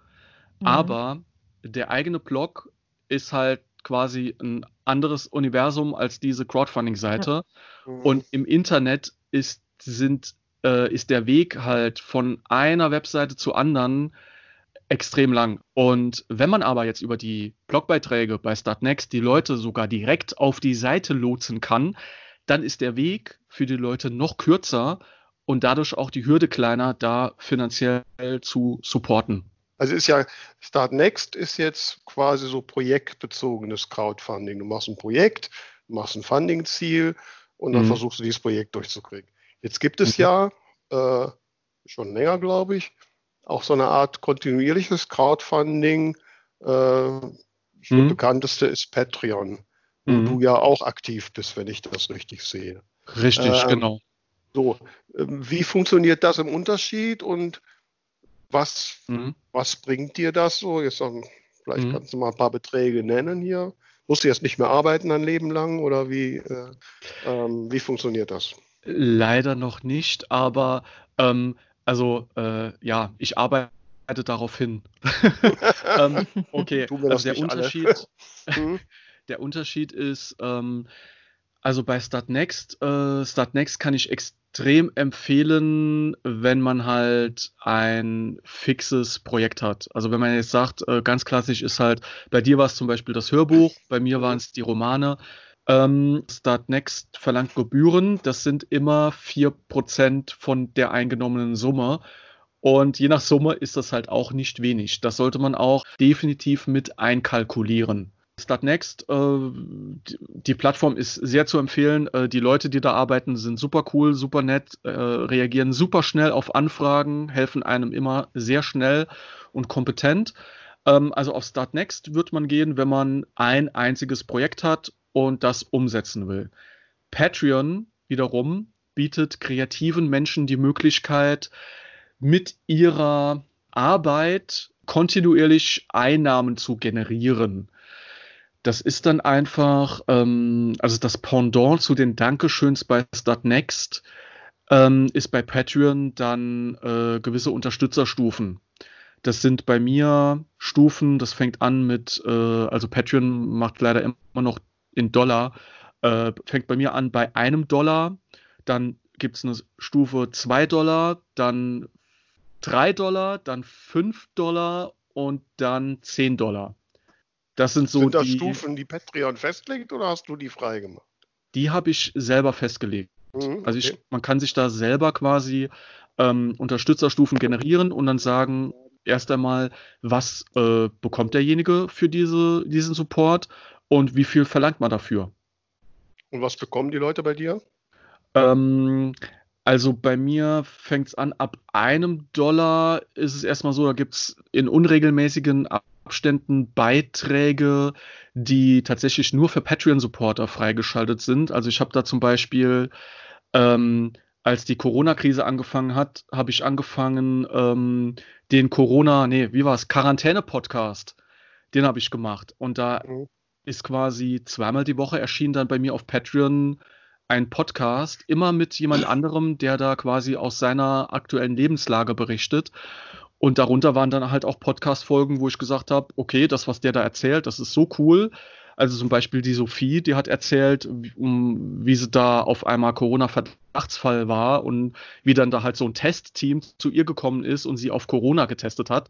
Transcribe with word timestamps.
mhm. 0.60 0.66
aber 0.66 1.22
der 1.62 1.90
eigene 1.90 2.18
Blog 2.18 2.70
ist 3.08 3.32
halt 3.32 3.60
quasi 3.82 4.34
ein 4.42 4.66
anderes 4.84 5.26
Universum 5.26 5.94
als 5.94 6.18
diese 6.18 6.44
Crowdfunding-Seite. 6.44 7.42
Mhm. 7.86 8.00
Und 8.00 8.24
im 8.32 8.44
Internet 8.44 9.12
ist, 9.30 9.62
sind, 9.80 10.34
äh, 10.64 10.92
ist 10.92 11.10
der 11.10 11.26
Weg 11.26 11.58
halt 11.58 12.00
von 12.00 12.40
einer 12.44 12.90
Webseite 12.90 13.36
zu 13.36 13.54
anderen 13.54 14.14
extrem 14.88 15.32
lang. 15.32 15.60
Und 15.74 16.24
wenn 16.28 16.50
man 16.50 16.62
aber 16.62 16.84
jetzt 16.84 17.00
über 17.00 17.16
die 17.16 17.54
Blogbeiträge 17.66 18.38
bei 18.38 18.54
Startnext 18.54 19.12
die 19.12 19.20
Leute 19.20 19.56
sogar 19.56 19.88
direkt 19.88 20.38
auf 20.38 20.60
die 20.60 20.74
Seite 20.74 21.12
lotsen 21.12 21.60
kann, 21.60 21.96
dann 22.46 22.62
ist 22.62 22.80
der 22.80 22.96
Weg 22.96 23.38
für 23.48 23.66
die 23.66 23.76
Leute 23.76 24.10
noch 24.10 24.36
kürzer 24.36 25.00
und 25.44 25.64
dadurch 25.64 25.94
auch 25.94 26.10
die 26.10 26.26
Hürde 26.26 26.48
kleiner, 26.48 26.94
da 26.94 27.34
finanziell 27.38 28.02
zu 28.42 28.80
supporten. 28.82 29.50
Also 29.78 29.94
ist 29.94 30.06
ja, 30.06 30.24
Start 30.58 30.92
Next 30.92 31.36
ist 31.36 31.58
jetzt 31.58 32.04
quasi 32.06 32.48
so 32.48 32.62
projektbezogenes 32.62 33.88
Crowdfunding. 33.90 34.58
Du 34.58 34.64
machst 34.64 34.88
ein 34.88 34.96
Projekt, 34.96 35.50
machst 35.86 36.16
ein 36.16 36.22
Funding-Ziel 36.22 37.14
und 37.58 37.72
dann 37.72 37.82
mhm. 37.82 37.88
versuchst 37.88 38.18
du 38.18 38.22
dieses 38.22 38.40
Projekt 38.40 38.74
durchzukriegen. 38.74 39.30
Jetzt 39.60 39.80
gibt 39.80 40.00
es 40.00 40.18
mhm. 40.18 40.22
ja 40.22 40.50
äh, 40.90 41.28
schon 41.84 42.14
länger, 42.14 42.38
glaube 42.38 42.76
ich, 42.76 42.92
auch 43.42 43.62
so 43.62 43.74
eine 43.74 43.86
Art 43.86 44.20
kontinuierliches 44.20 45.08
Crowdfunding. 45.08 46.16
Äh, 46.60 46.66
das 46.66 47.90
mhm. 47.90 48.08
bekannteste 48.08 48.66
ist 48.66 48.90
Patreon 48.92 49.65
wo 50.06 50.12
mhm. 50.12 50.26
du 50.26 50.40
ja 50.40 50.54
auch 50.54 50.82
aktiv 50.82 51.32
bist, 51.32 51.56
wenn 51.56 51.66
ich 51.66 51.82
das 51.82 52.10
richtig 52.10 52.42
sehe. 52.42 52.82
Richtig, 53.20 53.62
ähm, 53.62 53.68
genau. 53.68 54.00
So, 54.54 54.78
ähm, 55.18 55.48
wie 55.48 55.62
funktioniert 55.62 56.24
das 56.24 56.38
im 56.38 56.48
Unterschied 56.48 57.22
und 57.22 57.60
was, 58.50 58.98
mhm. 59.08 59.34
was 59.52 59.76
bringt 59.76 60.16
dir 60.16 60.32
das 60.32 60.58
so? 60.58 60.80
Jetzt 60.80 60.98
sagen, 60.98 61.24
vielleicht 61.64 61.88
mhm. 61.88 61.92
kannst 61.92 62.12
du 62.12 62.16
mal 62.16 62.30
ein 62.30 62.36
paar 62.36 62.50
Beträge 62.50 63.02
nennen 63.02 63.42
hier. 63.42 63.72
Musst 64.06 64.22
du 64.22 64.28
jetzt 64.28 64.42
nicht 64.42 64.58
mehr 64.58 64.68
arbeiten 64.68 65.10
ein 65.10 65.24
Leben 65.24 65.50
lang 65.50 65.80
oder 65.80 66.08
wie, 66.08 66.36
äh, 66.36 66.70
ähm, 67.26 67.70
wie 67.72 67.80
funktioniert 67.80 68.30
das? 68.30 68.54
Leider 68.84 69.56
noch 69.56 69.82
nicht, 69.82 70.30
aber 70.30 70.84
ähm, 71.18 71.56
also 71.84 72.28
äh, 72.36 72.70
ja, 72.80 73.12
ich 73.18 73.36
arbeite 73.36 73.70
darauf 74.06 74.56
hin. 74.56 74.82
ähm, 75.98 76.26
okay, 76.52 76.86
also 77.10 77.32
der 77.32 77.38
Unterschied, 77.38 78.06
mhm. 78.56 78.78
Der 79.28 79.40
Unterschied 79.40 79.92
ist, 79.92 80.36
ähm, 80.40 80.86
Also 81.62 81.84
bei 81.84 82.00
Startnext, 82.00 82.82
äh, 82.82 83.26
Startnext 83.26 83.80
kann 83.80 83.94
ich 83.94 84.10
extrem 84.10 84.92
empfehlen, 84.96 86.16
wenn 86.24 86.60
man 86.62 86.86
halt 86.86 87.52
ein 87.60 88.38
fixes 88.44 89.18
Projekt 89.20 89.62
hat. 89.62 89.88
Also 89.94 90.10
wenn 90.12 90.20
man 90.20 90.34
jetzt 90.36 90.50
sagt, 90.52 90.88
äh, 90.88 91.02
ganz 91.02 91.24
klassisch 91.26 91.62
ist 91.62 91.80
halt, 91.80 92.02
bei 92.30 92.40
dir 92.42 92.58
war 92.58 92.66
es 92.66 92.76
zum 92.76 92.86
Beispiel 92.88 93.14
das 93.14 93.32
Hörbuch, 93.32 93.76
bei 93.88 94.00
mir 94.00 94.22
waren 94.22 94.38
es 94.38 94.52
die 94.52 94.62
Romane. 94.62 95.18
Ähm, 95.68 96.24
Startnext 96.30 97.18
verlangt 97.18 97.54
Gebühren, 97.56 98.20
das 98.22 98.42
sind 98.44 98.64
immer 98.70 99.12
4% 99.12 100.32
von 100.32 100.74
der 100.74 100.92
eingenommenen 100.92 101.56
Summe. 101.56 102.00
Und 102.60 102.98
je 103.00 103.08
nach 103.08 103.20
Summe 103.22 103.54
ist 103.54 103.76
das 103.76 103.92
halt 103.92 104.08
auch 104.10 104.32
nicht 104.32 104.62
wenig. 104.62 105.00
Das 105.02 105.16
sollte 105.18 105.38
man 105.40 105.54
auch 105.56 105.84
definitiv 106.00 106.66
mit 106.68 106.98
einkalkulieren. 106.98 108.12
Startnext, 108.38 109.08
äh, 109.08 109.38
die, 109.48 110.54
Plattform 110.54 110.96
ist 110.96 111.14
sehr 111.14 111.46
zu 111.46 111.58
empfehlen. 111.58 112.08
Äh, 112.08 112.28
die 112.28 112.40
Leute, 112.40 112.68
die 112.68 112.82
da 112.82 112.92
arbeiten, 112.92 113.36
sind 113.36 113.58
super 113.58 113.84
cool, 113.94 114.12
super 114.12 114.42
nett, 114.42 114.78
äh, 114.82 114.90
reagieren 114.90 115.72
super 115.72 116.02
schnell 116.02 116.32
auf 116.32 116.54
Anfragen, 116.54 117.30
helfen 117.30 117.62
einem 117.62 117.92
immer 117.92 118.28
sehr 118.34 118.62
schnell 118.62 119.06
und 119.52 119.68
kompetent. 119.68 120.34
Ähm, 120.84 121.14
also 121.14 121.32
auf 121.32 121.44
Startnext 121.44 122.14
wird 122.14 122.34
man 122.34 122.46
gehen, 122.46 122.76
wenn 122.76 122.88
man 122.88 123.24
ein 123.36 123.74
einziges 123.74 124.22
Projekt 124.22 124.64
hat 124.64 124.92
und 125.12 125.42
das 125.42 125.62
umsetzen 125.62 126.28
will. 126.28 126.50
Patreon 127.10 127.86
wiederum 128.06 128.72
bietet 128.94 129.40
kreativen 129.40 130.08
Menschen 130.08 130.46
die 130.46 130.58
Möglichkeit, 130.58 131.50
mit 132.18 132.56
ihrer 132.66 133.44
Arbeit 133.70 134.70
kontinuierlich 134.84 135.86
Einnahmen 135.88 136.58
zu 136.58 136.76
generieren. 136.76 137.68
Das 138.66 138.80
ist 138.80 139.06
dann 139.06 139.20
einfach, 139.20 140.00
ähm, 140.08 140.74
also 140.80 140.98
das 140.98 141.18
Pendant 141.18 141.80
zu 141.80 141.94
den 141.94 142.16
Dankeschöns 142.16 142.82
bei 142.82 143.04
Startnext 143.14 144.02
ähm, 144.70 145.08
ist 145.12 145.28
bei 145.28 145.40
Patreon 145.40 146.16
dann 146.16 146.76
äh, 146.82 147.20
gewisse 147.20 147.52
Unterstützerstufen. 147.52 148.58
Das 149.22 149.40
sind 149.40 149.66
bei 149.66 149.78
mir 149.78 150.44
Stufen, 150.58 151.20
das 151.20 151.32
fängt 151.32 151.62
an 151.62 151.86
mit, 151.86 152.20
äh, 152.26 152.28
also 152.28 152.88
Patreon 152.88 153.48
macht 153.50 153.80
leider 153.80 154.02
immer 154.02 154.42
noch 154.42 154.58
in 154.90 155.12
Dollar, 155.12 155.54
äh, 156.00 156.32
fängt 156.44 156.66
bei 156.66 156.74
mir 156.74 156.92
an 156.92 157.12
bei 157.12 157.36
einem 157.36 157.68
Dollar, 157.68 158.18
dann 158.64 158.98
gibt 159.16 159.36
es 159.36 159.44
eine 159.44 159.54
Stufe 159.78 160.30
2 160.32 160.66
Dollar, 160.66 161.22
dann 161.36 161.88
3 162.62 162.94
Dollar, 162.94 163.38
dann 163.38 163.62
5 163.62 164.28
Dollar 164.34 164.92
und 165.14 165.42
dann 165.56 165.98
10 166.02 166.36
Dollar. 166.36 166.74
Das 167.56 167.74
sind 167.74 167.88
so 167.90 168.00
sind 168.00 168.14
das 168.14 168.22
die 168.22 168.36
Stufen, 168.36 168.76
die 168.76 168.84
Patreon 168.84 169.36
festlegt 169.36 169.92
oder 169.92 170.08
hast 170.08 170.28
du 170.28 170.36
die 170.36 170.48
frei 170.50 170.80
gemacht? 170.80 171.06
Die 171.54 171.70
habe 171.70 171.90
ich 171.90 172.12
selber 172.14 172.52
festgelegt. 172.52 173.10
Mhm, 173.32 173.62
also 173.64 173.78
ich, 173.78 173.98
man 174.10 174.22
kann 174.22 174.40
sich 174.40 174.52
da 174.52 174.68
selber 174.68 175.12
quasi 175.12 175.70
ähm, 176.18 176.54
Unterstützerstufen 176.58 177.38
generieren 177.38 177.92
und 177.92 178.06
dann 178.06 178.18
sagen, 178.18 178.72
erst 179.04 179.30
einmal, 179.30 179.70
was 180.02 180.44
äh, 180.54 180.88
bekommt 181.00 181.34
derjenige 181.34 181.88
für 181.88 182.08
diese, 182.08 182.64
diesen 182.66 182.94
Support 182.94 183.48
und 183.88 184.14
wie 184.16 184.24
viel 184.24 184.44
verlangt 184.44 184.80
man 184.80 184.90
dafür. 184.90 185.32
Und 186.30 186.42
was 186.42 186.56
bekommen 186.56 186.90
die 186.90 186.98
Leute 186.98 187.22
bei 187.22 187.34
dir? 187.34 187.62
Ähm, 188.34 189.14
also 189.64 189.92
bei 189.94 190.16
mir 190.16 190.62
fängt 190.64 191.08
es 191.08 191.14
an, 191.14 191.32
ab 191.34 191.56
einem 191.72 192.28
Dollar 192.32 193.02
ist 193.14 193.34
es 193.34 193.44
erstmal 193.44 193.72
so, 193.72 193.86
da 193.86 193.92
gibt 193.92 194.14
es 194.14 194.36
in 194.52 194.68
unregelmäßigen 194.68 195.68
Abständen 196.06 196.72
Beiträge, 196.72 197.92
die 198.34 198.84
tatsächlich 198.84 199.32
nur 199.32 199.48
für 199.48 199.60
Patreon-Supporter 199.60 200.46
freigeschaltet 200.46 201.20
sind. 201.20 201.50
Also 201.50 201.68
ich 201.68 201.80
habe 201.80 201.90
da 201.92 202.04
zum 202.04 202.20
Beispiel, 202.20 202.90
ähm, 203.52 204.12
als 204.44 204.64
die 204.64 204.76
Corona-Krise 204.76 205.44
angefangen 205.44 205.96
hat, 205.96 206.24
habe 206.30 206.52
ich 206.52 206.64
angefangen, 206.64 207.44
ähm, 207.52 208.14
den 208.52 208.70
Corona, 208.70 209.26
nee, 209.26 209.52
wie 209.52 209.64
war 209.64 209.74
es, 209.74 209.88
Quarantäne-Podcast, 209.88 211.16
den 211.74 211.84
habe 211.84 211.98
ich 211.98 212.10
gemacht. 212.10 212.54
Und 212.56 212.78
da 212.78 213.02
mhm. 213.04 213.26
ist 213.64 213.82
quasi 213.82 214.42
zweimal 214.44 214.84
die 214.84 214.96
Woche 214.96 215.18
erschienen 215.18 215.54
dann 215.54 215.66
bei 215.66 215.80
mir 215.80 215.92
auf 215.92 216.06
Patreon 216.06 216.78
ein 217.26 217.50
Podcast, 217.50 218.22
immer 218.28 218.52
mit 218.52 218.78
jemand 218.78 219.04
anderem, 219.04 219.58
der 219.58 219.76
da 219.76 219.96
quasi 219.96 220.36
aus 220.36 220.60
seiner 220.60 221.12
aktuellen 221.12 221.56
Lebenslage 221.56 222.14
berichtet. 222.14 222.70
Und 223.38 223.58
darunter 223.58 223.94
waren 223.94 224.10
dann 224.10 224.30
halt 224.30 224.44
auch 224.44 224.58
Podcast-Folgen, 224.58 225.40
wo 225.40 225.48
ich 225.48 225.58
gesagt 225.58 225.90
habe, 225.90 226.08
okay, 226.16 226.48
das, 226.48 226.66
was 226.66 226.80
der 226.80 226.92
da 226.92 227.02
erzählt, 227.02 227.46
das 227.46 227.60
ist 227.60 227.72
so 227.72 227.88
cool. 227.98 228.30
Also 228.76 228.98
zum 228.98 229.08
Beispiel 229.08 229.40
die 229.40 229.54
Sophie, 229.54 230.02
die 230.02 230.14
hat 230.14 230.28
erzählt, 230.28 230.88
wie, 230.90 231.12
wie 231.16 231.94
sie 231.94 232.10
da 232.10 232.40
auf 232.40 232.66
einmal 232.66 232.92
Corona-Verdachtsfall 232.92 234.28
war 234.28 234.64
und 234.64 234.94
wie 235.22 235.34
dann 235.34 235.50
da 235.50 235.62
halt 235.62 235.76
so 235.76 235.86
ein 235.86 235.94
Testteam 235.94 236.60
zu 236.78 236.90
ihr 236.90 237.04
gekommen 237.04 237.44
ist 237.44 237.66
und 237.66 237.78
sie 237.78 237.90
auf 237.90 238.06
Corona 238.06 238.44
getestet 238.46 238.90
hat. 238.90 239.08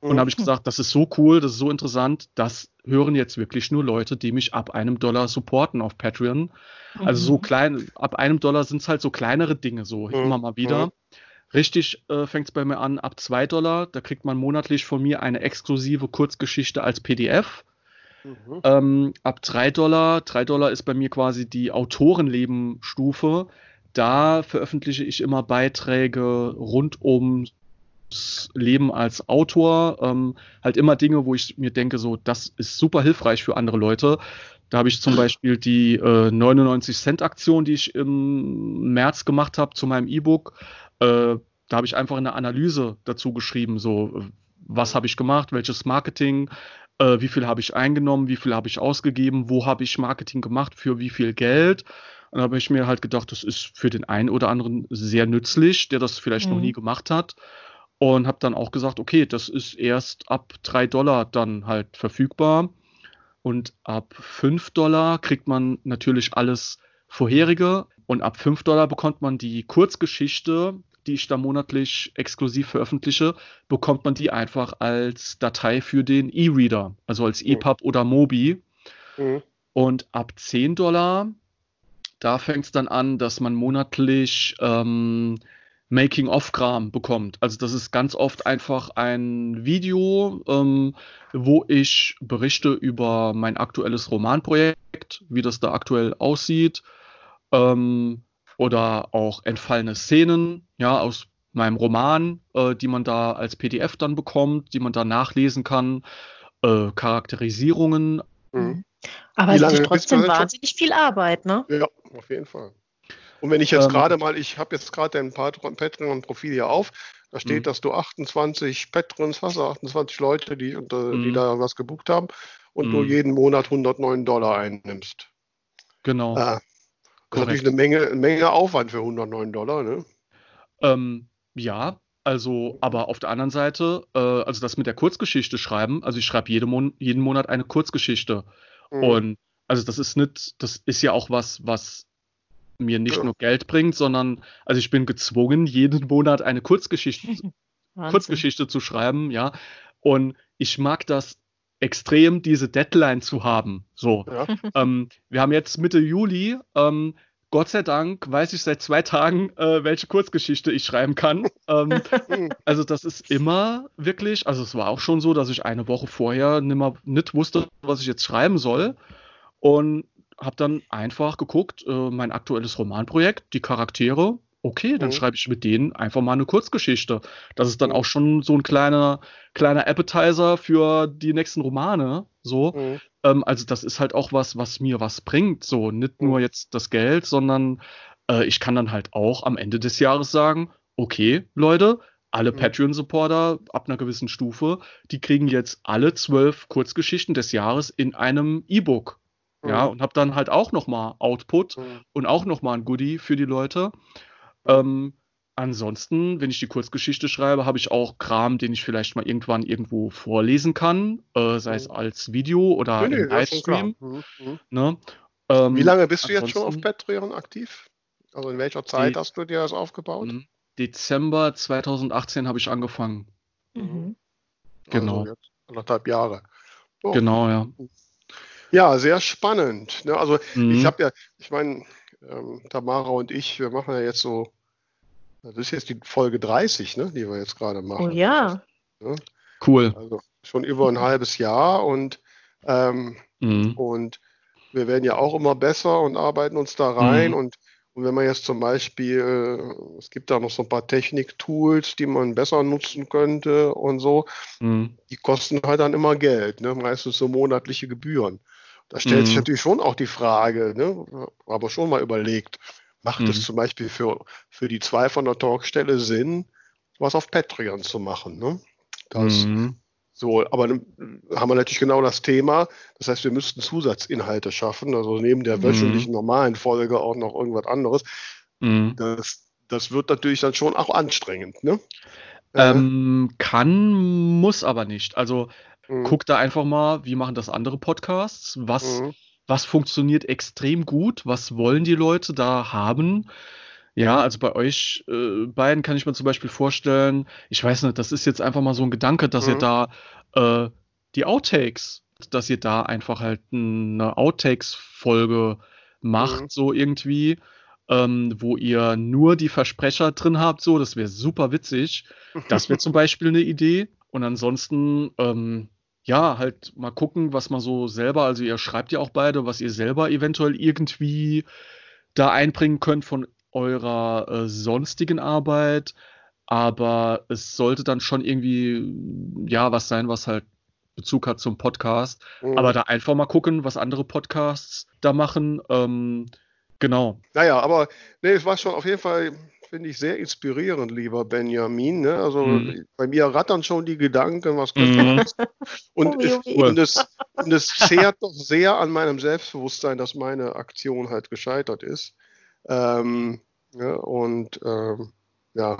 Und 0.00 0.16
da 0.16 0.20
habe 0.20 0.30
ich 0.30 0.36
mhm. 0.36 0.42
gesagt, 0.42 0.66
das 0.66 0.80
ist 0.80 0.90
so 0.90 1.08
cool, 1.16 1.40
das 1.40 1.52
ist 1.52 1.58
so 1.58 1.70
interessant, 1.70 2.28
das 2.34 2.72
hören 2.84 3.14
jetzt 3.14 3.38
wirklich 3.38 3.70
nur 3.70 3.84
Leute, 3.84 4.16
die 4.16 4.32
mich 4.32 4.52
ab 4.52 4.70
einem 4.70 4.98
Dollar 4.98 5.28
supporten 5.28 5.80
auf 5.80 5.96
Patreon. 5.96 6.50
Also 6.98 7.24
so 7.24 7.36
mhm. 7.36 7.42
klein, 7.42 7.88
ab 7.94 8.16
einem 8.16 8.40
Dollar 8.40 8.64
sind 8.64 8.82
es 8.82 8.88
halt 8.88 9.00
so 9.00 9.10
kleinere 9.10 9.54
Dinge, 9.54 9.84
so 9.84 10.08
mhm. 10.08 10.14
immer 10.14 10.38
mal 10.38 10.56
wieder. 10.56 10.90
Richtig 11.54 12.02
äh, 12.08 12.26
fängt 12.26 12.48
es 12.48 12.52
bei 12.52 12.64
mir 12.64 12.78
an 12.78 12.98
ab 12.98 13.20
2 13.20 13.46
Dollar. 13.46 13.86
Da 13.86 14.00
kriegt 14.00 14.24
man 14.24 14.36
monatlich 14.36 14.84
von 14.84 15.02
mir 15.02 15.22
eine 15.22 15.40
exklusive 15.40 16.08
Kurzgeschichte 16.08 16.82
als 16.82 17.00
PDF. 17.00 17.64
Mhm. 18.24 18.60
Ähm, 18.64 19.14
ab 19.22 19.42
3 19.42 19.70
Dollar, 19.70 20.20
3 20.22 20.44
Dollar 20.44 20.70
ist 20.70 20.82
bei 20.82 20.94
mir 20.94 21.10
quasi 21.10 21.48
die 21.48 21.70
Autorenleben-Stufe. 21.70 23.48
Da 23.92 24.42
veröffentliche 24.42 25.04
ich 25.04 25.20
immer 25.20 25.42
Beiträge 25.42 26.54
rund 26.56 27.02
ums 27.02 27.52
Leben 28.54 28.92
als 28.92 29.28
Autor. 29.28 29.98
Ähm, 30.00 30.36
halt 30.62 30.76
immer 30.76 30.96
Dinge, 30.96 31.26
wo 31.26 31.34
ich 31.34 31.58
mir 31.58 31.70
denke, 31.70 31.98
so, 31.98 32.16
das 32.16 32.52
ist 32.56 32.78
super 32.78 33.02
hilfreich 33.02 33.44
für 33.44 33.56
andere 33.56 33.76
Leute. 33.76 34.18
Da 34.70 34.78
habe 34.78 34.88
ich 34.88 35.02
zum 35.02 35.16
Beispiel 35.16 35.58
die 35.58 35.96
äh, 35.96 36.30
99 36.30 36.96
Cent 36.96 37.20
Aktion, 37.20 37.66
die 37.66 37.74
ich 37.74 37.94
im 37.94 38.94
März 38.94 39.26
gemacht 39.26 39.58
habe 39.58 39.74
zu 39.74 39.86
meinem 39.86 40.08
E-Book. 40.08 40.54
Äh, 41.02 41.38
da 41.68 41.76
habe 41.76 41.86
ich 41.86 41.96
einfach 41.96 42.16
eine 42.16 42.34
Analyse 42.34 42.96
dazu 43.04 43.32
geschrieben, 43.32 43.78
so 43.78 44.24
was 44.66 44.94
habe 44.94 45.06
ich 45.06 45.16
gemacht, 45.16 45.52
welches 45.52 45.84
Marketing, 45.84 46.48
äh, 46.98 47.20
wie 47.20 47.28
viel 47.28 47.46
habe 47.46 47.60
ich 47.60 47.74
eingenommen, 47.74 48.28
wie 48.28 48.36
viel 48.36 48.54
habe 48.54 48.68
ich 48.68 48.78
ausgegeben, 48.78 49.50
wo 49.50 49.66
habe 49.66 49.82
ich 49.84 49.98
Marketing 49.98 50.40
gemacht, 50.40 50.74
für 50.74 50.98
wie 50.98 51.10
viel 51.10 51.34
Geld. 51.34 51.84
Und 52.30 52.38
da 52.38 52.44
habe 52.44 52.58
ich 52.58 52.70
mir 52.70 52.86
halt 52.86 53.02
gedacht, 53.02 53.32
das 53.32 53.42
ist 53.42 53.76
für 53.76 53.90
den 53.90 54.04
einen 54.04 54.30
oder 54.30 54.48
anderen 54.48 54.86
sehr 54.90 55.26
nützlich, 55.26 55.88
der 55.88 55.98
das 55.98 56.18
vielleicht 56.18 56.48
mhm. 56.48 56.54
noch 56.54 56.60
nie 56.60 56.72
gemacht 56.72 57.10
hat. 57.10 57.34
Und 57.98 58.26
habe 58.26 58.38
dann 58.40 58.54
auch 58.54 58.70
gesagt, 58.70 58.98
okay, 58.98 59.26
das 59.26 59.48
ist 59.48 59.74
erst 59.74 60.28
ab 60.28 60.54
3 60.62 60.86
Dollar 60.86 61.24
dann 61.24 61.66
halt 61.66 61.96
verfügbar. 61.96 62.70
Und 63.42 63.74
ab 63.84 64.14
5 64.18 64.70
Dollar 64.70 65.18
kriegt 65.18 65.48
man 65.48 65.78
natürlich 65.84 66.34
alles 66.36 66.78
vorherige. 67.08 67.86
Und 68.06 68.22
ab 68.22 68.36
5 68.36 68.62
Dollar 68.62 68.88
bekommt 68.88 69.22
man 69.22 69.38
die 69.38 69.62
Kurzgeschichte, 69.64 70.74
die 71.06 71.14
ich 71.14 71.26
da 71.26 71.36
monatlich 71.36 72.12
exklusiv 72.14 72.68
veröffentliche, 72.68 73.34
bekommt 73.68 74.04
man 74.04 74.14
die 74.14 74.30
einfach 74.30 74.74
als 74.78 75.38
Datei 75.38 75.80
für 75.80 76.04
den 76.04 76.30
E-Reader, 76.30 76.94
also 77.06 77.24
als 77.24 77.42
EPUB 77.42 77.80
mhm. 77.80 77.86
oder 77.86 78.04
Mobi. 78.04 78.62
Mhm. 79.16 79.42
Und 79.72 80.06
ab 80.12 80.32
10 80.36 80.74
Dollar, 80.74 81.28
da 82.18 82.38
fängt 82.38 82.66
es 82.66 82.72
dann 82.72 82.88
an, 82.88 83.18
dass 83.18 83.40
man 83.40 83.54
monatlich 83.54 84.54
ähm, 84.60 85.38
Making-of-Kram 85.92 86.90
bekommt. 86.90 87.36
Also 87.40 87.58
das 87.58 87.74
ist 87.74 87.90
ganz 87.90 88.14
oft 88.14 88.46
einfach 88.46 88.90
ein 88.96 89.66
Video, 89.66 90.42
ähm, 90.48 90.94
wo 91.34 91.64
ich 91.68 92.16
berichte 92.20 92.72
über 92.72 93.34
mein 93.34 93.58
aktuelles 93.58 94.10
Romanprojekt, 94.10 95.24
wie 95.28 95.42
das 95.42 95.60
da 95.60 95.72
aktuell 95.72 96.14
aussieht, 96.18 96.82
ähm, 97.52 98.22
oder 98.62 99.12
auch 99.12 99.44
entfallene 99.44 99.96
Szenen, 99.96 100.68
ja, 100.78 101.00
aus 101.00 101.26
meinem 101.52 101.76
Roman, 101.76 102.40
äh, 102.54 102.76
die 102.76 102.86
man 102.86 103.02
da 103.02 103.32
als 103.32 103.56
PDF 103.56 103.96
dann 103.96 104.14
bekommt, 104.14 104.72
die 104.72 104.78
man 104.78 104.92
da 104.92 105.04
nachlesen 105.04 105.64
kann, 105.64 106.04
äh, 106.62 106.92
Charakterisierungen. 106.94 108.22
Mhm. 108.52 108.84
Aber 109.34 109.54
es 109.54 109.62
ist 109.62 109.84
trotzdem 109.84 110.28
wahnsinnig 110.28 110.74
viel 110.74 110.92
Arbeit, 110.92 111.44
ne? 111.44 111.64
Ja, 111.68 111.88
auf 112.16 112.30
jeden 112.30 112.46
Fall. 112.46 112.70
Und 113.40 113.50
wenn 113.50 113.60
ich 113.60 113.72
jetzt 113.72 113.86
ähm, 113.86 113.90
gerade 113.90 114.16
mal, 114.16 114.38
ich 114.38 114.58
habe 114.58 114.76
jetzt 114.76 114.92
gerade 114.92 115.18
dein 115.18 115.32
Patreon-Profil 115.32 116.52
hier 116.52 116.68
auf, 116.68 116.92
da 117.32 117.40
steht, 117.40 117.60
mhm. 117.60 117.62
dass 117.64 117.80
du 117.80 117.92
28 117.92 118.92
Patrons 118.92 119.42
hast, 119.42 119.58
28 119.58 120.20
Leute, 120.20 120.56
die, 120.56 120.70
die 120.70 120.94
mhm. 120.94 121.34
da 121.34 121.58
was 121.58 121.74
gebucht 121.74 122.08
haben 122.08 122.28
und 122.74 122.92
du 122.92 122.98
mhm. 122.98 123.08
jeden 123.08 123.32
Monat 123.32 123.64
109 123.64 124.24
Dollar 124.24 124.58
einnimmst. 124.58 125.26
Genau. 126.04 126.36
Äh, 127.32 127.40
das 127.40 127.54
ist 127.54 127.64
natürlich 127.64 127.66
eine 127.66 127.76
Menge, 127.76 128.06
eine 128.06 128.16
Menge 128.16 128.50
Aufwand 128.50 128.90
für 128.90 128.98
109 128.98 129.52
Dollar, 129.52 129.82
ne? 129.82 130.04
Ähm, 130.80 131.26
ja, 131.54 132.00
also, 132.24 132.78
aber 132.80 133.08
auf 133.08 133.18
der 133.18 133.30
anderen 133.30 133.50
Seite, 133.50 134.04
äh, 134.14 134.18
also 134.18 134.60
das 134.60 134.76
mit 134.76 134.86
der 134.86 134.94
Kurzgeschichte 134.94 135.58
schreiben, 135.58 136.02
also 136.04 136.18
ich 136.18 136.24
schreibe 136.24 136.50
jede 136.50 136.66
Mon 136.66 136.94
jeden 136.98 137.22
Monat 137.22 137.48
eine 137.48 137.64
Kurzgeschichte. 137.64 138.44
Mhm. 138.90 139.02
Und 139.04 139.38
Also 139.68 139.84
das 139.84 139.98
ist 139.98 140.16
nicht, 140.16 140.62
das 140.62 140.82
ist 140.84 141.02
ja 141.02 141.12
auch 141.12 141.30
was, 141.30 141.64
was 141.66 142.04
mir 142.78 142.98
nicht 142.98 143.16
Ja. 143.16 143.24
nur 143.24 143.34
Geld 143.38 143.66
bringt, 143.66 143.94
sondern 143.94 144.42
also 144.66 144.78
ich 144.78 144.90
bin 144.90 145.06
gezwungen, 145.06 145.66
jeden 145.66 146.06
Monat 146.08 146.42
eine 146.42 146.60
Kurzgeschichte. 146.60 147.26
Kurzgeschichte 147.96 148.66
zu 148.66 148.80
schreiben, 148.80 149.30
ja. 149.30 149.52
Und 150.00 150.36
ich 150.58 150.78
mag 150.78 151.06
das 151.06 151.38
extrem, 151.82 152.42
diese 152.42 152.68
Deadline 152.68 153.20
zu 153.22 153.44
haben. 153.44 153.84
So. 153.94 154.24
Ja. 154.30 154.46
ähm, 154.74 155.08
wir 155.28 155.40
haben 155.40 155.52
jetzt 155.52 155.78
Mitte 155.78 155.98
Juli. 155.98 156.56
Ähm, 156.74 157.14
Gott 157.50 157.68
sei 157.68 157.82
Dank 157.82 158.30
weiß 158.30 158.54
ich 158.54 158.62
seit 158.62 158.80
zwei 158.80 159.02
Tagen, 159.02 159.50
äh, 159.58 159.84
welche 159.84 160.06
Kurzgeschichte 160.06 160.72
ich 160.72 160.84
schreiben 160.84 161.14
kann. 161.14 161.48
ähm, 161.68 162.00
Hm. 162.28 162.50
also 162.64 162.84
das 162.84 163.04
ist 163.04 163.30
immer 163.30 163.90
wirklich, 163.98 164.46
also 164.46 164.62
es 164.62 164.74
war 164.74 164.88
auch 164.88 165.00
schon 165.00 165.20
so, 165.20 165.34
dass 165.34 165.50
ich 165.50 165.66
eine 165.66 165.86
Woche 165.88 166.06
vorher 166.06 166.60
nimmer, 166.62 166.94
nicht 167.04 167.34
wusste, 167.34 167.68
was 167.82 168.00
ich 168.00 168.06
jetzt 168.06 168.24
schreiben 168.24 168.56
soll. 168.58 168.96
Und 169.60 170.06
habe 170.40 170.56
dann 170.56 170.82
einfach 170.88 171.36
geguckt, 171.36 171.84
äh, 171.86 172.10
mein 172.10 172.32
aktuelles 172.32 172.78
Romanprojekt, 172.78 173.52
die 173.52 173.60
Charaktere, 173.60 174.38
okay, 174.62 174.98
dann 174.98 175.10
Mhm. 175.10 175.12
schreibe 175.12 175.36
ich 175.36 175.48
mit 175.48 175.64
denen 175.64 175.92
einfach 175.92 176.20
mal 176.20 176.32
eine 176.32 176.46
Kurzgeschichte. 176.46 177.20
Das 177.56 177.68
ist 177.68 177.80
dann 177.80 177.90
Mhm. 177.90 177.96
auch 177.96 178.04
schon 178.04 178.42
so 178.42 178.54
ein 178.54 178.62
kleiner, 178.62 179.20
kleiner 179.54 179.86
Appetizer 179.86 180.56
für 180.56 181.06
die 181.08 181.32
nächsten 181.34 181.60
Romane. 181.60 182.26
So. 182.42 182.74
Hm. 182.74 183.00
Ähm, 183.24 183.44
also 183.44 183.64
das 183.66 183.84
ist 183.84 184.00
halt 184.00 184.14
auch 184.14 184.32
was, 184.32 184.56
was 184.56 184.80
mir 184.80 185.00
was 185.00 185.20
bringt. 185.20 185.64
So, 185.64 185.90
nicht 185.90 186.22
nur 186.22 186.38
Mhm. 186.38 186.42
jetzt 186.42 186.74
das 186.74 186.90
Geld, 186.90 187.26
sondern 187.26 187.80
äh, 188.30 188.44
ich 188.46 188.60
kann 188.60 188.74
dann 188.74 188.90
halt 188.92 189.12
auch 189.12 189.44
am 189.44 189.56
Ende 189.56 189.78
des 189.80 189.98
Jahres 189.98 190.30
sagen, 190.32 190.70
okay, 190.96 191.44
Leute, 191.54 191.98
alle 192.30 192.52
Mhm. 192.52 192.56
Patreon-Supporter 192.56 193.58
ab 193.72 193.88
einer 193.88 193.96
gewissen 193.98 194.28
Stufe, 194.28 194.78
die 195.10 195.20
kriegen 195.20 195.48
jetzt 195.48 195.80
alle 195.82 196.14
zwölf 196.14 196.68
Kurzgeschichten 196.68 197.34
des 197.34 197.52
Jahres 197.52 197.90
in 197.90 198.14
einem 198.14 198.64
E-Book. 198.68 199.18
Ja, 199.64 199.84
Mhm. 199.84 199.90
und 199.92 200.02
habe 200.02 200.12
dann 200.14 200.34
halt 200.34 200.50
auch 200.50 200.72
nochmal 200.72 201.14
Output 201.20 201.76
und 202.12 202.26
auch 202.26 202.44
nochmal 202.44 202.78
ein 202.78 202.84
Goodie 202.84 203.18
für 203.18 203.36
die 203.36 203.44
Leute. 203.44 203.92
Ähm, 204.66 205.14
ansonsten, 205.56 206.40
wenn 206.40 206.50
ich 206.50 206.58
die 206.60 206.66
Kurzgeschichte 206.66 207.28
schreibe, 207.28 207.64
habe 207.66 207.78
ich 207.78 207.90
auch 207.90 208.18
Kram, 208.18 208.58
den 208.58 208.72
ich 208.72 208.84
vielleicht 208.84 209.16
mal 209.16 209.26
irgendwann 209.26 209.62
irgendwo 209.62 210.10
vorlesen 210.10 210.74
kann, 210.74 211.22
äh, 211.34 211.58
sei 211.58 211.74
es 211.76 211.88
Mhm. 211.88 211.94
als 211.94 212.32
Video 212.32 212.72
oder 212.72 213.08
Nee, 213.08 213.16
im. 213.16 213.28
Livestream. 213.28 213.96
Hm, 213.98 214.22
hm. 214.38 214.58
Ne? 214.70 214.96
Ähm, 215.48 215.76
Wie 215.76 215.82
lange 215.82 216.06
bist 216.06 216.28
du 216.28 216.32
jetzt 216.32 216.50
schon 216.50 216.62
auf 216.62 216.80
Patreon 216.80 217.32
aktiv? 217.32 217.86
Also 218.32 218.48
in 218.50 218.58
welcher 218.58 218.84
Zeit 218.84 219.16
hast 219.16 219.36
du 219.36 219.44
dir 219.44 219.60
das 219.60 219.72
aufgebaut? 219.72 220.28
Mhm. 220.28 220.46
Dezember 220.78 221.54
2018 221.54 222.48
habe 222.48 222.58
ich 222.58 222.68
angefangen. 222.68 223.26
Mhm. 223.74 224.16
Genau. 224.88 225.20
Also 225.20 225.30
jetzt 225.30 225.50
anderthalb 225.66 226.08
Jahre. 226.08 226.42
Oh. 227.02 227.12
Genau, 227.12 227.48
ja. 227.48 227.66
Ja, 228.70 228.98
sehr 228.98 229.20
spannend. 229.20 230.04
Ne? 230.06 230.16
Also 230.16 230.38
ich 230.38 230.56
Mhm. 230.56 230.86
habe 230.86 231.02
ja, 231.02 231.10
ich 231.36 231.50
meine, 231.50 231.84
ähm, 232.28 232.62
Tamara 232.70 233.10
und 233.10 233.30
ich, 233.30 233.58
wir 233.60 233.70
machen 233.70 233.94
ja 233.94 234.00
jetzt 234.00 234.20
so, 234.20 234.52
das 235.42 235.56
ist 235.56 235.70
jetzt 235.72 235.88
die 235.88 235.98
Folge 236.04 236.38
30, 236.38 236.96
ne, 236.96 237.10
die 237.10 237.28
wir 237.28 237.38
jetzt 237.38 237.56
gerade 237.56 237.82
machen. 237.82 238.06
Oh 238.06 238.10
ja. 238.10 238.62
Cool. 239.66 239.92
Also 239.96 240.20
schon 240.44 240.64
über 240.64 240.88
ein 240.88 241.00
halbes 241.00 241.38
Jahr 241.38 241.84
und, 241.84 242.20
ähm, 242.64 243.16
Mhm. 243.40 243.72
und 243.76 244.20
wir 244.72 244.86
werden 244.86 245.04
ja 245.04 245.16
auch 245.16 245.34
immer 245.34 245.54
besser 245.54 246.00
und 246.00 246.16
arbeiten 246.16 246.56
uns 246.56 246.76
da 246.76 246.90
rein 246.92 247.32
Mhm. 247.32 247.36
und, 247.36 247.54
und 247.94 248.04
wenn 248.04 248.14
man 248.14 248.24
jetzt 248.24 248.44
zum 248.44 248.60
Beispiel, 248.60 249.18
äh, 249.18 249.98
es 249.98 250.10
gibt 250.10 250.30
da 250.30 250.38
noch 250.40 250.50
so 250.50 250.62
ein 250.62 250.68
paar 250.68 250.86
Technik-Tools, 250.86 251.96
die 251.96 252.06
man 252.06 252.34
besser 252.34 252.62
nutzen 252.62 253.08
könnte 253.08 253.74
und 253.74 253.98
so, 253.98 254.26
Mhm. 254.60 254.96
die 255.10 255.16
kosten 255.16 255.60
halt 255.64 255.80
dann 255.80 255.94
immer 255.94 256.16
Geld, 256.16 256.60
ne? 256.60 256.74
meistens 256.74 257.18
so 257.18 257.28
monatliche 257.28 257.88
Gebühren. 257.88 258.40
Da 258.88 259.00
stellt 259.00 259.26
sich 259.26 259.34
Mhm. 259.34 259.40
natürlich 259.40 259.60
schon 259.60 259.80
auch 259.80 259.94
die 259.94 260.06
Frage, 260.06 260.74
ne? 260.76 261.28
aber 261.46 261.70
schon 261.70 261.88
mal 261.88 262.02
überlegt, 262.02 262.58
macht 263.02 263.22
Mhm. 263.22 263.30
es 263.30 263.42
zum 263.42 263.56
Beispiel 263.56 263.88
für, 263.88 264.24
für 264.50 264.68
die 264.68 264.80
zwei 264.80 265.08
von 265.08 265.24
der 265.24 265.38
Talkstelle 265.38 265.98
Sinn, 265.98 266.46
was 266.98 267.14
auf 267.14 267.30
Patreon 267.30 267.82
zu 267.82 267.98
machen? 267.98 268.38
Ne? 268.38 268.60
Das, 269.10 269.46
Mhm. 269.46 269.76
so, 270.12 270.44
aber 270.50 270.68
dann 270.68 270.86
haben 271.34 271.48
wir 271.50 271.54
natürlich 271.54 271.80
genau 271.80 272.02
das 272.02 272.22
Thema. 272.22 272.68
Das 272.98 273.08
heißt, 273.08 273.24
wir 273.24 273.30
müssten 273.32 273.60
Zusatzinhalte 273.60 274.52
schaffen, 274.52 274.94
also 274.94 275.18
neben 275.18 275.42
der 275.42 275.58
Mhm. 275.58 275.62
wöchentlichen 275.62 276.12
normalen 276.12 276.54
Folge 276.54 277.00
auch 277.00 277.16
noch 277.16 277.34
irgendwas 277.34 277.66
anderes. 277.66 278.02
Mhm. 278.60 278.94
Das, 278.96 279.46
das 279.68 279.90
wird 279.90 280.10
natürlich 280.10 280.40
dann 280.40 280.54
schon 280.54 280.76
auch 280.76 280.90
anstrengend. 280.90 281.64
Ne? 281.64 281.80
Äh, 282.52 282.60
Ähm, 282.70 283.34
kann, 283.38 283.92
muss 284.40 284.64
aber 284.64 284.84
nicht. 284.84 285.16
Also 285.16 285.48
mhm. 285.92 286.04
guck 286.04 286.26
da 286.26 286.36
einfach 286.38 286.64
mal, 286.64 287.04
wie 287.04 287.14
machen 287.14 287.34
das 287.34 287.48
andere 287.48 287.78
Podcasts? 287.78 288.58
Was, 288.60 289.00
Mhm. 289.00 289.14
was 289.46 289.64
funktioniert 289.64 290.24
extrem 290.28 290.86
gut? 290.86 291.22
Was 291.26 291.56
wollen 291.56 291.84
die 291.84 291.94
Leute 291.94 292.32
da 292.32 292.72
haben? 292.72 293.28
Ja, 293.94 294.18
also 294.20 294.38
bei 294.38 294.54
euch 294.54 295.04
äh, 295.08 295.46
beiden 295.46 295.82
kann 295.82 295.96
ich 295.98 296.06
mir 296.06 296.14
zum 296.14 296.24
Beispiel 296.24 296.48
vorstellen, 296.48 297.26
ich 297.50 297.62
weiß 297.62 297.82
nicht, 297.82 297.98
das 297.98 298.10
ist 298.12 298.24
jetzt 298.24 298.40
einfach 298.40 298.62
mal 298.62 298.72
so 298.74 298.82
ein 298.84 298.90
Gedanke, 298.90 299.28
dass 299.28 299.46
ihr 299.48 299.56
Mhm. 299.56 299.58
da 299.58 299.88
äh, 300.34 300.70
die 301.14 301.26
Outtakes, 301.26 302.02
dass 302.30 302.48
ihr 302.48 302.58
da 302.58 302.82
einfach 302.82 303.20
halt 303.20 303.40
eine 303.52 304.16
Outtakes-Folge 304.16 305.58
macht, 306.00 306.42
Mhm. 306.42 306.46
so 306.48 306.72
irgendwie, 306.72 307.36
ähm, 307.88 308.32
wo 308.38 308.56
ihr 308.56 308.96
nur 308.96 309.36
die 309.36 309.50
Versprecher 309.50 310.12
drin 310.12 310.38
habt, 310.38 310.62
so, 310.62 310.78
das 310.78 310.96
wäre 310.96 311.08
super 311.08 311.52
witzig. 311.52 312.06
Das 312.48 312.68
wäre 312.70 312.78
zum 312.78 312.92
Beispiel 312.92 313.28
eine 313.28 313.40
Idee. 313.40 313.88
Und 314.10 314.24
ansonsten, 314.24 315.10
ähm, 315.18 315.68
ja, 316.04 316.38
halt 316.38 316.72
mal 316.76 316.90
gucken, 316.90 317.32
was 317.32 317.50
man 317.50 317.60
so 317.60 317.86
selber, 317.86 318.24
also 318.24 318.42
ihr 318.42 318.58
schreibt 318.58 318.92
ja 318.92 318.98
auch 318.98 319.10
beide, 319.10 319.46
was 319.46 319.60
ihr 319.60 319.70
selber 319.70 320.10
eventuell 320.10 320.56
irgendwie 320.56 321.44
da 322.14 322.30
einbringen 322.30 322.80
könnt 322.80 323.04
von 323.04 323.26
eurer 323.52 324.26
äh, 324.28 324.48
sonstigen 324.48 325.18
Arbeit. 325.18 325.94
Aber 326.46 327.24
es 327.28 327.56
sollte 327.56 327.84
dann 327.84 328.00
schon 328.00 328.24
irgendwie, 328.24 328.94
ja, 329.46 329.72
was 329.72 329.88
sein, 329.88 330.08
was 330.08 330.26
halt 330.26 330.44
Bezug 330.96 331.26
hat 331.26 331.40
zum 331.40 331.56
Podcast. 331.56 332.22
Mhm. 332.42 332.58
Aber 332.58 332.72
da 332.72 332.82
einfach 332.82 333.14
mal 333.14 333.26
gucken, 333.26 333.64
was 333.64 333.76
andere 333.76 334.04
Podcasts 334.04 334.86
da 335.00 335.12
machen. 335.12 335.60
Ähm, 335.70 336.26
genau. 336.78 337.20
Naja, 337.32 337.60
aber 337.60 337.88
nee, 338.20 338.32
es 338.32 338.44
war 338.44 338.56
schon 338.56 338.74
auf 338.74 338.84
jeden 338.84 338.98
Fall, 338.98 339.32
finde 339.72 339.88
ich, 339.88 339.98
sehr 339.98 340.18
inspirierend, 340.18 340.90
lieber 340.90 341.24
Benjamin. 341.24 342.02
Ne? 342.02 342.14
Also 342.14 342.44
Mhm. 342.44 342.84
bei 342.98 343.06
mir 343.06 343.24
rattern 343.24 343.62
schon 343.62 343.86
die 343.86 343.96
Gedanken, 343.96 344.58
was 344.58 344.74
könnte 344.74 345.00
Mhm. 345.00 345.24
Und, 345.94 346.14
Ui, 346.14 346.26
es, 346.26 346.46
ui. 346.46 346.54
und, 346.68 346.78
es, 346.78 347.06
und 347.36 347.52
es 347.52 347.68
zehrt 347.68 348.16
doch 348.20 348.32
sehr 348.34 348.76
an 348.76 348.90
meinem 348.90 349.18
Selbstbewusstsein, 349.18 349.96
dass 349.96 350.14
meine 350.14 350.56
Aktion 350.56 351.08
halt 351.08 351.30
gescheitert 351.30 351.82
ist. 351.82 352.14
Ähm, 352.68 353.40
ja, 353.74 353.94
und 353.94 354.60
ähm, 354.62 355.12
ja, 355.54 355.78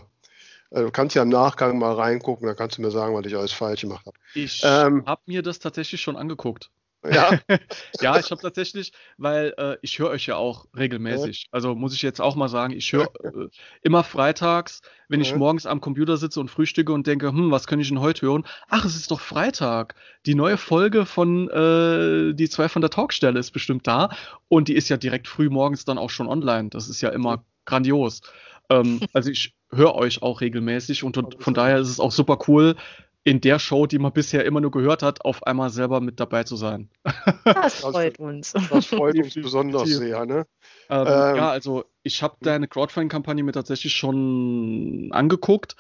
äh, 0.71 0.81
du 0.81 0.91
kannst 0.91 1.15
ja 1.15 1.23
im 1.23 1.29
Nachgang 1.29 1.79
mal 1.79 1.93
reingucken, 1.93 2.47
dann 2.47 2.57
kannst 2.57 2.79
du 2.79 2.83
mir 2.83 2.91
sagen, 2.91 3.15
was 3.15 3.27
ich 3.27 3.37
alles 3.37 3.53
falsch 3.53 3.83
gemacht 3.83 4.07
habe. 4.07 4.17
Ich 4.33 4.63
Ähm. 4.65 5.05
habe 5.05 5.21
mir 5.27 5.43
das 5.43 5.59
tatsächlich 5.59 6.01
schon 6.01 6.17
angeguckt. 6.17 6.71
Ja, 7.11 7.31
Ja, 8.01 8.19
ich 8.19 8.31
habe 8.31 8.41
tatsächlich, 8.41 8.93
weil 9.17 9.55
äh, 9.59 9.77
ich 9.83 9.99
höre 9.99 10.11
euch 10.11 10.27
ja 10.27 10.37
auch 10.37 10.67
regelmäßig. 10.77 11.47
Also 11.51 11.75
muss 11.75 11.95
ich 11.95 12.03
jetzt 12.03 12.21
auch 12.21 12.37
mal 12.37 12.49
sagen, 12.49 12.73
ich 12.73 12.93
höre 12.93 13.11
äh, 13.25 13.49
immer 13.83 14.05
freitags, 14.05 14.83
wenn 15.09 15.21
ich 15.21 15.35
morgens 15.35 15.67
am 15.67 15.81
Computer 15.81 16.17
sitze 16.17 16.41
und 16.41 16.51
frühstücke 16.51 16.93
und 16.93 17.07
denke, 17.07 17.29
hm, 17.29 17.51
was 17.51 17.67
könnte 17.67 17.83
ich 17.83 17.89
denn 17.89 18.01
heute 18.01 18.27
hören? 18.27 18.45
Ach, 18.69 18.85
es 18.85 18.97
ist 18.97 19.11
doch 19.11 19.21
Freitag. 19.21 19.95
Die 20.27 20.35
neue 20.35 20.57
Folge 20.57 21.07
von 21.07 21.49
äh, 21.51 22.35
die 22.35 22.49
zwei 22.49 22.69
von 22.69 22.83
der 22.83 22.91
Talkstelle 22.91 23.39
ist 23.39 23.51
bestimmt 23.51 23.87
da 23.87 24.11
und 24.49 24.69
die 24.69 24.75
ist 24.75 24.89
ja 24.89 24.97
direkt 24.97 25.29
früh 25.29 25.51
morgens 25.51 25.85
dann 25.85 25.99
auch 25.99 26.11
schon 26.11 26.29
online. 26.29 26.71
Das 26.71 26.89
ist 26.89 27.01
ja 27.01 27.11
immer 27.11 27.45
grandios. 27.65 28.23
Ähm, 28.71 29.01
also 29.13 29.31
ich 29.31 29.55
höre 29.71 29.95
euch 29.95 30.23
auch 30.23 30.41
regelmäßig 30.41 31.05
und 31.05 31.19
von 31.39 31.55
daher 31.55 31.79
ist 31.79 31.89
es 31.89 32.01
auch 32.01 32.13
super 32.13 32.39
cool, 32.49 32.77
in 33.25 33.41
der 33.41 33.59
Show, 33.59 33.87
die 33.87 33.99
man 33.99 34.13
bisher 34.13 34.45
immer 34.45 34.61
nur 34.61 34.71
gehört 34.71 35.03
hat, 35.03 35.25
auf 35.25 35.45
einmal 35.47 35.71
selber 35.71 36.01
mit 36.01 36.19
dabei 36.21 36.45
zu 36.45 36.57
sein. 36.57 36.91
Das 37.45 37.75
freut 37.77 38.19
uns. 38.19 38.53
das 38.53 38.87
freut 38.87 39.17
uns 39.17 39.35
besonders 39.35 39.89
sehr. 39.89 40.25
Ne? 40.27 40.47
Ähm, 40.89 41.07
Ähm, 41.07 41.37
ja, 41.37 41.51
also 41.51 41.85
ich 42.03 42.23
habe 42.23 42.37
deine 42.43 42.69
Crowdfunding-Kampagne 42.69 43.43
mir 43.43 43.53
tatsächlich 43.53 43.93
schon 43.95 45.09
angeguckt. 45.13 45.77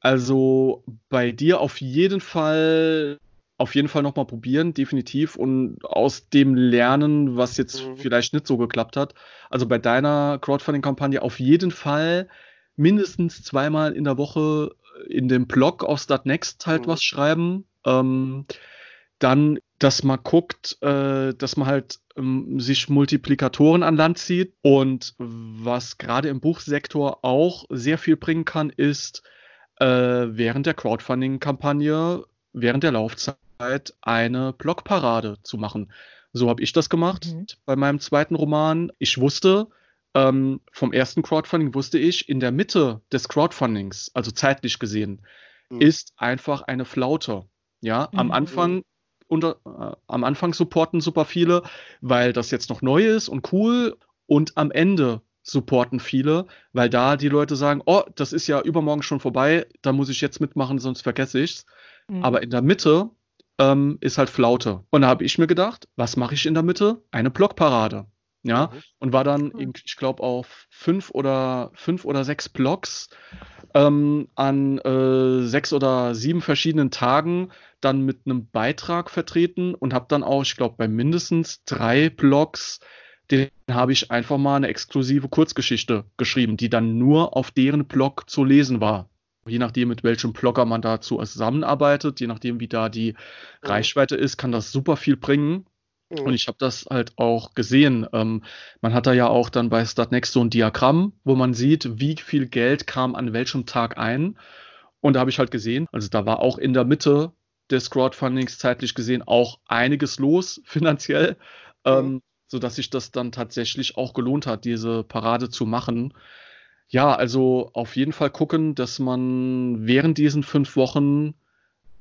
Also 0.00 0.84
bei 1.08 1.30
dir 1.32 1.60
auf 1.60 1.80
jeden 1.80 2.20
Fall, 2.20 3.16
auf 3.56 3.74
jeden 3.74 3.88
Fall 3.88 4.02
nochmal 4.02 4.26
probieren, 4.26 4.74
definitiv. 4.74 5.36
Und 5.36 5.78
aus 5.84 6.28
dem 6.28 6.54
lernen, 6.54 7.36
was 7.36 7.56
jetzt 7.56 7.86
Mhm. 7.86 7.96
vielleicht 7.96 8.34
nicht 8.34 8.46
so 8.46 8.56
geklappt 8.58 8.96
hat. 8.96 9.14
Also 9.48 9.66
bei 9.66 9.78
deiner 9.78 10.38
Crowdfunding-Kampagne 10.40 11.22
auf 11.22 11.40
jeden 11.40 11.70
Fall 11.70 12.28
mindestens 12.76 13.42
zweimal 13.42 13.92
in 13.92 14.04
der 14.04 14.18
Woche 14.18 14.74
in 15.08 15.28
dem 15.28 15.46
Blog 15.46 15.84
auf 15.84 16.00
Startnext 16.00 16.66
halt 16.66 16.82
Mhm. 16.82 16.86
was 16.88 17.02
schreiben. 17.02 17.64
Ähm, 17.84 18.46
dann, 19.18 19.58
dass 19.78 20.02
man 20.02 20.18
guckt, 20.22 20.78
äh, 20.82 21.32
dass 21.34 21.56
man 21.56 21.68
halt 21.68 22.00
ähm, 22.16 22.58
sich 22.58 22.88
Multiplikatoren 22.88 23.82
an 23.82 23.96
Land 23.96 24.18
zieht. 24.18 24.54
Und 24.62 25.14
was 25.18 25.98
gerade 25.98 26.28
im 26.28 26.40
Buchsektor 26.40 27.24
auch 27.24 27.64
sehr 27.70 27.98
viel 27.98 28.16
bringen 28.16 28.44
kann, 28.44 28.70
ist 28.70 29.22
äh, 29.78 29.86
während 29.86 30.66
der 30.66 30.74
Crowdfunding-Kampagne, 30.74 32.24
während 32.52 32.82
der 32.82 32.92
Laufzeit 32.92 33.94
eine 34.02 34.52
Blogparade 34.52 35.38
zu 35.42 35.56
machen. 35.56 35.92
So 36.32 36.48
habe 36.48 36.62
ich 36.62 36.72
das 36.72 36.88
gemacht 36.88 37.28
mhm. 37.32 37.46
bei 37.64 37.76
meinem 37.76 38.00
zweiten 38.00 38.34
Roman. 38.34 38.90
Ich 38.98 39.20
wusste, 39.20 39.68
ähm, 40.14 40.60
vom 40.72 40.92
ersten 40.92 41.22
Crowdfunding 41.22 41.74
wusste 41.74 41.98
ich, 41.98 42.28
in 42.28 42.40
der 42.40 42.52
Mitte 42.52 43.00
des 43.12 43.28
Crowdfundings, 43.28 44.10
also 44.14 44.30
zeitlich 44.30 44.78
gesehen, 44.78 45.24
mhm. 45.70 45.80
ist 45.80 46.12
einfach 46.16 46.62
eine 46.62 46.84
Flaute. 46.84 47.44
Ja, 47.80 48.08
am 48.14 48.26
mhm. 48.26 48.32
Anfang 48.32 48.82
unter, 49.26 49.56
äh, 49.64 49.96
am 50.06 50.24
Anfang 50.24 50.52
supporten 50.52 51.00
super 51.00 51.24
viele, 51.24 51.62
weil 52.00 52.32
das 52.32 52.50
jetzt 52.50 52.68
noch 52.70 52.82
neu 52.82 53.06
ist 53.06 53.28
und 53.28 53.52
cool. 53.52 53.96
Und 54.26 54.56
am 54.56 54.70
Ende 54.70 55.22
supporten 55.42 55.98
viele, 55.98 56.46
weil 56.72 56.88
da 56.88 57.16
die 57.16 57.28
Leute 57.28 57.56
sagen, 57.56 57.82
oh, 57.86 58.02
das 58.14 58.32
ist 58.32 58.46
ja 58.46 58.60
übermorgen 58.60 59.02
schon 59.02 59.20
vorbei, 59.20 59.66
da 59.82 59.92
muss 59.92 60.08
ich 60.08 60.20
jetzt 60.20 60.40
mitmachen, 60.40 60.78
sonst 60.78 61.02
vergesse 61.02 61.40
ich's. 61.40 61.66
Mhm. 62.08 62.22
Aber 62.22 62.42
in 62.42 62.50
der 62.50 62.62
Mitte 62.62 63.10
ähm, 63.58 63.98
ist 64.00 64.18
halt 64.18 64.30
Flaute. 64.30 64.84
Und 64.90 65.02
da 65.02 65.08
habe 65.08 65.24
ich 65.24 65.38
mir 65.38 65.46
gedacht, 65.46 65.88
was 65.96 66.16
mache 66.16 66.34
ich 66.34 66.46
in 66.46 66.54
der 66.54 66.62
Mitte? 66.62 67.02
Eine 67.10 67.30
Blockparade. 67.30 68.06
Ja, 68.44 68.70
mhm. 68.72 68.80
und 68.98 69.12
war 69.12 69.22
dann, 69.22 69.52
ich 69.84 69.96
glaube, 69.96 70.22
auf 70.22 70.66
fünf 70.68 71.10
oder 71.10 71.70
fünf 71.74 72.04
oder 72.04 72.24
sechs 72.24 72.48
Blocks 72.48 73.08
ähm, 73.74 74.28
an 74.34 74.78
äh, 74.78 75.46
sechs 75.46 75.72
oder 75.72 76.14
sieben 76.14 76.40
verschiedenen 76.40 76.90
Tagen 76.90 77.50
dann 77.80 78.02
mit 78.04 78.20
einem 78.26 78.48
Beitrag 78.48 79.10
vertreten 79.10 79.74
und 79.74 79.94
habe 79.94 80.06
dann 80.08 80.22
auch, 80.22 80.42
ich 80.42 80.56
glaube, 80.56 80.74
bei 80.76 80.88
mindestens 80.88 81.64
drei 81.64 82.10
Blogs, 82.10 82.80
den 83.30 83.48
habe 83.70 83.92
ich 83.92 84.10
einfach 84.10 84.38
mal 84.38 84.56
eine 84.56 84.68
exklusive 84.68 85.28
Kurzgeschichte 85.28 86.04
geschrieben, 86.16 86.56
die 86.56 86.68
dann 86.68 86.98
nur 86.98 87.36
auf 87.36 87.50
deren 87.50 87.86
Blog 87.86 88.28
zu 88.28 88.44
lesen 88.44 88.80
war. 88.80 89.08
Je 89.46 89.58
nachdem, 89.58 89.88
mit 89.88 90.04
welchem 90.04 90.32
Blogger 90.32 90.64
man 90.64 90.82
dazu 90.82 91.18
zusammenarbeitet, 91.18 92.20
je 92.20 92.28
nachdem, 92.28 92.60
wie 92.60 92.68
da 92.68 92.88
die 92.88 93.14
Reichweite 93.62 94.14
ist, 94.14 94.36
kann 94.36 94.52
das 94.52 94.70
super 94.70 94.96
viel 94.96 95.16
bringen. 95.16 95.66
Und 96.20 96.28
mhm. 96.28 96.34
ich 96.34 96.46
habe 96.46 96.58
das 96.58 96.86
halt 96.90 97.12
auch 97.16 97.54
gesehen. 97.54 98.06
Ähm, 98.12 98.42
man 98.80 98.92
hat 98.92 99.06
da 99.06 99.12
ja 99.12 99.28
auch 99.28 99.48
dann 99.48 99.70
bei 99.70 99.84
Startnext 99.84 100.32
so 100.32 100.40
ein 100.40 100.50
Diagramm, 100.50 101.14
wo 101.24 101.34
man 101.34 101.54
sieht, 101.54 102.00
wie 102.00 102.16
viel 102.16 102.46
Geld 102.46 102.86
kam 102.86 103.14
an 103.14 103.32
welchem 103.32 103.66
Tag 103.66 103.98
ein. 103.98 104.38
Und 105.00 105.14
da 105.14 105.20
habe 105.20 105.30
ich 105.30 105.38
halt 105.38 105.50
gesehen, 105.50 105.88
also 105.90 106.08
da 106.08 106.26
war 106.26 106.40
auch 106.40 106.58
in 106.58 106.74
der 106.74 106.84
Mitte 106.84 107.32
des 107.70 107.90
Crowdfundings 107.90 108.58
zeitlich 108.58 108.94
gesehen 108.94 109.22
auch 109.22 109.58
einiges 109.66 110.18
los 110.18 110.60
finanziell, 110.66 111.36
mhm. 111.84 111.92
ähm, 111.92 112.22
sodass 112.46 112.76
sich 112.76 112.90
das 112.90 113.10
dann 113.10 113.32
tatsächlich 113.32 113.96
auch 113.96 114.12
gelohnt 114.12 114.46
hat, 114.46 114.64
diese 114.64 115.02
Parade 115.04 115.48
zu 115.48 115.64
machen. 115.64 116.12
Ja, 116.88 117.14
also 117.14 117.70
auf 117.72 117.96
jeden 117.96 118.12
Fall 118.12 118.28
gucken, 118.28 118.74
dass 118.74 118.98
man 118.98 119.86
während 119.86 120.18
diesen 120.18 120.42
fünf 120.42 120.76
Wochen 120.76 121.32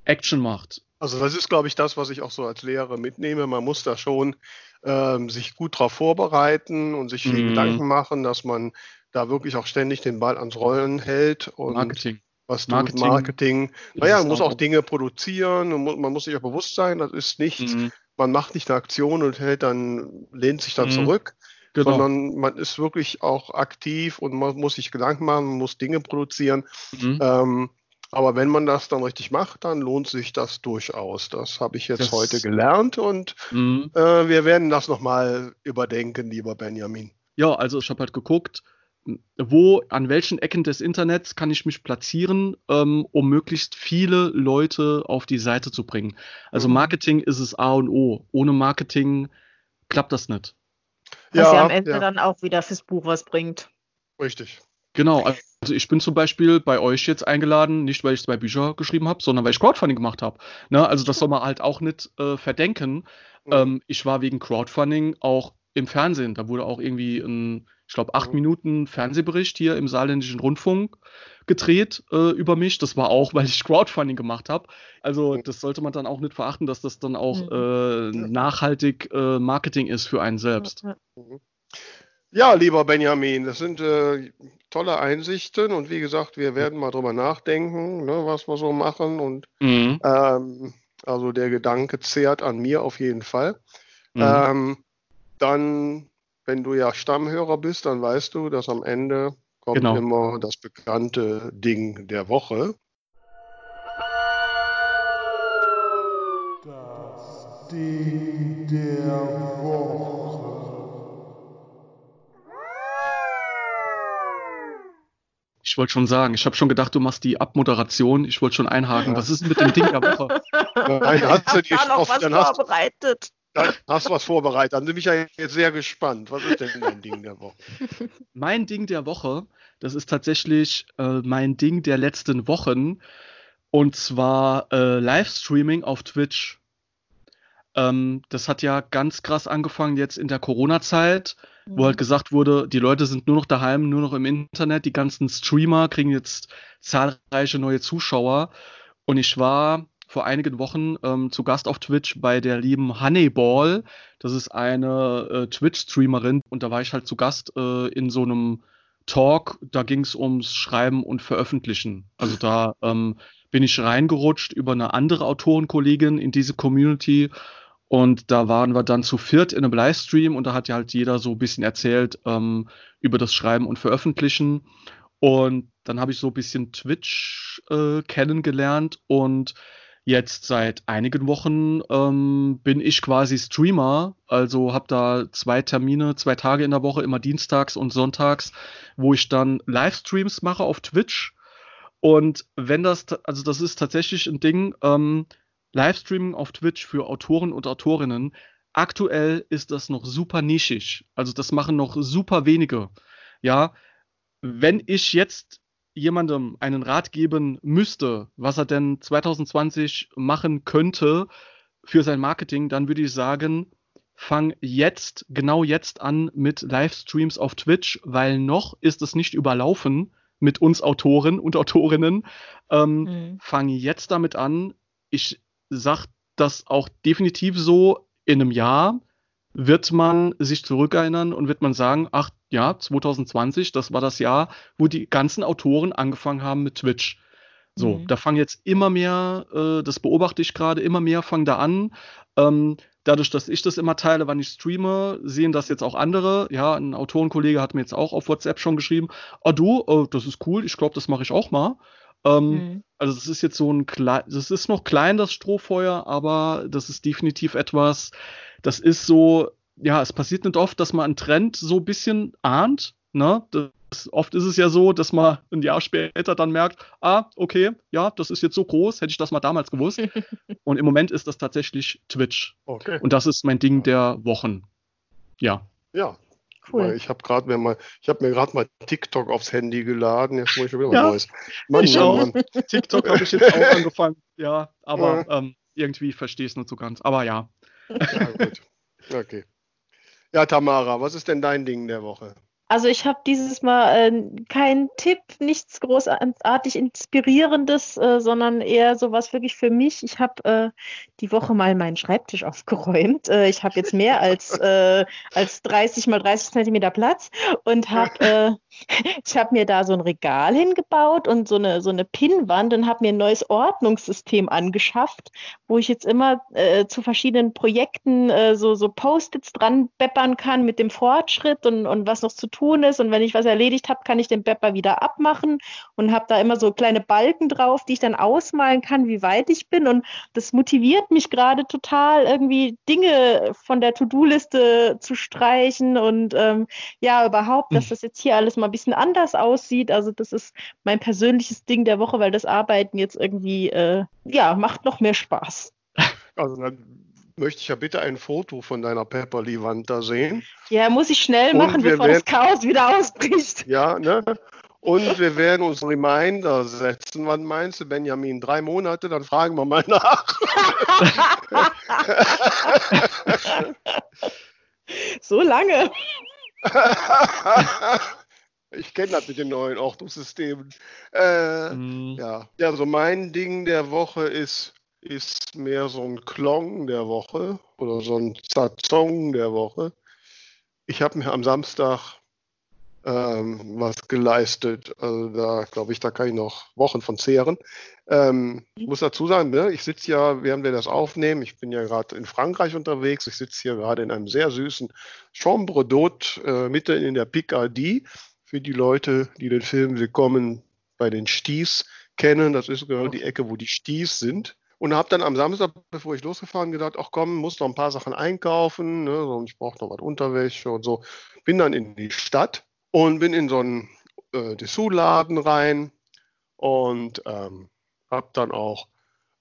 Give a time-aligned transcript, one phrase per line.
[0.03, 0.81] Action macht.
[1.01, 3.47] Also das ist, glaube ich, das, was ich auch so als Lehrer mitnehme.
[3.47, 4.35] Man muss da schon
[4.83, 7.49] ähm, sich gut darauf vorbereiten und sich viel mhm.
[7.49, 8.71] Gedanken machen, dass man
[9.11, 12.21] da wirklich auch ständig den Ball ans Rollen hält und Marketing.
[12.45, 13.07] was tut Marketing.
[13.07, 13.71] Marketing.
[13.95, 17.39] Naja, man muss auch Dinge produzieren und man muss sich auch bewusst sein, das ist
[17.39, 17.91] nicht, mhm.
[18.15, 20.93] man macht nicht eine Aktion und hält dann, lehnt sich dann mhm.
[20.93, 21.33] zurück,
[21.73, 21.97] genau.
[21.97, 25.99] sondern man ist wirklich auch aktiv und man muss sich Gedanken machen, man muss Dinge
[25.99, 26.63] produzieren.
[26.91, 27.17] Mhm.
[27.19, 27.69] Ähm,
[28.11, 31.29] aber wenn man das dann richtig macht, dann lohnt sich das durchaus.
[31.29, 33.91] Das habe ich jetzt das, heute gelernt und mhm.
[33.95, 37.11] äh, wir werden das nochmal überdenken, lieber Benjamin.
[37.35, 38.63] Ja, also ich habe halt geguckt,
[39.37, 45.03] wo, an welchen Ecken des Internets kann ich mich platzieren, ähm, um möglichst viele Leute
[45.07, 46.15] auf die Seite zu bringen.
[46.51, 46.75] Also mhm.
[46.75, 48.27] Marketing ist es A und O.
[48.31, 49.29] Ohne Marketing
[49.89, 50.55] klappt das nicht.
[51.31, 51.99] Was ja, ja am Ende ja.
[51.99, 53.69] dann auch wieder fürs Buch was bringt.
[54.21, 54.61] Richtig.
[54.93, 58.73] Genau, also ich bin zum Beispiel bei euch jetzt eingeladen, nicht weil ich zwei Bücher
[58.73, 60.39] geschrieben habe, sondern weil ich Crowdfunding gemacht habe.
[60.69, 60.87] Ne?
[60.87, 63.05] Also das soll man halt auch nicht äh, verdenken.
[63.45, 63.51] Mhm.
[63.51, 66.33] Ähm, ich war wegen Crowdfunding auch im Fernsehen.
[66.33, 68.35] Da wurde auch irgendwie ein, ich glaube, acht mhm.
[68.35, 70.97] Minuten Fernsehbericht hier im saarländischen Rundfunk
[71.45, 72.77] gedreht äh, über mich.
[72.77, 74.67] Das war auch, weil ich Crowdfunding gemacht habe.
[75.01, 75.43] Also mhm.
[75.43, 78.11] das sollte man dann auch nicht verachten, dass das dann auch mhm.
[78.13, 80.83] äh, nachhaltig äh, Marketing ist für einen selbst.
[82.33, 84.31] Ja, lieber Benjamin, das sind äh,
[84.69, 89.19] tolle Einsichten und wie gesagt, wir werden mal drüber nachdenken, ne, was wir so machen
[89.19, 89.99] und mhm.
[90.01, 90.73] ähm,
[91.05, 93.59] also der Gedanke zehrt an mir auf jeden Fall.
[94.13, 94.21] Mhm.
[94.23, 94.77] Ähm,
[95.39, 96.09] dann,
[96.45, 99.97] wenn du ja Stammhörer bist, dann weißt du, dass am Ende kommt genau.
[99.97, 102.75] immer das bekannte Ding der Woche.
[106.63, 108.50] Das Ding
[115.71, 118.25] Ich wollte schon sagen, ich habe schon gedacht, du machst die Abmoderation.
[118.25, 119.13] Ich wollte schon einhaken.
[119.13, 119.17] Ja.
[119.17, 120.41] Was ist denn mit dem Ding der Woche?
[120.75, 123.29] Nein, hast du dir noch was dann vorbereitet?
[123.53, 124.73] Dann hast du was vorbereitet.
[124.73, 126.29] Dann bin ich ja jetzt sehr gespannt.
[126.29, 127.55] Was ist denn dein Ding der Woche?
[128.33, 129.47] Mein Ding der Woche,
[129.79, 132.99] das ist tatsächlich äh, mein Ding der letzten Wochen.
[133.69, 136.59] Und zwar äh, Livestreaming auf Twitch.
[137.75, 142.67] Ähm, das hat ja ganz krass angefangen jetzt in der Corona-Zeit wo halt gesagt wurde,
[142.67, 146.49] die Leute sind nur noch daheim, nur noch im Internet, die ganzen Streamer kriegen jetzt
[146.79, 148.49] zahlreiche neue Zuschauer.
[149.05, 153.83] Und ich war vor einigen Wochen ähm, zu Gast auf Twitch bei der lieben Honeyball.
[154.19, 158.23] Das ist eine äh, Twitch-Streamerin und da war ich halt zu Gast äh, in so
[158.23, 158.63] einem
[159.05, 159.57] Talk.
[159.61, 162.05] Da ging es ums Schreiben und Veröffentlichen.
[162.17, 163.17] Also da ähm,
[163.51, 167.29] bin ich reingerutscht über eine andere Autorenkollegin in diese Community
[167.91, 170.93] und da waren wir dann zu viert in einem Livestream und da hat ja halt
[170.93, 172.69] jeder so ein bisschen erzählt ähm,
[173.01, 174.61] über das Schreiben und Veröffentlichen.
[175.19, 179.55] Und dann habe ich so ein bisschen Twitch äh, kennengelernt und
[180.05, 184.15] jetzt seit einigen Wochen ähm, bin ich quasi Streamer.
[184.25, 188.53] Also habe da zwei Termine, zwei Tage in der Woche, immer dienstags und sonntags,
[188.95, 191.35] wo ich dann Livestreams mache auf Twitch.
[191.99, 195.25] Und wenn das, also das ist tatsächlich ein Ding, ähm,
[195.73, 198.35] Livestreaming auf Twitch für Autoren und Autorinnen.
[198.73, 201.05] Aktuell ist das noch super nischig.
[201.15, 202.89] Also das machen noch super wenige.
[203.41, 203.73] Ja,
[204.41, 205.61] wenn ich jetzt
[205.93, 211.27] jemandem einen Rat geben müsste, was er denn 2020 machen könnte
[211.83, 213.71] für sein Marketing, dann würde ich sagen,
[214.15, 220.13] fang jetzt, genau jetzt an mit Livestreams auf Twitch, weil noch ist es nicht überlaufen
[220.39, 222.25] mit uns Autoren und Autorinnen.
[222.69, 223.37] Ähm, mhm.
[223.41, 224.73] Fang jetzt damit an.
[225.09, 225.41] Ich
[225.71, 226.05] sag
[226.35, 228.99] das auch definitiv so in einem Jahr
[229.53, 234.49] wird man sich zurückerinnern und wird man sagen, ach ja, 2020, das war das Jahr,
[234.77, 237.19] wo die ganzen Autoren angefangen haben mit Twitch.
[237.75, 238.07] So, mhm.
[238.07, 241.93] da fangen jetzt immer mehr, äh, das beobachte ich gerade, immer mehr fangen da an.
[242.37, 246.47] Ähm, dadurch, dass ich das immer teile, wann ich streame, sehen das jetzt auch andere.
[246.51, 249.07] Ja, ein Autorenkollege hat mir jetzt auch auf WhatsApp schon geschrieben,
[249.43, 251.77] ah du, äh, das ist cool, ich glaube, das mache ich auch mal.
[252.23, 252.83] Ähm, mhm.
[252.97, 256.89] Also das ist jetzt so ein klein, das ist noch klein, das Strohfeuer, aber das
[256.89, 258.11] ist definitiv etwas,
[258.61, 262.33] das ist so, ja, es passiert nicht oft, dass man einen Trend so ein bisschen
[262.43, 263.43] ahnt, ne?
[263.49, 263.71] Das,
[264.11, 268.09] oft ist es ja so, dass man ein Jahr später dann merkt, ah, okay, ja,
[268.11, 269.99] das ist jetzt so groß, hätte ich das mal damals gewusst.
[270.63, 272.55] Und im Moment ist das tatsächlich Twitch.
[272.65, 272.99] Okay.
[273.01, 274.63] Und das ist mein Ding der Wochen.
[275.41, 275.67] Ja.
[275.93, 276.15] Ja,
[276.71, 276.93] Cool.
[276.95, 280.37] Ich habe gerade mir mal, ich habe mir gerade mal TikTok aufs Handy geladen.
[280.37, 281.27] Jetzt muss ich wieder ja, was Neues.
[281.69, 282.33] Mann, ich Mann, auch.
[282.33, 282.43] Mann.
[282.67, 284.21] TikTok habe ich jetzt auch angefangen.
[284.37, 285.37] Ja, aber ja.
[285.39, 287.01] Ähm, irgendwie verstehe ich es nicht so ganz.
[287.01, 287.49] Aber ja.
[287.89, 288.61] Ja, gut.
[289.11, 289.45] Okay.
[290.33, 292.35] Ja, Tamara, was ist denn dein Ding der Woche?
[292.71, 299.33] Also ich habe dieses Mal äh, keinen Tipp, nichts großartig Inspirierendes, äh, sondern eher sowas
[299.33, 300.03] wirklich für mich.
[300.03, 300.69] Ich habe äh,
[301.19, 303.27] die Woche mal meinen Schreibtisch aufgeräumt.
[303.27, 305.03] Äh, ich habe jetzt mehr als, äh,
[305.33, 307.29] als 30 mal 30 Zentimeter Platz
[307.65, 308.51] und habe äh,
[309.25, 312.87] ich habe mir da so ein Regal hingebaut und so eine, so eine Pinnwand und
[312.87, 315.29] habe mir ein neues Ordnungssystem angeschafft,
[315.67, 316.41] wo ich jetzt immer
[316.87, 322.21] zu verschiedenen Projekten so, so Post-its dran beppern kann mit dem Fortschritt und, und was
[322.21, 322.99] noch zu tun tun ist.
[322.99, 325.57] Und wenn ich was erledigt habe, kann ich den Pepper wieder abmachen
[325.95, 329.49] und habe da immer so kleine Balken drauf, die ich dann ausmalen kann, wie weit
[329.49, 329.87] ich bin.
[329.87, 336.67] Und das motiviert mich gerade total, irgendwie Dinge von der To-Do-Liste zu streichen und ähm,
[336.99, 337.89] ja, überhaupt, dass hm.
[337.89, 339.89] das jetzt hier alles mal ein bisschen anders aussieht.
[339.89, 340.53] Also das ist
[340.83, 345.15] mein persönliches Ding der Woche, weil das Arbeiten jetzt irgendwie, äh, ja, macht noch mehr
[345.15, 345.73] Spaß.
[346.37, 347.00] Also dann
[347.41, 350.43] möchte ich ja bitte ein Foto von deiner Pepperly-Wand da sehen.
[350.69, 353.67] Ja, muss ich schnell machen, bevor werden, das Chaos wieder ausbricht.
[353.67, 354.23] Ja, ne?
[354.79, 357.27] Und wir werden uns Reminder setzen.
[357.27, 358.39] Wann meinst du, Benjamin?
[358.39, 359.09] Drei Monate?
[359.09, 360.25] Dann fragen wir mal nach.
[365.21, 365.91] so lange.
[368.71, 370.69] Ich kenne das mit den neuen Ordnungssystemen.
[371.13, 372.15] Äh, mm.
[372.17, 378.01] Ja, also mein Ding der Woche ist ist mehr so ein Klong der Woche oder
[378.01, 379.93] so ein Zazong der Woche.
[380.85, 382.21] Ich habe mir am Samstag
[383.03, 384.93] ähm, was geleistet.
[384.99, 387.57] Also da glaube ich, da kann ich noch Wochen von zehren.
[388.07, 391.71] Ähm, ich muss dazu sagen, ne, ich sitze ja, während wir das aufnehmen, ich bin
[391.71, 394.89] ja gerade in Frankreich unterwegs, ich sitze hier gerade in einem sehr süßen
[395.33, 398.03] Chambre d'Hôte äh, mitten in der Picardie.
[398.43, 400.61] Für die Leute, die den Film Willkommen
[400.97, 401.85] bei den Sties
[402.17, 404.57] kennen, das ist genau die Ecke, wo die Sties sind.
[404.81, 407.91] Und habe dann am Samstag, bevor ich losgefahren, gedacht, ach komm, muss noch ein paar
[407.91, 409.03] Sachen einkaufen.
[409.03, 409.11] Ne?
[409.11, 411.03] So, ich brauche noch was Unterwäsche und so.
[411.45, 413.89] Bin dann in die Stadt und bin in so einen
[414.33, 415.91] äh, Dessous-Laden rein
[416.55, 417.69] und ähm,
[418.09, 418.87] habe dann auch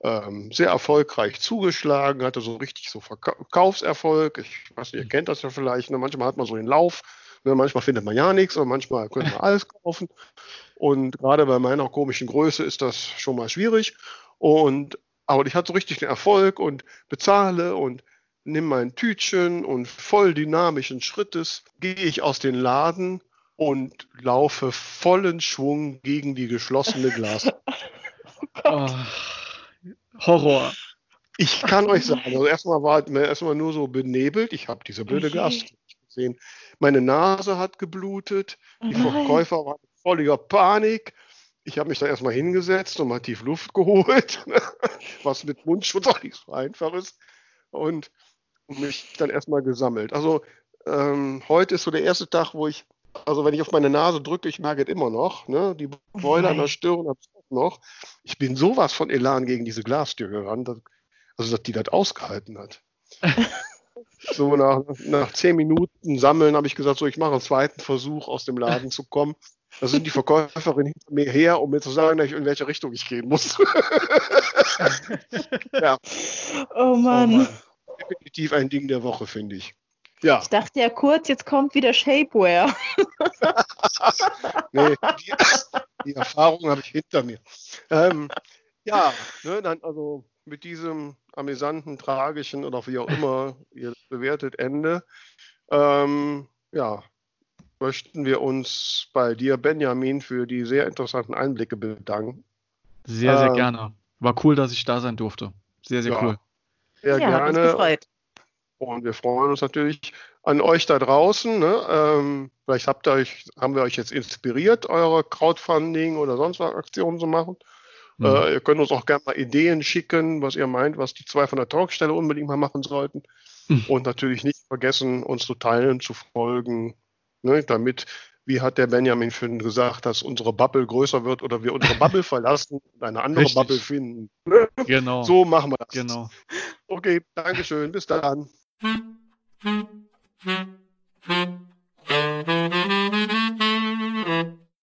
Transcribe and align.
ähm, 0.02 0.52
sehr 0.52 0.68
erfolgreich 0.68 1.40
zugeschlagen, 1.40 2.22
hatte 2.22 2.42
so 2.42 2.56
richtig 2.56 2.90
so 2.90 3.00
Verkaufserfolg. 3.00 4.36
Ich 4.36 4.76
weiß 4.76 4.92
nicht, 4.92 5.04
ihr 5.04 5.08
kennt 5.08 5.30
das 5.30 5.40
ja 5.40 5.48
vielleicht. 5.48 5.88
Ne? 5.88 5.96
Manchmal 5.96 6.28
hat 6.28 6.36
man 6.36 6.44
so 6.44 6.56
den 6.56 6.66
Lauf, 6.66 7.00
ne? 7.44 7.54
manchmal 7.54 7.80
findet 7.80 8.04
man 8.04 8.14
ja 8.14 8.34
nichts, 8.34 8.58
aber 8.58 8.66
manchmal 8.66 9.08
könnte 9.08 9.30
man 9.30 9.40
alles 9.40 9.66
kaufen. 9.66 10.08
Und 10.74 11.16
gerade 11.16 11.46
bei 11.46 11.58
meiner 11.58 11.88
komischen 11.88 12.26
Größe 12.26 12.62
ist 12.62 12.82
das 12.82 12.98
schon 12.98 13.36
mal 13.36 13.48
schwierig. 13.48 13.96
Und 14.36 14.98
aber 15.30 15.46
ich 15.46 15.54
hatte 15.54 15.68
so 15.68 15.74
richtig 15.74 15.98
den 15.98 16.08
Erfolg 16.08 16.58
und 16.58 16.84
bezahle 17.08 17.76
und 17.76 18.02
nimm 18.42 18.64
mein 18.64 18.96
Tütchen 18.96 19.64
und 19.64 19.86
voll 19.86 20.34
dynamischen 20.34 21.00
Schrittes 21.00 21.62
gehe 21.78 21.94
ich 21.94 22.20
aus 22.20 22.40
dem 22.40 22.56
Laden 22.56 23.22
und 23.54 24.08
laufe 24.20 24.72
vollen 24.72 25.40
Schwung 25.40 26.02
gegen 26.02 26.34
die 26.34 26.48
geschlossene 26.48 27.10
Glas. 27.14 27.48
oh, 28.64 28.88
Horror. 30.18 30.72
Ich 31.36 31.62
kann 31.62 31.86
euch 31.86 32.06
sagen, 32.06 32.22
also 32.24 32.46
erstmal 32.46 32.82
war 32.82 33.08
mir 33.08 33.26
erstmal 33.26 33.54
nur 33.54 33.72
so 33.72 33.86
benebelt. 33.86 34.52
Ich 34.52 34.66
habe 34.66 34.82
diese 34.84 35.04
blöde 35.04 35.30
Glas 35.30 35.64
gesehen. 36.08 36.40
Meine 36.80 37.00
Nase 37.00 37.56
hat 37.56 37.78
geblutet. 37.78 38.58
Die 38.82 38.96
oh 38.96 39.10
Verkäufer 39.12 39.64
waren 39.64 39.78
voller 40.02 40.36
Panik. 40.36 41.14
Ich 41.70 41.78
habe 41.78 41.88
mich 41.88 42.00
da 42.00 42.06
erstmal 42.06 42.32
hingesetzt 42.32 42.98
und 42.98 43.06
mal 43.06 43.20
tief 43.20 43.42
Luft 43.42 43.72
geholt, 43.74 44.44
was 45.22 45.44
mit 45.44 45.64
Mundschutz 45.66 46.08
auch 46.08 46.20
nicht 46.20 46.34
so 46.34 46.52
einfach 46.52 46.92
ist. 46.94 47.16
Und 47.70 48.10
mich 48.66 49.14
dann 49.18 49.30
erstmal 49.30 49.62
gesammelt. 49.62 50.12
Also 50.12 50.42
ähm, 50.84 51.42
heute 51.48 51.76
ist 51.76 51.84
so 51.84 51.92
der 51.92 52.02
erste 52.02 52.28
Tag, 52.28 52.54
wo 52.54 52.66
ich, 52.66 52.86
also 53.24 53.44
wenn 53.44 53.54
ich 53.54 53.62
auf 53.62 53.70
meine 53.70 53.88
Nase 53.88 54.20
drücke, 54.20 54.48
ich 54.48 54.58
merke 54.58 54.82
es 54.82 54.88
immer 54.88 55.10
noch, 55.10 55.46
ne? 55.46 55.76
die 55.76 55.88
Beule 56.12 56.48
an 56.48 56.56
der 56.56 56.66
Stirn 56.66 57.06
habe 57.06 57.18
ich 57.20 57.28
auch 57.34 57.50
noch. 57.50 57.80
Ich 58.24 58.36
bin 58.36 58.56
sowas 58.56 58.92
von 58.92 59.08
Elan 59.08 59.46
gegen 59.46 59.64
diese 59.64 59.84
Glastür 59.84 60.28
gerannt, 60.28 60.68
also 61.36 61.52
dass 61.52 61.62
die 61.62 61.72
das 61.72 61.88
ausgehalten 61.88 62.58
hat. 62.58 62.82
so 64.18 64.56
nach, 64.56 64.82
nach 65.04 65.32
zehn 65.32 65.54
Minuten 65.54 66.18
Sammeln 66.18 66.56
habe 66.56 66.66
ich 66.66 66.74
gesagt, 66.74 66.98
so 66.98 67.06
ich 67.06 67.16
mache 67.16 67.32
einen 67.32 67.40
zweiten 67.40 67.80
Versuch, 67.80 68.26
aus 68.26 68.44
dem 68.44 68.58
Laden 68.58 68.90
zu 68.90 69.04
kommen. 69.04 69.36
Da 69.80 69.88
sind 69.88 70.06
die 70.06 70.10
Verkäuferinnen 70.10 70.92
hinter 70.92 71.12
mir 71.12 71.30
her, 71.30 71.60
um 71.60 71.70
mir 71.70 71.80
zu 71.80 71.90
sagen, 71.90 72.18
in 72.20 72.44
welche 72.44 72.66
Richtung 72.66 72.92
ich 72.92 73.08
gehen 73.08 73.28
muss. 73.28 73.56
ja. 75.72 75.96
Oh 76.74 76.96
Mann. 76.96 77.32
oh 77.32 77.36
Mann. 77.36 77.48
Definitiv 78.10 78.52
ein 78.52 78.68
Ding 78.68 78.88
der 78.88 79.02
Woche, 79.02 79.26
finde 79.26 79.56
ich. 79.56 79.74
Ja. 80.22 80.40
Ich 80.42 80.48
dachte 80.48 80.80
ja 80.80 80.90
kurz, 80.90 81.28
jetzt 81.28 81.46
kommt 81.46 81.74
wieder 81.74 81.94
Shapewear. 81.94 82.74
nee, 84.72 84.94
die, 85.18 85.32
die 86.04 86.14
Erfahrung 86.14 86.68
habe 86.68 86.80
ich 86.80 86.88
hinter 86.88 87.22
mir. 87.22 87.38
Ähm, 87.88 88.30
ja, 88.84 89.14
ne, 89.44 89.62
dann 89.62 89.82
also 89.82 90.24
mit 90.44 90.64
diesem 90.64 91.16
amüsanten, 91.32 91.96
tragischen 91.96 92.64
oder 92.64 92.86
wie 92.86 92.98
auch 92.98 93.08
immer 93.08 93.56
ihr 93.72 93.94
bewertet 94.10 94.58
Ende, 94.58 95.04
ähm, 95.70 96.48
ja, 96.72 97.02
möchten 97.80 98.24
wir 98.24 98.40
uns 98.40 99.08
bei 99.12 99.34
dir, 99.34 99.56
Benjamin, 99.56 100.20
für 100.20 100.46
die 100.46 100.64
sehr 100.64 100.86
interessanten 100.86 101.34
Einblicke 101.34 101.76
bedanken. 101.76 102.44
Sehr, 103.04 103.38
sehr 103.38 103.48
ähm, 103.48 103.54
gerne. 103.54 103.92
War 104.20 104.34
cool, 104.44 104.54
dass 104.54 104.72
ich 104.72 104.84
da 104.84 105.00
sein 105.00 105.16
durfte. 105.16 105.52
Sehr, 105.82 106.02
sehr 106.02 106.12
ja, 106.12 106.22
cool. 106.22 106.38
Sehr 107.02 107.18
ja, 107.18 107.18
gerne. 107.18 107.36
Hat 107.36 107.48
uns 107.48 107.58
gefreut. 107.58 108.06
Und 108.78 109.04
wir 109.04 109.12
freuen 109.12 109.50
uns 109.50 109.60
natürlich 109.60 110.12
an 110.42 110.60
euch 110.60 110.86
da 110.86 110.98
draußen. 110.98 111.58
Ne? 111.58 111.80
Ähm, 111.90 112.50
vielleicht 112.64 112.86
habt 112.86 113.06
ihr 113.06 113.12
euch, 113.12 113.44
haben 113.58 113.74
wir 113.74 113.82
euch 113.82 113.96
jetzt 113.96 114.12
inspiriert, 114.12 114.88
eure 114.88 115.24
Crowdfunding 115.24 116.16
oder 116.16 116.36
sonst 116.36 116.60
was 116.60 116.74
Aktionen 116.74 117.18
zu 117.18 117.26
machen. 117.26 117.56
Mhm. 118.16 118.26
Äh, 118.26 118.52
ihr 118.54 118.60
könnt 118.60 118.80
uns 118.80 118.90
auch 118.90 119.04
gerne 119.04 119.22
mal 119.26 119.38
Ideen 119.38 119.82
schicken, 119.82 120.40
was 120.42 120.56
ihr 120.56 120.66
meint, 120.66 120.96
was 120.96 121.14
die 121.14 121.24
zwei 121.24 121.46
von 121.46 121.56
der 121.56 121.68
Talkstelle 121.68 122.12
unbedingt 122.12 122.48
mal 122.48 122.56
machen 122.56 122.82
sollten. 122.82 123.22
Mhm. 123.68 123.84
Und 123.88 124.06
natürlich 124.06 124.44
nicht 124.44 124.60
vergessen, 124.68 125.22
uns 125.22 125.44
zu 125.44 125.54
teilen, 125.54 126.00
zu 126.00 126.14
folgen, 126.14 126.94
ne, 127.42 127.62
damit, 127.62 128.06
wie 128.44 128.60
hat 128.60 128.78
der 128.78 128.86
Benjamin 128.86 129.30
schon 129.30 129.58
gesagt, 129.58 130.06
dass 130.06 130.22
unsere 130.22 130.52
Bubble 130.52 130.86
größer 130.86 131.24
wird 131.24 131.42
oder 131.42 131.62
wir 131.62 131.72
unsere 131.72 131.94
Bubble 131.94 132.22
verlassen 132.22 132.80
und 132.94 133.02
eine 133.02 133.22
andere 133.22 133.44
Richtig. 133.44 133.54
Bubble 133.54 133.78
finden. 133.78 134.30
Ne? 134.44 134.68
Genau. 134.86 135.22
So 135.22 135.44
machen 135.44 135.72
wir 135.72 135.76
das. 135.78 135.88
Genau. 135.88 136.28
Okay, 136.88 137.20
Dankeschön. 137.34 137.92
Bis 137.92 138.06
dann. 138.06 138.48